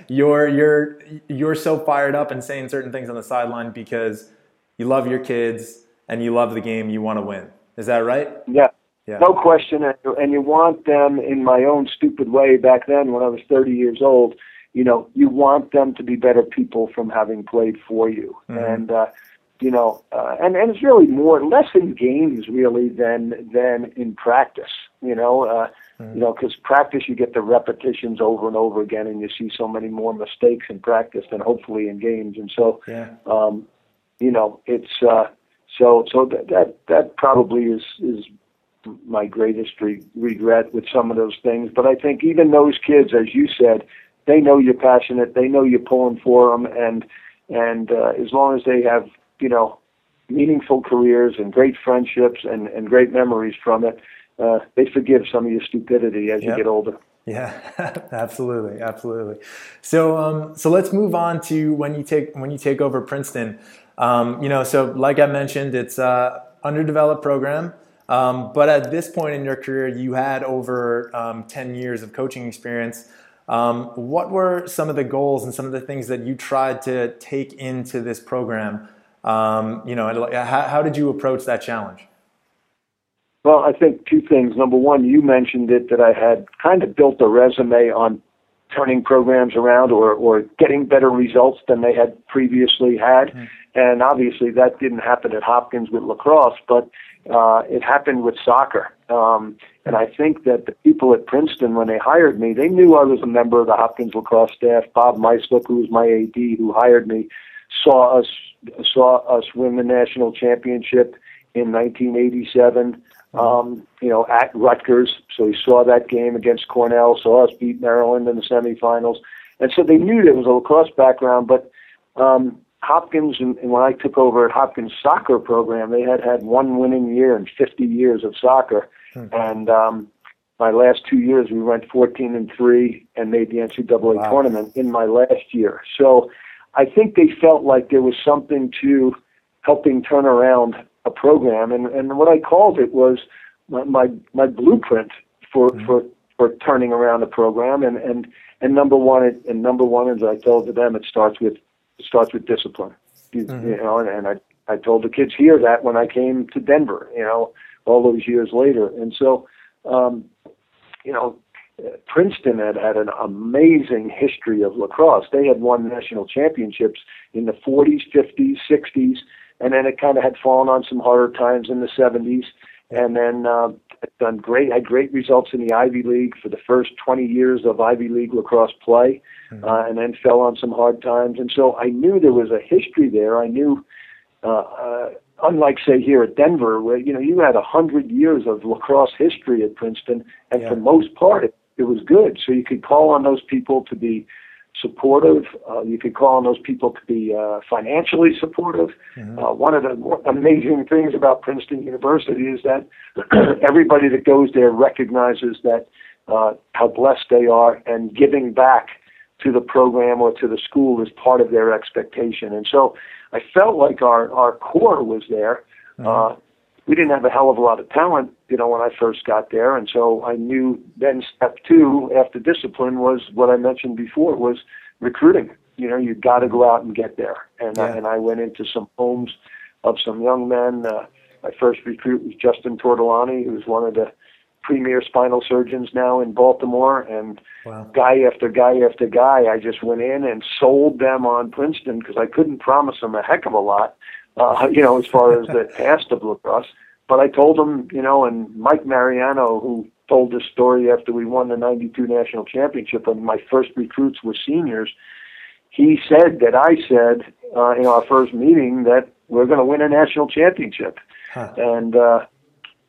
you're 0.08 0.48
you're 0.48 0.98
you're 1.28 1.54
so 1.56 1.78
fired 1.78 2.14
up 2.14 2.30
and 2.30 2.42
saying 2.44 2.68
certain 2.68 2.92
things 2.92 3.08
on 3.08 3.16
the 3.16 3.22
sideline 3.22 3.72
because 3.72 4.30
you 4.78 4.86
love 4.86 5.08
your 5.08 5.18
kids 5.18 5.86
and 6.08 6.22
you 6.22 6.32
love 6.32 6.54
the 6.54 6.60
game 6.60 6.88
you 6.88 7.02
want 7.02 7.16
to 7.16 7.22
win 7.22 7.50
is 7.76 7.86
that 7.86 7.98
right 7.98 8.28
yeah 8.46 8.68
yeah. 9.10 9.18
No 9.18 9.32
question, 9.34 9.82
and 9.82 10.30
you 10.30 10.40
want 10.40 10.84
them 10.86 11.18
in 11.18 11.42
my 11.42 11.64
own 11.64 11.88
stupid 11.92 12.28
way 12.28 12.56
back 12.56 12.86
then 12.86 13.12
when 13.12 13.24
I 13.24 13.28
was 13.28 13.40
30 13.48 13.72
years 13.72 13.98
old. 14.00 14.36
You 14.72 14.84
know, 14.84 15.08
you 15.16 15.28
want 15.28 15.72
them 15.72 15.94
to 15.96 16.04
be 16.04 16.14
better 16.14 16.44
people 16.44 16.90
from 16.94 17.10
having 17.10 17.42
played 17.42 17.76
for 17.88 18.08
you, 18.08 18.36
mm-hmm. 18.48 18.64
and 18.64 18.90
uh, 18.92 19.06
you 19.60 19.70
know, 19.70 20.02
uh, 20.12 20.36
and 20.40 20.56
and 20.56 20.70
it's 20.70 20.82
really 20.82 21.06
more 21.06 21.44
less 21.44 21.68
in 21.74 21.94
games 21.94 22.48
really 22.48 22.88
than 22.88 23.50
than 23.52 23.92
in 23.94 24.14
practice. 24.14 24.70
You 25.02 25.14
know, 25.14 25.44
uh, 25.44 25.68
mm-hmm. 26.00 26.14
you 26.14 26.20
know, 26.20 26.32
because 26.32 26.56
practice 26.62 27.02
you 27.06 27.14
get 27.14 27.34
the 27.34 27.42
repetitions 27.42 28.20
over 28.20 28.48
and 28.48 28.56
over 28.56 28.80
again, 28.80 29.06
and 29.06 29.20
you 29.20 29.28
see 29.28 29.50
so 29.54 29.68
many 29.68 29.88
more 29.88 30.14
mistakes 30.14 30.66
in 30.70 30.80
practice 30.80 31.24
than 31.30 31.40
hopefully 31.40 31.88
in 31.88 31.98
games. 31.98 32.36
And 32.38 32.50
so, 32.54 32.80
yeah. 32.88 33.10
um, 33.26 33.66
you 34.18 34.30
know, 34.30 34.60
it's 34.66 35.02
uh, 35.08 35.24
so 35.78 36.04
so 36.10 36.24
that 36.26 36.48
that 36.48 36.76
that 36.88 37.16
probably 37.16 37.64
is 37.64 37.82
is 38.02 38.24
my 39.06 39.26
greatest 39.26 39.78
re- 39.80 40.02
regret 40.14 40.72
with 40.72 40.84
some 40.92 41.10
of 41.10 41.18
those 41.18 41.36
things. 41.42 41.70
But 41.74 41.86
I 41.86 41.94
think 41.94 42.24
even 42.24 42.50
those 42.50 42.78
kids, 42.78 43.10
as 43.14 43.34
you 43.34 43.46
said, 43.46 43.86
they 44.26 44.40
know 44.40 44.58
you're 44.58 44.74
passionate. 44.74 45.34
They 45.34 45.48
know 45.48 45.64
you're 45.64 45.80
pulling 45.80 46.18
for 46.20 46.50
them, 46.50 46.66
and 46.66 47.04
and 47.50 47.90
uh, 47.90 48.12
as 48.18 48.32
long 48.32 48.56
as 48.56 48.64
they 48.64 48.82
have 48.82 49.06
you 49.40 49.48
know, 49.48 49.78
meaningful 50.28 50.82
careers 50.82 51.34
and 51.38 51.52
great 51.52 51.74
friendships 51.82 52.40
and, 52.44 52.68
and 52.68 52.88
great 52.88 53.12
memories 53.12 53.54
from 53.62 53.84
it, 53.84 54.00
uh, 54.38 54.60
they 54.76 54.86
forgive 54.86 55.22
some 55.30 55.46
of 55.46 55.52
your 55.52 55.62
stupidity 55.62 56.30
as 56.30 56.42
yep. 56.42 56.50
you 56.50 56.56
get 56.56 56.66
older. 56.66 56.96
Yeah, 57.26 57.52
absolutely, 58.12 58.80
absolutely. 58.80 59.36
So, 59.82 60.16
um, 60.16 60.56
so 60.56 60.70
let's 60.70 60.92
move 60.92 61.14
on 61.14 61.40
to 61.42 61.74
when 61.74 61.94
you 61.94 62.02
take 62.02 62.34
when 62.34 62.50
you 62.50 62.58
take 62.58 62.80
over 62.80 63.00
Princeton. 63.00 63.58
Um, 63.98 64.42
you 64.42 64.48
know, 64.48 64.64
so 64.64 64.92
like 64.92 65.18
I 65.18 65.26
mentioned, 65.26 65.74
it's 65.74 65.98
uh, 65.98 66.40
underdeveloped 66.64 67.22
program. 67.22 67.74
Um, 68.08 68.52
but 68.52 68.68
at 68.68 68.90
this 68.90 69.08
point 69.08 69.34
in 69.36 69.44
your 69.44 69.54
career, 69.54 69.86
you 69.86 70.14
had 70.14 70.42
over 70.42 71.14
um, 71.14 71.44
10 71.44 71.76
years 71.76 72.02
of 72.02 72.12
coaching 72.12 72.48
experience. 72.48 73.08
Um, 73.48 73.86
what 73.94 74.30
were 74.30 74.66
some 74.66 74.88
of 74.88 74.96
the 74.96 75.04
goals 75.04 75.44
and 75.44 75.54
some 75.54 75.64
of 75.64 75.72
the 75.72 75.80
things 75.80 76.08
that 76.08 76.20
you 76.20 76.34
tried 76.34 76.82
to 76.82 77.14
take 77.18 77.52
into 77.52 78.00
this 78.00 78.18
program? 78.18 78.88
Um, 79.24 79.82
you 79.86 79.94
know, 79.94 80.28
how, 80.32 80.62
how 80.62 80.82
did 80.82 80.96
you 80.96 81.08
approach 81.08 81.44
that 81.44 81.62
challenge? 81.62 82.06
Well, 83.44 83.60
I 83.60 83.72
think 83.72 84.06
two 84.06 84.20
things. 84.20 84.56
Number 84.56 84.76
one, 84.76 85.04
you 85.04 85.22
mentioned 85.22 85.70
it 85.70 85.88
that 85.90 86.00
I 86.00 86.12
had 86.12 86.46
kind 86.62 86.82
of 86.82 86.94
built 86.94 87.20
a 87.20 87.28
resume 87.28 87.90
on 87.90 88.22
turning 88.74 89.02
programs 89.02 89.56
around 89.56 89.92
or, 89.92 90.12
or 90.12 90.42
getting 90.58 90.86
better 90.86 91.10
results 91.10 91.60
than 91.66 91.80
they 91.80 91.94
had 91.94 92.14
previously 92.26 92.96
had. 92.96 93.28
Mm-hmm. 93.28 93.44
And 93.74 94.02
obviously 94.02 94.50
that 94.52 94.78
didn't 94.78 94.98
happen 94.98 95.32
at 95.34 95.42
Hopkins 95.42 95.90
with 95.90 96.02
lacrosse, 96.02 96.58
but 96.68 96.88
uh, 97.32 97.62
it 97.68 97.82
happened 97.82 98.22
with 98.22 98.34
soccer. 98.44 98.92
Um, 99.08 99.56
and 99.86 99.96
I 99.96 100.06
think 100.06 100.44
that 100.44 100.66
the 100.66 100.72
people 100.84 101.14
at 101.14 101.26
Princeton, 101.26 101.74
when 101.74 101.88
they 101.88 101.98
hired 101.98 102.40
me, 102.40 102.52
they 102.52 102.68
knew 102.68 102.96
I 102.96 103.04
was 103.04 103.20
a 103.22 103.26
member 103.26 103.60
of 103.60 103.66
the 103.66 103.74
Hopkins 103.74 104.14
lacrosse 104.14 104.52
staff. 104.54 104.84
Bob 104.94 105.16
Myslik, 105.16 105.66
who 105.66 105.76
was 105.76 105.90
my 105.90 106.06
AD, 106.06 106.58
who 106.58 106.72
hired 106.72 107.06
me, 107.08 107.28
saw 107.84 108.18
us 108.18 108.26
saw 108.92 109.18
us 109.26 109.44
win 109.54 109.76
the 109.76 109.82
national 109.82 110.32
championship 110.32 111.16
in 111.54 111.72
1987 111.72 113.02
um, 113.34 113.86
you 114.00 114.08
know, 114.08 114.26
at 114.28 114.50
Rutgers. 114.54 115.20
So 115.36 115.46
he 115.46 115.56
saw 115.64 115.84
that 115.84 116.08
game 116.08 116.34
against 116.36 116.68
Cornell, 116.68 117.18
saw 117.22 117.46
us 117.46 117.54
beat 117.58 117.80
Maryland 117.80 118.28
in 118.28 118.36
the 118.36 118.42
semifinals. 118.42 119.16
And 119.60 119.72
so 119.74 119.82
they 119.82 119.98
knew 119.98 120.22
there 120.22 120.34
was 120.34 120.46
a 120.46 120.50
lacrosse 120.50 120.90
background, 120.96 121.46
but 121.46 121.70
um, 122.16 122.60
Hopkins, 122.82 123.36
and, 123.38 123.56
and 123.58 123.70
when 123.70 123.82
I 123.82 123.92
took 123.92 124.16
over 124.18 124.46
at 124.46 124.52
Hopkins 124.52 124.92
soccer 125.02 125.38
program, 125.38 125.90
they 125.90 126.02
had 126.02 126.24
had 126.24 126.42
one 126.42 126.78
winning 126.78 127.14
year 127.14 127.36
in 127.36 127.46
50 127.46 127.84
years 127.84 128.24
of 128.24 128.34
soccer. 128.40 128.88
Hmm. 129.14 129.26
And 129.32 129.70
um, 129.70 130.08
my 130.58 130.70
last 130.70 131.02
two 131.08 131.18
years, 131.18 131.50
we 131.50 131.62
went 131.62 131.88
14 131.90 132.34
and 132.34 132.50
3 132.56 133.06
and 133.16 133.30
made 133.30 133.50
the 133.50 133.58
NCAA 133.58 134.00
wow. 134.00 134.30
tournament 134.30 134.74
in 134.76 134.90
my 134.90 135.04
last 135.04 135.52
year. 135.52 135.82
So 135.96 136.30
I 136.74 136.84
think 136.84 137.14
they 137.14 137.30
felt 137.40 137.64
like 137.64 137.90
there 137.90 138.02
was 138.02 138.14
something 138.24 138.72
to 138.80 139.14
helping 139.62 140.02
turn 140.02 140.24
around 140.24 140.76
a 141.04 141.10
program, 141.10 141.72
and 141.72 141.86
and 141.86 142.16
what 142.16 142.28
I 142.28 142.38
called 142.38 142.78
it 142.78 142.92
was 142.92 143.18
my 143.68 143.84
my, 143.84 144.10
my 144.34 144.46
blueprint 144.46 145.10
for 145.52 145.68
mm-hmm. 145.68 145.86
for 145.86 146.04
for 146.36 146.54
turning 146.56 146.92
around 146.92 147.22
a 147.22 147.26
program. 147.26 147.82
And 147.82 147.96
and 147.96 148.26
and 148.60 148.74
number 148.74 148.96
one, 148.96 149.24
it, 149.24 149.42
and 149.48 149.62
number 149.62 149.84
one, 149.84 150.08
as 150.08 150.22
I 150.22 150.36
told 150.36 150.72
them, 150.74 150.96
it 150.96 151.04
starts 151.04 151.40
with 151.40 151.54
it 151.98 152.04
starts 152.06 152.32
with 152.32 152.46
discipline. 152.46 152.94
You, 153.32 153.44
mm-hmm. 153.44 153.68
you 153.68 153.76
know, 153.76 153.98
and, 153.98 154.08
and 154.08 154.26
I 154.28 154.34
I 154.72 154.76
told 154.76 155.02
the 155.04 155.08
kids 155.08 155.32
here 155.36 155.58
that 155.58 155.82
when 155.84 155.96
I 155.96 156.06
came 156.06 156.48
to 156.48 156.60
Denver, 156.60 157.08
you 157.14 157.22
know, 157.22 157.52
all 157.84 158.02
those 158.02 158.26
years 158.26 158.50
later, 158.52 158.88
and 158.88 159.14
so. 159.16 159.48
Um, 159.86 160.26
you 161.04 161.12
know, 161.12 161.38
Princeton 162.06 162.58
had 162.58 162.76
had 162.76 162.96
an 162.96 163.10
amazing 163.22 164.10
history 164.14 164.62
of 164.62 164.76
lacrosse. 164.76 165.26
They 165.32 165.46
had 165.46 165.60
won 165.60 165.88
national 165.88 166.26
championships 166.26 167.00
in 167.32 167.46
the 167.46 167.52
40s, 167.52 168.02
50s, 168.14 168.56
60s, 168.68 169.16
and 169.60 169.72
then 169.72 169.86
it 169.86 170.00
kind 170.00 170.16
of 170.16 170.24
had 170.24 170.36
fallen 170.42 170.68
on 170.68 170.84
some 170.88 171.00
harder 171.00 171.32
times 171.32 171.68
in 171.70 171.80
the 171.80 171.88
70s, 171.88 172.44
and 172.90 173.16
then 173.16 173.46
uh, 173.46 173.68
done 174.18 174.38
great, 174.38 174.72
had 174.72 174.84
great 174.84 175.12
results 175.12 175.50
in 175.52 175.64
the 175.66 175.72
Ivy 175.74 176.02
League 176.02 176.34
for 176.42 176.48
the 176.48 176.56
first 176.66 176.90
20 177.04 177.24
years 177.24 177.62
of 177.64 177.80
Ivy 177.80 178.08
League 178.08 178.34
lacrosse 178.34 178.72
play, 178.82 179.22
mm-hmm. 179.50 179.64
uh, 179.64 179.86
and 179.86 179.98
then 179.98 180.16
fell 180.22 180.40
on 180.40 180.56
some 180.56 180.72
hard 180.72 181.02
times. 181.02 181.38
And 181.38 181.52
so 181.54 181.76
I 181.76 181.86
knew 181.86 182.18
there 182.18 182.32
was 182.32 182.50
a 182.50 182.58
history 182.58 183.08
there. 183.08 183.38
I 183.38 183.46
knew, 183.46 183.84
uh, 184.42 184.48
uh, 184.48 185.10
unlike 185.42 185.78
say 185.86 186.00
here 186.00 186.22
at 186.22 186.36
Denver, 186.36 186.80
where 186.80 186.96
you 186.96 187.12
know 187.12 187.20
you 187.20 187.38
had 187.40 187.56
a 187.56 187.62
hundred 187.62 188.10
years 188.10 188.44
of 188.46 188.64
lacrosse 188.64 189.12
history 189.16 189.62
at 189.62 189.74
Princeton, 189.76 190.24
and 190.50 190.62
yeah. 190.62 190.70
for 190.70 190.76
most 190.76 191.14
part 191.14 191.44
it, 191.44 191.54
it 191.80 191.84
was 191.84 192.00
good. 192.04 192.38
So 192.44 192.52
you 192.52 192.62
could 192.62 192.84
call 192.84 193.10
on 193.10 193.22
those 193.22 193.40
people 193.42 193.84
to 193.88 193.96
be 193.96 194.26
supportive. 194.80 195.44
Uh, 195.68 195.82
you 195.82 195.98
could 195.98 196.14
call 196.14 196.36
on 196.36 196.44
those 196.44 196.58
people 196.62 196.90
to 196.90 197.00
be 197.06 197.34
uh, 197.34 197.60
financially 197.68 198.30
supportive. 198.38 198.90
Mm-hmm. 199.16 199.38
Uh, 199.38 199.52
one 199.52 199.74
of 199.74 199.82
the 199.82 199.90
amazing 200.28 200.86
things 200.88 201.14
about 201.14 201.42
Princeton 201.42 201.82
University 201.82 202.42
is 202.42 202.60
that 202.62 202.86
everybody 203.68 204.08
that 204.08 204.24
goes 204.24 204.50
there 204.54 204.70
recognizes 204.70 205.56
that 205.64 205.86
uh, 206.28 206.52
how 206.74 206.86
blessed 206.86 207.26
they 207.28 207.46
are, 207.46 207.82
and 207.86 208.14
giving 208.14 208.52
back 208.52 208.88
to 209.42 209.50
the 209.50 209.60
program 209.60 210.20
or 210.20 210.32
to 210.32 210.46
the 210.46 210.58
school 210.58 211.02
is 211.02 211.08
part 211.16 211.40
of 211.40 211.50
their 211.50 211.72
expectation. 211.72 212.52
And 212.52 212.68
so, 212.70 212.94
I 213.32 213.40
felt 213.52 213.76
like 213.76 214.02
our 214.02 214.30
our 214.32 214.56
core 214.58 215.02
was 215.02 215.24
there. 215.28 215.64
Mm-hmm. 215.98 216.40
We 216.86 216.94
didn't 216.94 217.10
have 217.10 217.24
a 217.24 217.30
hell 217.30 217.50
of 217.50 217.58
a 217.58 217.60
lot 217.60 217.78
of 217.78 217.88
talent, 217.90 218.30
you 218.48 218.56
know, 218.56 218.68
when 218.68 218.80
I 218.80 218.88
first 218.98 219.24
got 219.24 219.50
there, 219.50 219.76
and 219.76 219.88
so 219.92 220.24
I 220.24 220.34
knew 220.34 220.82
then 220.96 221.22
step 221.36 221.56
two 221.66 222.10
after 222.16 222.38
discipline 222.38 222.98
was 222.98 223.20
what 223.32 223.50
I 223.50 223.56
mentioned 223.56 223.96
before 223.96 224.34
was 224.36 224.58
recruiting. 224.98 225.50
You 225.76 225.88
know, 225.88 225.96
you 225.96 226.14
got 226.14 226.40
to 226.40 226.48
go 226.48 226.70
out 226.70 226.82
and 226.82 226.94
get 226.94 227.16
there, 227.16 227.36
and 227.58 227.76
yeah. 227.76 227.84
I, 227.84 227.88
and 227.96 228.06
I 228.06 228.18
went 228.18 228.40
into 228.40 228.64
some 228.64 228.88
homes 228.98 229.30
of 229.84 229.96
some 230.04 230.22
young 230.22 230.48
men. 230.48 230.84
Uh, 230.84 231.06
my 231.42 231.50
first 231.58 231.80
recruit 231.86 232.22
was 232.22 232.34
Justin 232.34 232.76
Tortolani, 232.76 233.44
who's 233.44 233.66
one 233.66 233.84
of 233.84 233.94
the 233.94 234.12
premier 234.62 235.02
spinal 235.02 235.42
surgeons 235.46 235.90
now 235.94 236.20
in 236.20 236.32
Baltimore, 236.32 237.00
and 237.00 237.40
wow. 237.64 237.84
guy 237.94 238.20
after 238.20 238.48
guy 238.48 238.78
after 238.78 239.06
guy, 239.06 239.44
I 239.50 239.58
just 239.58 239.82
went 239.82 240.02
in 240.02 240.24
and 240.24 240.44
sold 240.58 240.98
them 240.98 241.24
on 241.24 241.50
Princeton 241.50 241.98
because 241.98 242.16
I 242.18 242.26
couldn't 242.26 242.58
promise 242.58 242.96
them 243.00 243.14
a 243.14 243.22
heck 243.22 243.46
of 243.46 243.52
a 243.52 243.58
lot 243.58 243.96
uh, 244.40 244.68
you 244.72 244.82
know, 244.82 244.98
as 244.98 245.06
far 245.06 245.40
as 245.40 245.46
the 245.56 245.68
past 245.76 246.10
of 246.10 246.22
lacrosse. 246.22 246.66
But 247.08 247.20
I 247.20 247.28
told 247.28 247.58
him, 247.58 247.88
you 247.92 248.02
know, 248.02 248.24
and 248.24 248.54
Mike 248.56 248.86
Mariano, 248.86 249.60
who 249.60 249.88
told 250.08 250.32
this 250.32 250.44
story 250.52 250.90
after 250.90 251.12
we 251.12 251.24
won 251.24 251.48
the 251.48 251.56
92 251.56 252.06
national 252.06 252.44
championship 252.44 253.06
and 253.06 253.24
my 253.24 253.38
first 253.50 253.70
recruits 253.76 254.22
were 254.22 254.34
seniors, 254.46 254.90
he 255.70 255.98
said 256.08 256.40
that 256.40 256.54
I 256.54 256.76
said 256.88 257.32
uh, 257.56 257.72
in 257.72 257.86
our 257.86 258.04
first 258.06 258.32
meeting 258.32 258.84
that 258.84 259.08
we're 259.28 259.46
going 259.46 259.58
to 259.58 259.64
win 259.64 259.80
a 259.80 259.88
national 259.88 260.28
championship. 260.28 260.98
Huh. 261.32 261.52
And 261.56 261.96
uh, 261.96 262.26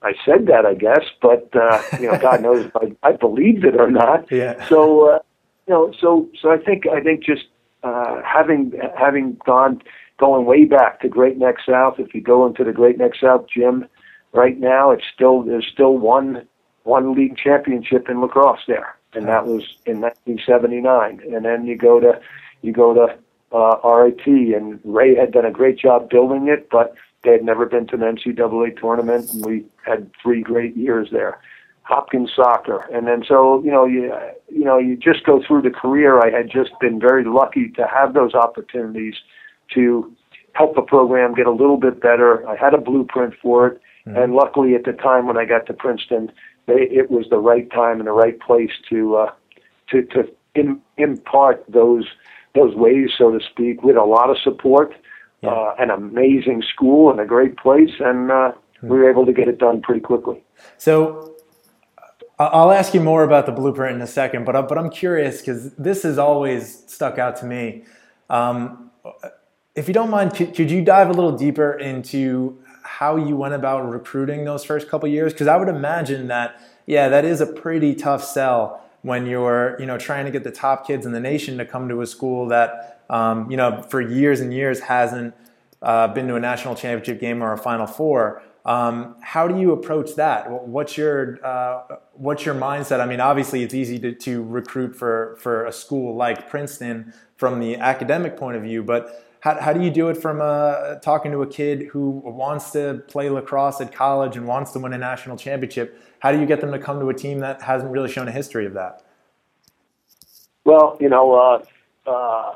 I 0.02 0.14
said 0.26 0.48
that, 0.48 0.66
I 0.66 0.74
guess, 0.74 1.06
but 1.22 1.50
uh, 1.56 1.82
you 2.00 2.12
know, 2.12 2.18
God 2.20 2.42
knows 2.42 2.66
if 2.66 2.76
I, 2.76 2.96
I 3.08 3.12
believed 3.14 3.64
it 3.66 3.80
or 3.80 3.90
not. 3.90 4.32
Yeah. 4.32 4.68
So, 4.68 5.10
uh, 5.10 5.20
you 5.68 5.74
know, 5.74 5.94
so 6.00 6.28
so 6.42 6.52
I 6.52 6.58
think 6.58 6.88
I 6.88 7.02
think 7.02 7.24
just 7.24 7.46
uh, 7.84 8.22
having 8.24 8.74
having 8.98 9.38
gone 9.46 9.82
going 10.22 10.46
way 10.46 10.66
back 10.66 11.02
to 11.02 11.10
Great 11.10 11.38
Neck 11.38 11.56
South. 11.68 11.96
If 11.98 12.14
you 12.14 12.22
go 12.22 12.46
into 12.46 12.64
the 12.64 12.72
Great 12.72 13.00
Neck 13.00 13.14
South 13.20 13.48
gym 13.54 13.88
right 14.34 14.58
now, 14.58 14.92
it's 14.92 15.04
still 15.14 15.42
there's 15.42 15.68
still 15.74 15.98
one 15.98 16.48
one 16.84 17.14
league 17.14 17.36
championship 17.36 18.08
in 18.08 18.22
lacrosse 18.22 18.62
there, 18.68 18.96
and 19.14 19.28
that 19.28 19.48
was 19.48 19.64
in 19.88 20.00
1979. 20.00 21.22
And 21.34 21.44
then 21.44 21.66
you 21.66 21.76
go 21.76 22.00
to 22.00 22.22
you 22.62 22.72
go 22.72 22.94
to 22.94 23.18
uh, 23.52 23.78
RIT, 23.84 24.28
and 24.28 24.80
Ray 24.86 25.16
had 25.16 25.32
done 25.32 25.46
a 25.46 25.52
great 25.52 25.80
job 25.80 26.10
building 26.10 26.48
it, 26.48 26.70
but 26.70 26.94
they 27.24 27.32
had 27.32 27.44
never 27.44 27.66
been 27.66 27.88
to 27.88 27.96
an 27.96 28.02
NCAA 28.02 28.80
tournament, 28.80 29.34
and 29.34 29.44
we 29.44 29.66
had 29.84 30.12
three 30.22 30.44
great 30.44 30.78
years 30.78 31.10
there. 31.12 31.40
Hopkins 31.82 32.32
soccer, 32.36 32.88
and 32.94 33.08
then 33.08 33.24
so 33.28 33.64
you 33.64 33.72
know 33.72 33.86
you 33.86 34.14
you 34.50 34.66
know 34.66 34.78
you 34.78 34.96
just 34.96 35.26
go 35.26 35.42
through 35.46 35.64
the 35.64 35.72
career. 35.72 36.20
I 36.20 36.30
had 36.30 36.48
just 36.48 36.80
been 36.80 37.00
very 37.00 37.24
lucky 37.26 37.70
to 37.70 37.88
have 37.88 38.14
those 38.14 38.36
opportunities 38.36 39.16
to 39.74 40.16
help 40.54 40.76
the 40.76 40.82
program 40.82 41.34
get 41.34 41.48
a 41.48 41.52
little 41.52 41.78
bit 41.78 42.02
better. 42.02 42.48
I 42.48 42.56
had 42.56 42.74
a 42.74 42.78
blueprint 42.78 43.34
for 43.42 43.68
it, 43.68 43.82
mm-hmm. 44.06 44.18
and 44.18 44.34
luckily 44.34 44.76
at 44.76 44.84
the 44.84 44.94
time 44.94 45.28
when 45.28 45.38
I 45.38 45.46
got 45.46 45.66
to 45.68 45.74
Princeton, 45.74 46.32
they, 46.68 46.88
it 46.90 47.10
was 47.10 47.26
the 47.30 47.38
right 47.38 47.70
time 47.72 48.00
and 48.00 48.08
the 48.08 48.12
right 48.12 48.40
place 48.40 48.72
to 48.90 49.16
uh, 49.16 49.32
to 49.90 50.04
to 50.04 50.24
in, 50.56 50.82
impart 50.98 51.64
those 51.68 52.06
those 52.54 52.76
ways, 52.76 53.12
so 53.18 53.32
to 53.32 53.40
speak, 53.46 53.82
with 53.82 53.96
a 53.96 54.04
lot 54.04 54.30
of 54.30 54.38
support, 54.44 54.94
yeah. 55.42 55.50
uh, 55.50 55.76
an 55.80 55.90
amazing 55.90 56.62
school 56.62 57.10
and 57.10 57.20
a 57.20 57.26
great 57.26 57.56
place, 57.56 57.92
and 58.00 58.30
uh, 58.30 58.34
mm-hmm. 58.34 58.90
we 58.90 58.98
were 58.98 59.10
able 59.10 59.26
to 59.26 59.32
get 59.34 59.48
it 59.48 59.58
done 59.58 59.82
pretty 59.82 60.02
quickly. 60.02 60.44
So. 60.78 61.28
I'll 62.40 62.72
ask 62.72 62.96
you 62.96 63.02
more 63.02 63.24
about 63.24 63.46
the 63.46 63.52
blueprint 63.52 63.98
in 63.98 64.02
a 64.02 64.08
second, 64.08 64.46
but 64.46 64.68
but 64.68 64.76
I'm 64.76 64.90
curious 64.90 65.42
because 65.42 65.76
this 65.76 66.02
has 66.02 66.18
always 66.18 66.84
stuck 66.88 67.20
out 67.20 67.36
to 67.36 67.46
me. 67.46 67.84
Um, 68.32 68.90
if 69.82 69.88
you 69.88 69.96
don't 69.96 70.12
mind, 70.12 70.36
could, 70.36 70.60
you 70.60 70.84
dive 70.84 71.10
a 71.10 71.14
little 71.14 71.36
deeper 71.36 71.74
into 71.74 72.62
how 72.84 73.16
you 73.16 73.36
went 73.36 73.56
about 73.56 73.90
recruiting 73.90 74.46
those 74.46 74.64
first 74.64 74.88
couple 74.88 75.10
years? 75.10 75.34
Because 75.34 75.48
I 75.48 75.58
would 75.58 75.70
imagine 75.70 76.28
that, 76.28 76.62
yeah, 76.86 77.10
that 77.10 77.26
is 77.26 77.42
a 77.42 77.48
pretty 77.48 77.96
tough 77.96 78.24
sell 78.24 78.88
when 79.02 79.26
you're, 79.26 79.76
you 79.80 79.88
know, 79.88 79.98
trying 79.98 80.26
to 80.26 80.32
get 80.32 80.44
the 80.44 80.52
top 80.52 80.86
kids 80.86 81.08
in 81.08 81.14
the 81.14 81.20
nation 81.20 81.58
to 81.58 81.66
come 81.66 81.90
to 81.90 82.00
a 82.02 82.06
school 82.06 82.48
that, 82.50 83.02
um, 83.10 83.50
you 83.50 83.58
know, 83.58 83.82
for 83.90 84.00
years 84.02 84.40
and 84.40 84.54
years 84.54 84.82
hasn't 84.82 85.34
uh, 85.82 86.08
been 86.10 86.28
to 86.28 86.36
a 86.36 86.40
national 86.40 86.76
championship 86.76 87.20
game 87.20 87.42
or 87.42 87.52
a 87.52 87.58
Final 87.58 87.88
Four. 87.88 88.44
Um, 88.64 89.16
how 89.22 89.48
do 89.48 89.60
you 89.60 89.72
approach 89.72 90.14
that? 90.18 90.48
What's 90.52 90.96
your 90.96 91.44
uh, 91.44 91.98
what's 92.14 92.46
your 92.46 92.54
mindset? 92.54 93.00
I 93.00 93.08
mean, 93.08 93.20
obviously, 93.20 93.64
it's 93.64 93.74
easy 93.74 93.98
to, 93.98 94.14
to 94.14 94.44
recruit 94.44 94.96
for 94.96 95.38
for 95.40 95.66
a 95.66 95.72
school 95.72 96.16
like 96.16 96.48
Princeton 96.48 97.16
from 97.36 97.60
the 97.60 97.78
academic 97.78 98.38
point 98.38 98.58
of 98.58 98.62
view, 98.62 98.84
but 98.84 99.26
how, 99.42 99.60
how 99.60 99.74
do 99.74 99.82
you 99.84 99.90
do 99.90 100.08
it 100.10 100.18
from 100.18 100.40
uh, 100.40 100.96
talking 100.96 101.32
to 101.32 101.42
a 101.42 101.48
kid 101.48 101.88
who 101.92 102.22
wants 102.24 102.72
to 102.72 103.04
play 103.08 103.30
lacrosse 103.30 103.82
at 103.82 103.92
college 103.92 104.38
and 104.38 104.48
wants 104.48 104.72
to 104.74 104.80
win 104.80 104.94
a 104.94 104.98
national 104.98 105.36
championship? 105.36 106.00
How 106.20 106.32
do 106.32 106.40
you 106.40 106.46
get 106.46 106.62
them 106.62 106.72
to 106.72 106.80
come 106.80 107.00
to 107.00 107.10
a 107.10 107.14
team 107.14 107.40
that 107.40 107.62
hasn't 107.64 107.92
really 107.92 108.10
shown 108.10 108.28
a 108.28 108.32
history 108.32 108.68
of 108.68 108.74
that? 108.74 109.04
Well, 110.64 110.96
you 111.00 111.10
know, 111.10 111.34
uh, 111.34 112.10
uh, 112.10 112.56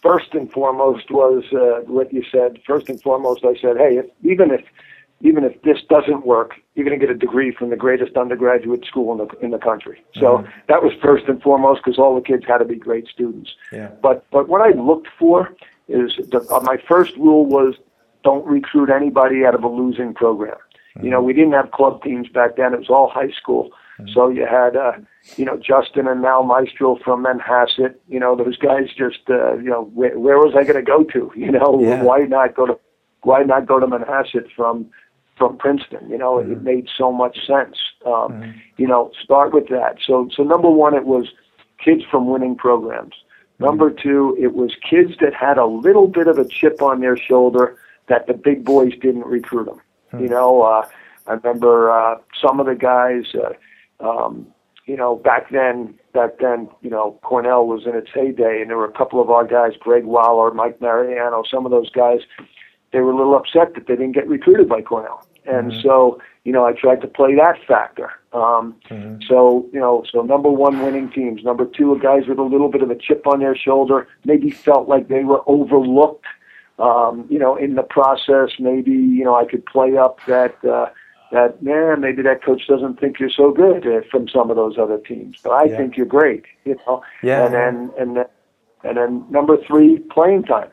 first 0.00 0.32
and 0.32 0.50
foremost 0.52 1.10
was 1.10 1.42
uh, 1.52 1.84
what 1.90 2.12
you 2.12 2.22
said. 2.30 2.60
First 2.64 2.88
and 2.88 3.02
foremost, 3.02 3.44
I 3.44 3.54
said, 3.60 3.76
hey, 3.76 3.98
if, 3.98 4.06
even 4.22 4.52
if 4.52 4.64
even 5.22 5.44
if 5.44 5.60
this 5.62 5.76
doesn't 5.90 6.24
work, 6.24 6.52
you're 6.74 6.86
going 6.86 6.98
to 6.98 7.06
get 7.06 7.14
a 7.14 7.18
degree 7.18 7.52
from 7.52 7.68
the 7.68 7.76
greatest 7.76 8.16
undergraduate 8.16 8.86
school 8.86 9.12
in 9.12 9.18
the 9.18 9.44
in 9.44 9.50
the 9.50 9.58
country. 9.58 10.02
So 10.14 10.38
mm-hmm. 10.38 10.50
that 10.68 10.82
was 10.82 10.92
first 11.02 11.24
and 11.26 11.42
foremost 11.42 11.82
because 11.84 11.98
all 11.98 12.14
the 12.14 12.22
kids 12.22 12.44
had 12.46 12.58
to 12.58 12.64
be 12.64 12.76
great 12.76 13.08
students. 13.08 13.50
Yeah. 13.72 13.90
But 14.00 14.24
but 14.30 14.48
what 14.48 14.60
I 14.62 14.70
looked 14.70 15.08
for 15.18 15.52
is 15.90 16.16
the, 16.30 16.46
uh, 16.50 16.60
my 16.60 16.76
first 16.88 17.16
rule 17.16 17.46
was 17.46 17.74
don't 18.22 18.46
recruit 18.46 18.90
anybody 18.90 19.44
out 19.44 19.54
of 19.54 19.64
a 19.64 19.68
losing 19.68 20.14
program. 20.14 20.56
Mm-hmm. 20.96 21.04
You 21.04 21.10
know, 21.10 21.22
we 21.22 21.32
didn't 21.32 21.52
have 21.52 21.70
club 21.72 22.02
teams 22.02 22.28
back 22.28 22.56
then; 22.56 22.74
it 22.74 22.78
was 22.78 22.90
all 22.90 23.08
high 23.08 23.30
school. 23.30 23.70
Mm-hmm. 24.00 24.12
So 24.12 24.28
you 24.28 24.46
had, 24.46 24.76
uh, 24.76 24.92
you 25.36 25.44
know, 25.44 25.56
Justin 25.56 26.06
and 26.08 26.22
Mal 26.22 26.42
Maestro 26.42 26.96
from 27.04 27.24
Manhasset. 27.24 27.94
You 28.08 28.20
know, 28.20 28.36
those 28.36 28.56
guys 28.56 28.88
just, 28.96 29.20
uh, 29.28 29.56
you 29.56 29.70
know, 29.70 29.90
where, 29.94 30.18
where 30.18 30.38
was 30.38 30.54
I 30.56 30.64
going 30.64 30.76
to 30.76 30.82
go 30.82 31.04
to? 31.04 31.32
You 31.36 31.52
know, 31.52 31.80
yeah. 31.80 32.02
why 32.02 32.20
not 32.20 32.54
go 32.54 32.66
to, 32.66 32.78
why 33.22 33.42
not 33.42 33.66
go 33.66 33.80
to 33.80 33.86
Manhasset 33.86 34.50
from 34.54 34.90
from 35.40 35.56
Princeton. 35.56 36.08
You 36.08 36.18
know, 36.18 36.34
mm-hmm. 36.34 36.52
it 36.52 36.62
made 36.62 36.88
so 36.96 37.10
much 37.10 37.38
sense. 37.46 37.76
Um, 38.06 38.12
mm-hmm. 38.12 38.50
You 38.76 38.86
know, 38.86 39.10
start 39.24 39.52
with 39.52 39.68
that. 39.68 39.96
So, 40.06 40.28
so 40.34 40.42
number 40.42 40.70
one, 40.70 40.94
it 40.94 41.06
was 41.06 41.28
kids 41.82 42.02
from 42.10 42.28
winning 42.28 42.56
programs. 42.56 43.14
Mm-hmm. 43.60 43.64
Number 43.64 43.90
two, 43.90 44.36
it 44.40 44.54
was 44.54 44.72
kids 44.88 45.12
that 45.20 45.34
had 45.34 45.58
a 45.58 45.66
little 45.66 46.08
bit 46.08 46.26
of 46.26 46.38
a 46.38 46.48
chip 46.48 46.80
on 46.80 47.00
their 47.00 47.16
shoulder 47.16 47.76
that 48.08 48.26
the 48.26 48.32
big 48.32 48.64
boys 48.64 48.92
didn't 49.00 49.26
recruit 49.26 49.66
them. 49.66 49.80
Mm-hmm. 50.12 50.24
You 50.24 50.30
know, 50.30 50.62
uh, 50.62 50.88
I 51.26 51.32
remember 51.34 51.90
uh, 51.90 52.16
some 52.40 52.58
of 52.58 52.66
the 52.66 52.74
guys. 52.74 53.24
Uh, 53.34 53.52
um, 54.04 54.46
you 54.86 54.96
know, 54.96 55.14
back 55.14 55.50
then, 55.50 55.94
back 56.14 56.38
then, 56.40 56.68
you 56.80 56.90
know, 56.90 57.20
Cornell 57.22 57.66
was 57.66 57.86
in 57.86 57.94
its 57.94 58.08
heyday, 58.12 58.60
and 58.60 58.70
there 58.70 58.78
were 58.78 58.88
a 58.88 58.92
couple 58.92 59.20
of 59.20 59.30
our 59.30 59.46
guys, 59.46 59.72
Greg 59.78 60.04
Waller, 60.04 60.52
Mike 60.52 60.80
Mariano, 60.80 61.44
some 61.48 61.64
of 61.64 61.70
those 61.70 61.90
guys. 61.90 62.20
They 62.92 62.98
were 63.00 63.12
a 63.12 63.16
little 63.16 63.36
upset 63.36 63.74
that 63.74 63.86
they 63.86 63.94
didn't 63.94 64.12
get 64.12 64.26
recruited 64.26 64.68
by 64.68 64.82
Cornell 64.82 65.24
and 65.46 65.72
mm-hmm. 65.72 65.80
so 65.82 66.20
you 66.44 66.52
know 66.52 66.64
I 66.64 66.72
tried 66.72 67.00
to 67.02 67.06
play 67.08 67.34
that 67.34 67.56
factor. 67.66 68.12
Um, 68.32 68.76
mm-hmm. 68.88 69.22
So 69.28 69.68
you 69.72 69.80
know, 69.80 70.04
so 70.10 70.22
number 70.22 70.50
one, 70.50 70.82
winning 70.82 71.10
teams. 71.10 71.42
Number 71.42 71.64
two, 71.64 71.98
guys 72.02 72.26
with 72.28 72.38
a 72.38 72.42
little 72.42 72.68
bit 72.68 72.82
of 72.82 72.90
a 72.90 72.96
chip 72.96 73.26
on 73.26 73.40
their 73.40 73.56
shoulder, 73.56 74.08
maybe 74.24 74.50
felt 74.50 74.88
like 74.88 75.08
they 75.08 75.24
were 75.24 75.42
overlooked. 75.46 76.26
Um, 76.78 77.26
you 77.28 77.38
know, 77.38 77.56
in 77.56 77.74
the 77.74 77.82
process, 77.82 78.50
maybe 78.58 78.92
you 78.92 79.24
know 79.24 79.34
I 79.34 79.44
could 79.44 79.64
play 79.66 79.96
up 79.96 80.18
that. 80.26 80.62
Uh, 80.64 80.90
that 81.32 81.62
man, 81.62 82.00
maybe 82.00 82.22
that 82.22 82.42
coach 82.42 82.66
doesn't 82.66 82.98
think 82.98 83.20
you're 83.20 83.30
so 83.30 83.52
good 83.52 83.86
uh, 83.86 84.00
from 84.10 84.26
some 84.26 84.50
of 84.50 84.56
those 84.56 84.76
other 84.76 84.98
teams, 84.98 85.36
but 85.44 85.50
I 85.50 85.66
yeah. 85.66 85.76
think 85.76 85.96
you're 85.96 86.04
great, 86.04 86.44
you 86.64 86.76
know. 86.84 87.04
Yeah. 87.22 87.44
And 87.44 87.54
then 87.54 87.90
and 87.96 88.16
then 88.16 88.24
and 88.82 88.96
then 88.96 89.26
number 89.30 89.56
three, 89.64 90.00
playing 90.10 90.42
time 90.42 90.70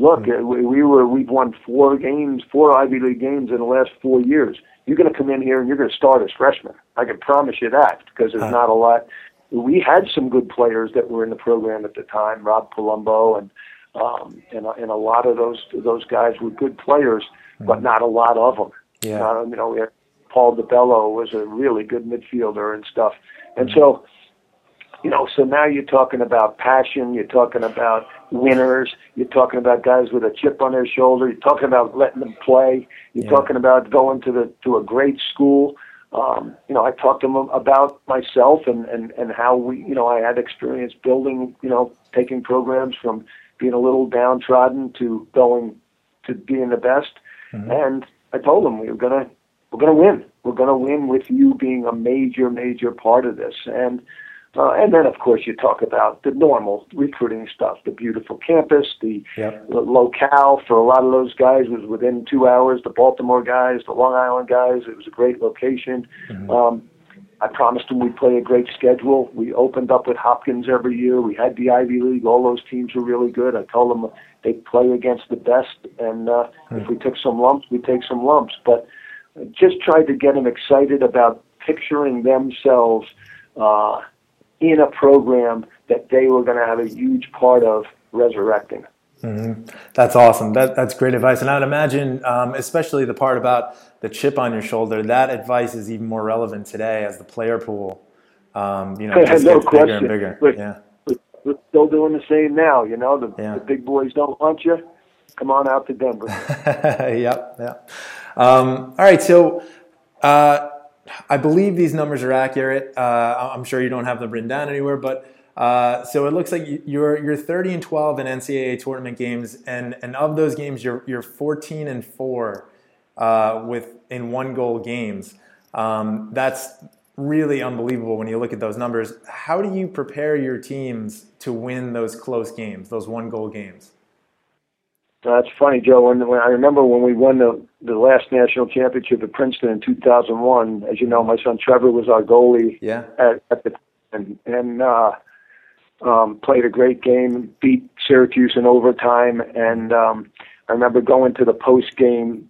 look, 0.00 0.20
mm-hmm. 0.20 0.46
we, 0.46 0.64
we 0.64 0.82
were 0.82 1.06
we've 1.06 1.28
won 1.28 1.54
four 1.64 1.96
games, 1.98 2.42
four 2.50 2.76
Ivy 2.76 3.00
League 3.00 3.20
games 3.20 3.50
in 3.50 3.58
the 3.58 3.64
last 3.64 3.90
four 4.00 4.20
years. 4.20 4.56
You're 4.86 4.96
going 4.96 5.12
to 5.12 5.16
come 5.16 5.30
in 5.30 5.42
here 5.42 5.60
and 5.60 5.68
you're 5.68 5.76
going 5.76 5.90
to 5.90 5.96
start 5.96 6.22
as 6.22 6.30
freshman. 6.36 6.74
I 6.96 7.04
can 7.04 7.18
promise 7.18 7.56
you 7.60 7.70
that 7.70 8.02
because 8.06 8.32
there's 8.32 8.50
not 8.50 8.68
a 8.68 8.74
lot. 8.74 9.06
We 9.50 9.80
had 9.80 10.08
some 10.12 10.28
good 10.28 10.48
players 10.48 10.90
that 10.94 11.10
were 11.10 11.22
in 11.22 11.30
the 11.30 11.36
program 11.36 11.84
at 11.84 11.94
the 11.94 12.02
time, 12.02 12.42
Rob 12.42 12.72
Palumbo 12.74 13.38
and 13.38 13.50
um, 13.94 14.42
and 14.52 14.66
and 14.66 14.90
a 14.90 14.96
lot 14.96 15.26
of 15.26 15.36
those 15.36 15.58
those 15.74 16.04
guys 16.04 16.34
were 16.40 16.50
good 16.50 16.78
players, 16.78 17.24
mm-hmm. 17.24 17.66
but 17.66 17.82
not 17.82 18.02
a 18.02 18.06
lot 18.06 18.36
of 18.36 18.56
them. 18.56 18.70
Yeah, 19.02 19.28
uh, 19.28 19.42
you 19.42 19.56
know, 19.56 19.88
Paul 20.28 20.56
DeBello 20.56 21.12
was 21.12 21.34
a 21.34 21.44
really 21.44 21.82
good 21.82 22.04
midfielder 22.04 22.72
and 22.74 22.84
stuff, 22.90 23.14
and 23.56 23.70
so 23.74 24.04
you 25.02 25.10
know, 25.10 25.28
so 25.34 25.44
now 25.44 25.64
you're 25.64 25.82
talking 25.82 26.20
about 26.20 26.58
passion, 26.58 27.14
you're 27.14 27.24
talking 27.24 27.62
about 27.62 28.06
winners, 28.30 28.94
you're 29.14 29.28
talking 29.28 29.58
about 29.58 29.82
guys 29.82 30.08
with 30.12 30.24
a 30.24 30.34
chip 30.34 30.60
on 30.60 30.72
their 30.72 30.86
shoulder, 30.86 31.28
you're 31.28 31.40
talking 31.40 31.64
about 31.64 31.96
letting 31.96 32.20
them 32.20 32.36
play, 32.44 32.86
you're 33.14 33.24
yeah. 33.24 33.30
talking 33.30 33.56
about 33.56 33.90
going 33.90 34.20
to 34.22 34.32
the 34.32 34.52
to 34.64 34.76
a 34.76 34.82
great 34.82 35.18
school. 35.32 35.76
Um, 36.12 36.56
you 36.68 36.74
know, 36.74 36.84
I 36.84 36.90
talked 36.90 37.20
to 37.20 37.28
them 37.28 37.36
about 37.36 38.00
myself 38.08 38.62
and, 38.66 38.84
and, 38.86 39.12
and 39.12 39.30
how 39.30 39.56
we, 39.56 39.78
you 39.78 39.94
know, 39.94 40.08
I 40.08 40.18
had 40.18 40.38
experience 40.38 40.92
building, 40.92 41.54
you 41.62 41.68
know, 41.68 41.92
taking 42.12 42.42
programs 42.42 42.96
from 43.00 43.24
being 43.58 43.72
a 43.72 43.78
little 43.78 44.06
downtrodden 44.06 44.92
to 44.98 45.28
going 45.32 45.76
to 46.26 46.34
being 46.34 46.70
the 46.70 46.76
best. 46.76 47.12
Mm-hmm. 47.52 47.70
And 47.70 48.06
I 48.32 48.38
told 48.38 48.64
them 48.64 48.80
we 48.80 48.88
were 48.88 48.96
gonna 48.96 49.30
we're 49.70 49.78
gonna 49.78 49.94
win. 49.94 50.24
We're 50.42 50.52
gonna 50.52 50.76
win 50.76 51.08
with 51.08 51.24
you 51.28 51.54
being 51.54 51.86
a 51.86 51.92
major, 51.94 52.50
major 52.50 52.90
part 52.90 53.24
of 53.24 53.36
this. 53.36 53.54
And 53.66 54.02
uh, 54.56 54.72
and 54.72 54.92
then, 54.92 55.06
of 55.06 55.18
course, 55.20 55.42
you 55.46 55.54
talk 55.54 55.80
about 55.80 56.24
the 56.24 56.32
normal 56.32 56.86
recruiting 56.92 57.48
stuff, 57.54 57.78
the 57.84 57.92
beautiful 57.92 58.36
campus, 58.36 58.86
the, 59.00 59.22
yep. 59.36 59.68
the 59.68 59.80
locale 59.80 60.60
for 60.66 60.76
a 60.76 60.84
lot 60.84 61.04
of 61.04 61.12
those 61.12 61.34
guys 61.34 61.66
was 61.68 61.86
within 61.88 62.24
two 62.28 62.48
hours. 62.48 62.80
The 62.82 62.90
Baltimore 62.90 63.44
guys, 63.44 63.80
the 63.86 63.92
Long 63.92 64.14
Island 64.14 64.48
guys, 64.48 64.82
it 64.88 64.96
was 64.96 65.06
a 65.06 65.10
great 65.10 65.40
location. 65.40 66.08
Mm-hmm. 66.28 66.50
Um, 66.50 66.82
I 67.40 67.46
promised 67.46 67.88
them 67.88 68.00
we'd 68.00 68.16
play 68.16 68.36
a 68.36 68.40
great 68.40 68.66
schedule. 68.76 69.30
We 69.34 69.54
opened 69.54 69.92
up 69.92 70.08
with 70.08 70.16
Hopkins 70.16 70.66
every 70.68 70.98
year. 70.98 71.20
We 71.20 71.34
had 71.34 71.56
the 71.56 71.70
Ivy 71.70 72.00
League. 72.00 72.26
All 72.26 72.42
those 72.42 72.62
teams 72.68 72.94
were 72.94 73.04
really 73.04 73.30
good. 73.30 73.54
I 73.54 73.62
told 73.72 73.90
them 73.92 74.10
they'd 74.42 74.64
play 74.64 74.90
against 74.90 75.28
the 75.30 75.36
best, 75.36 75.78
and 76.00 76.28
uh, 76.28 76.48
mm-hmm. 76.70 76.78
if 76.78 76.88
we 76.88 76.96
took 76.98 77.16
some 77.16 77.40
lumps, 77.40 77.68
we'd 77.70 77.84
take 77.84 78.02
some 78.02 78.24
lumps. 78.24 78.54
But 78.66 78.86
just 79.52 79.80
tried 79.80 80.08
to 80.08 80.14
get 80.14 80.34
them 80.34 80.46
excited 80.46 81.04
about 81.04 81.44
picturing 81.64 82.24
themselves. 82.24 83.06
Uh, 83.56 84.00
in 84.60 84.80
a 84.80 84.86
program 84.86 85.66
that 85.88 86.08
they 86.10 86.26
were 86.26 86.44
going 86.44 86.58
to 86.58 86.66
have 86.66 86.78
a 86.78 86.88
huge 86.88 87.30
part 87.32 87.64
of 87.64 87.86
resurrecting. 88.12 88.84
Mm-hmm. 89.22 89.64
That's 89.94 90.16
awesome. 90.16 90.52
That, 90.54 90.74
that's 90.76 90.94
great 90.94 91.14
advice. 91.14 91.40
And 91.40 91.50
I'd 91.50 91.62
imagine, 91.62 92.24
um, 92.24 92.54
especially 92.54 93.04
the 93.04 93.14
part 93.14 93.36
about 93.36 93.76
the 94.00 94.08
chip 94.08 94.38
on 94.38 94.52
your 94.52 94.62
shoulder, 94.62 95.02
that 95.02 95.30
advice 95.30 95.74
is 95.74 95.90
even 95.90 96.06
more 96.06 96.22
relevant 96.22 96.66
today 96.66 97.04
as 97.04 97.18
the 97.18 97.24
player 97.24 97.58
pool, 97.58 98.02
um, 98.54 98.98
you 99.00 99.08
know, 99.08 99.24
just 99.26 99.44
no 99.44 99.54
gets 99.54 99.66
question. 99.66 99.86
bigger 99.86 99.96
and 99.98 100.08
bigger. 100.08 100.38
We're, 100.40 100.54
yeah. 100.54 100.78
we're 101.44 101.58
still 101.68 101.86
doing 101.86 102.12
the 102.14 102.22
same 102.28 102.54
now. 102.54 102.84
You 102.84 102.96
know, 102.96 103.18
the, 103.18 103.34
yeah. 103.42 103.54
the 103.54 103.60
big 103.60 103.84
boys 103.84 104.12
don't 104.14 104.40
want 104.40 104.64
you. 104.64 104.88
Come 105.36 105.50
on 105.50 105.68
out 105.68 105.86
to 105.86 105.94
Denver. 105.94 106.26
yep. 107.16 107.56
Yeah. 107.58 107.74
Um, 108.36 108.94
all 108.98 109.04
right. 109.04 109.22
So, 109.22 109.62
uh, 110.22 110.69
I 111.28 111.36
believe 111.36 111.76
these 111.76 111.94
numbers 111.94 112.22
are 112.22 112.32
accurate. 112.32 112.96
Uh, 112.96 113.50
I'm 113.54 113.64
sure 113.64 113.82
you 113.82 113.88
don't 113.88 114.04
have 114.04 114.20
them 114.20 114.30
written 114.30 114.48
down 114.48 114.68
anywhere, 114.68 114.96
but 114.96 115.34
uh, 115.56 116.04
so 116.04 116.26
it 116.26 116.32
looks 116.32 116.52
like 116.52 116.66
you're 116.86 117.22
you're 117.22 117.36
30 117.36 117.74
and 117.74 117.82
12 117.82 118.18
in 118.20 118.26
NCAA 118.26 118.82
tournament 118.82 119.18
games, 119.18 119.58
and 119.66 119.96
and 120.02 120.16
of 120.16 120.36
those 120.36 120.54
games, 120.54 120.82
you're 120.82 121.02
you're 121.06 121.22
14 121.22 121.88
and 121.88 122.04
four 122.04 122.68
uh, 123.16 123.62
with 123.66 123.96
in 124.10 124.30
one 124.30 124.54
goal 124.54 124.78
games. 124.78 125.34
Um, 125.74 126.30
that's 126.32 126.68
really 127.16 127.62
unbelievable 127.62 128.16
when 128.16 128.26
you 128.26 128.38
look 128.38 128.52
at 128.52 128.60
those 128.60 128.76
numbers. 128.76 129.12
How 129.28 129.60
do 129.60 129.76
you 129.76 129.86
prepare 129.86 130.36
your 130.36 130.58
teams 130.58 131.26
to 131.40 131.52
win 131.52 131.92
those 131.92 132.16
close 132.16 132.50
games, 132.50 132.88
those 132.88 133.06
one 133.06 133.28
goal 133.28 133.48
games? 133.48 133.92
That's 135.22 135.48
funny, 135.58 135.80
Joe. 135.80 136.08
When, 136.08 136.26
when 136.28 136.40
I 136.40 136.46
remember 136.46 136.82
when 136.82 137.02
we 137.02 137.12
won 137.12 137.38
the 137.38 137.60
the 137.82 137.98
last 137.98 138.32
national 138.32 138.66
championship 138.66 139.22
at 139.22 139.32
Princeton 139.32 139.68
in 139.68 139.80
2001. 139.80 140.84
As 140.90 141.00
you 141.00 141.06
know, 141.06 141.22
my 141.22 141.36
son 141.42 141.58
Trevor 141.62 141.90
was 141.90 142.08
our 142.08 142.22
goalie. 142.22 142.78
Yeah. 142.80 143.04
At, 143.18 143.42
at 143.50 143.64
the 143.64 143.72
and 144.12 144.38
and 144.46 144.82
uh, 144.82 145.12
um, 146.02 146.40
played 146.42 146.64
a 146.64 146.70
great 146.70 147.02
game, 147.02 147.54
beat 147.60 147.88
Syracuse 148.06 148.54
in 148.56 148.66
overtime, 148.66 149.42
and 149.54 149.92
um, 149.92 150.30
I 150.68 150.72
remember 150.72 151.00
going 151.00 151.34
to 151.34 151.44
the 151.44 151.52
post 151.52 151.96
game, 151.96 152.48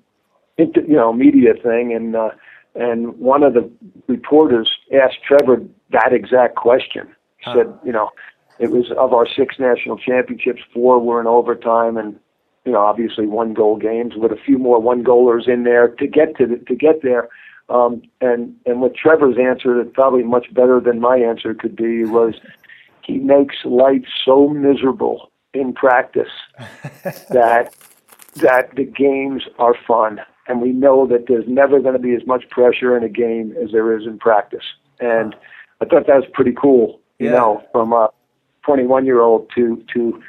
you 0.56 0.72
know, 0.88 1.12
media 1.12 1.54
thing, 1.60 1.92
and 1.92 2.14
uh, 2.14 2.30
and 2.74 3.18
one 3.18 3.42
of 3.42 3.54
the 3.54 3.70
reporters 4.06 4.70
asked 4.94 5.18
Trevor 5.26 5.62
that 5.90 6.12
exact 6.12 6.54
question. 6.54 7.08
He 7.38 7.50
said, 7.52 7.72
you 7.84 7.92
know, 7.92 8.10
it 8.58 8.70
was 8.70 8.92
of 8.96 9.12
our 9.12 9.26
six 9.26 9.58
national 9.58 9.96
championships, 9.98 10.60
four 10.72 11.00
were 11.00 11.20
in 11.20 11.26
overtime, 11.26 11.96
and 11.96 12.18
you 12.64 12.72
know, 12.72 12.80
obviously 12.80 13.26
one 13.26 13.54
goal 13.54 13.76
games 13.76 14.14
with 14.16 14.32
a 14.32 14.36
few 14.36 14.58
more 14.58 14.80
one 14.80 15.02
goalers 15.02 15.48
in 15.48 15.64
there 15.64 15.88
to 15.88 16.06
get 16.06 16.36
to 16.36 16.46
the, 16.46 16.56
to 16.66 16.74
get 16.74 17.02
there. 17.02 17.28
Um, 17.68 18.02
and 18.20 18.54
and 18.66 18.80
what 18.80 18.94
Trevor's 18.94 19.36
answer 19.38 19.76
that 19.78 19.94
probably 19.94 20.24
much 20.24 20.52
better 20.52 20.80
than 20.80 21.00
my 21.00 21.16
answer 21.16 21.54
could 21.54 21.76
be 21.76 22.04
was 22.04 22.34
he 23.04 23.18
makes 23.18 23.56
life 23.64 24.04
so 24.24 24.48
miserable 24.48 25.30
in 25.54 25.72
practice 25.72 26.30
that 27.30 27.74
that 28.36 28.74
the 28.76 28.84
games 28.84 29.44
are 29.58 29.74
fun 29.86 30.20
and 30.46 30.60
we 30.60 30.70
know 30.70 31.06
that 31.06 31.26
there's 31.28 31.46
never 31.48 31.80
going 31.80 31.94
to 31.94 32.00
be 32.00 32.14
as 32.14 32.26
much 32.26 32.48
pressure 32.50 32.96
in 32.96 33.02
a 33.02 33.08
game 33.08 33.54
as 33.62 33.72
there 33.72 33.96
is 33.96 34.06
in 34.06 34.18
practice 34.18 34.64
and 35.00 35.34
I 35.80 35.86
thought 35.86 36.06
that 36.06 36.16
was 36.16 36.30
pretty 36.32 36.52
cool 36.52 37.00
you 37.18 37.26
yeah. 37.26 37.36
know 37.36 37.62
from 37.72 37.92
a 37.92 38.10
21 38.64 39.06
year 39.06 39.20
old 39.20 39.50
to 39.56 39.84
to 39.92 40.22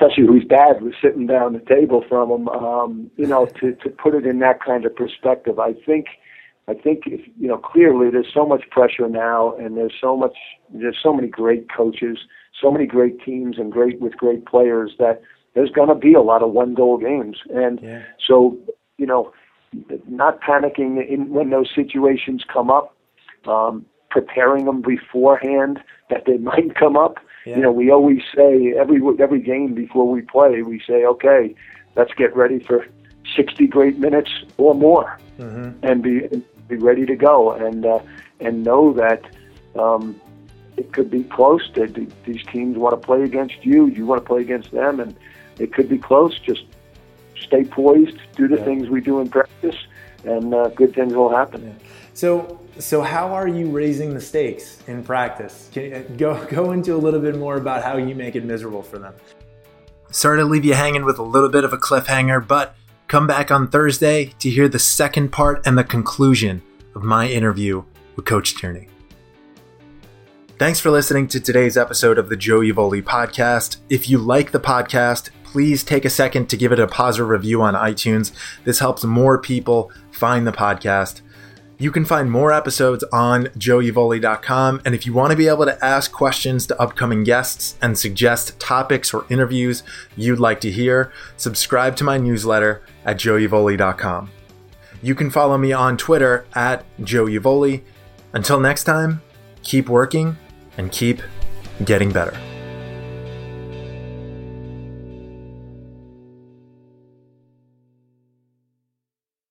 especially 0.00 0.26
whose 0.26 0.44
dad 0.44 0.82
was 0.82 0.94
sitting 1.02 1.26
down 1.26 1.52
the 1.52 1.60
table 1.60 2.04
from 2.08 2.30
him. 2.30 2.48
Um, 2.48 3.10
you 3.16 3.26
know, 3.26 3.46
to 3.60 3.74
to 3.74 3.90
put 3.90 4.14
it 4.14 4.26
in 4.26 4.38
that 4.40 4.62
kind 4.64 4.84
of 4.84 4.94
perspective, 4.94 5.58
I 5.58 5.74
think. 5.74 6.06
I 6.68 6.74
think 6.74 7.02
if, 7.06 7.20
you 7.38 7.48
know 7.48 7.56
clearly 7.56 8.10
there's 8.10 8.32
so 8.32 8.46
much 8.46 8.70
pressure 8.70 9.08
now, 9.08 9.56
and 9.56 9.76
there's 9.76 9.94
so 10.00 10.16
much 10.16 10.36
there's 10.72 10.98
so 11.02 11.12
many 11.12 11.26
great 11.26 11.66
coaches, 11.74 12.18
so 12.60 12.70
many 12.70 12.86
great 12.86 13.20
teams, 13.24 13.58
and 13.58 13.72
great 13.72 14.00
with 14.00 14.16
great 14.16 14.46
players 14.46 14.92
that 14.98 15.20
there's 15.54 15.70
going 15.70 15.88
to 15.88 15.96
be 15.96 16.14
a 16.14 16.22
lot 16.22 16.42
of 16.42 16.52
one 16.52 16.74
goal 16.74 16.96
games, 16.96 17.38
and 17.52 17.80
yeah. 17.82 18.02
so 18.24 18.56
you 18.98 19.06
know, 19.06 19.32
not 20.08 20.40
panicking 20.42 21.04
in 21.08 21.30
when 21.30 21.50
those 21.50 21.70
situations 21.74 22.44
come 22.52 22.70
up, 22.70 22.94
um, 23.48 23.84
preparing 24.10 24.64
them 24.64 24.82
beforehand 24.82 25.80
that 26.08 26.24
they 26.26 26.36
might 26.50 26.74
come 26.74 26.96
up. 26.96 27.18
Yeah. 27.46 27.56
You 27.56 27.62
know, 27.62 27.72
we 27.72 27.90
always 27.90 28.22
say 28.34 28.74
every 28.78 29.00
every 29.18 29.40
game 29.40 29.74
before 29.74 30.08
we 30.08 30.20
play, 30.20 30.62
we 30.62 30.82
say, 30.86 31.06
okay, 31.06 31.54
let's 31.96 32.12
get 32.14 32.36
ready 32.36 32.58
for 32.58 32.86
60 33.34 33.66
great 33.66 33.98
minutes 33.98 34.30
or 34.58 34.74
more, 34.74 35.18
mm-hmm. 35.38 35.70
and 35.82 36.02
be 36.02 36.28
be 36.68 36.76
ready 36.76 37.06
to 37.06 37.16
go, 37.16 37.52
and 37.52 37.86
uh, 37.86 38.00
and 38.40 38.64
know 38.64 38.92
that. 38.92 39.22
Um, 39.78 40.20
it 40.76 40.92
could 40.92 41.10
be 41.10 41.24
close. 41.24 41.70
That 41.74 41.94
these 42.24 42.44
teams 42.46 42.78
want 42.78 42.98
to 42.98 43.06
play 43.06 43.22
against 43.22 43.64
you. 43.64 43.86
You 43.88 44.06
want 44.06 44.22
to 44.22 44.26
play 44.26 44.40
against 44.40 44.70
them, 44.70 44.98
and 44.98 45.14
it 45.58 45.74
could 45.74 45.88
be 45.90 45.98
close. 45.98 46.38
Just 46.38 46.64
stay 47.38 47.64
poised, 47.64 48.18
do 48.36 48.48
the 48.48 48.56
yeah. 48.56 48.64
things 48.64 48.88
we 48.88 49.00
do 49.00 49.20
in 49.20 49.28
practice, 49.28 49.76
and 50.24 50.54
uh, 50.54 50.68
good 50.68 50.94
things 50.94 51.12
will 51.12 51.34
happen. 51.34 51.66
Yeah. 51.66 51.86
So, 52.14 52.60
so 52.80 53.02
how 53.02 53.32
are 53.32 53.46
you 53.46 53.70
raising 53.70 54.14
the 54.14 54.20
stakes 54.20 54.82
in 54.86 55.04
practice? 55.04 55.68
Can 55.72 56.16
go 56.16 56.44
go 56.46 56.72
into 56.72 56.94
a 56.94 56.96
little 56.96 57.20
bit 57.20 57.36
more 57.36 57.56
about 57.56 57.84
how 57.84 57.96
you 57.96 58.14
make 58.14 58.34
it 58.34 58.44
miserable 58.44 58.82
for 58.82 58.98
them? 58.98 59.14
Sorry 60.10 60.38
to 60.38 60.44
leave 60.44 60.64
you 60.64 60.74
hanging 60.74 61.04
with 61.04 61.18
a 61.18 61.22
little 61.22 61.48
bit 61.48 61.62
of 61.62 61.72
a 61.72 61.78
cliffhanger, 61.78 62.46
but 62.46 62.74
come 63.06 63.26
back 63.26 63.50
on 63.50 63.68
Thursday 63.68 64.32
to 64.40 64.50
hear 64.50 64.68
the 64.68 64.78
second 64.78 65.30
part 65.30 65.64
and 65.66 65.78
the 65.78 65.84
conclusion 65.84 66.62
of 66.94 67.04
my 67.04 67.28
interview 67.28 67.84
with 68.16 68.24
Coach 68.24 68.56
Tierney. 68.56 68.88
Thanks 70.58 70.80
for 70.80 70.90
listening 70.90 71.28
to 71.28 71.40
today's 71.40 71.76
episode 71.76 72.18
of 72.18 72.28
the 72.28 72.36
Joe 72.36 72.60
Yevoli 72.60 73.02
podcast. 73.02 73.76
If 73.88 74.10
you 74.10 74.18
like 74.18 74.50
the 74.50 74.60
podcast, 74.60 75.30
please 75.44 75.82
take 75.82 76.04
a 76.04 76.10
second 76.10 76.48
to 76.50 76.56
give 76.56 76.72
it 76.72 76.78
a 76.78 76.86
positive 76.86 77.28
review 77.28 77.62
on 77.62 77.74
iTunes. 77.74 78.32
This 78.64 78.78
helps 78.78 79.04
more 79.04 79.38
people 79.38 79.90
find 80.10 80.46
the 80.46 80.52
podcast. 80.52 81.22
You 81.80 81.90
can 81.90 82.04
find 82.04 82.30
more 82.30 82.52
episodes 82.52 83.02
on 83.04 83.44
joeyevoli.com. 83.56 84.82
And 84.84 84.94
if 84.94 85.06
you 85.06 85.14
want 85.14 85.30
to 85.30 85.36
be 85.36 85.48
able 85.48 85.64
to 85.64 85.82
ask 85.82 86.12
questions 86.12 86.66
to 86.66 86.78
upcoming 86.78 87.24
guests 87.24 87.78
and 87.80 87.98
suggest 87.98 88.60
topics 88.60 89.14
or 89.14 89.24
interviews 89.30 89.82
you'd 90.14 90.38
like 90.38 90.60
to 90.60 90.70
hear, 90.70 91.10
subscribe 91.38 91.96
to 91.96 92.04
my 92.04 92.18
newsletter 92.18 92.82
at 93.06 93.16
joeyevoli.com. 93.16 94.30
You 95.00 95.14
can 95.14 95.30
follow 95.30 95.56
me 95.56 95.72
on 95.72 95.96
Twitter 95.96 96.44
at 96.52 96.84
joeevoli. 96.98 97.80
Until 98.34 98.60
next 98.60 98.84
time, 98.84 99.22
keep 99.62 99.88
working 99.88 100.36
and 100.76 100.92
keep 100.92 101.22
getting 101.86 102.12
better. 102.12 102.38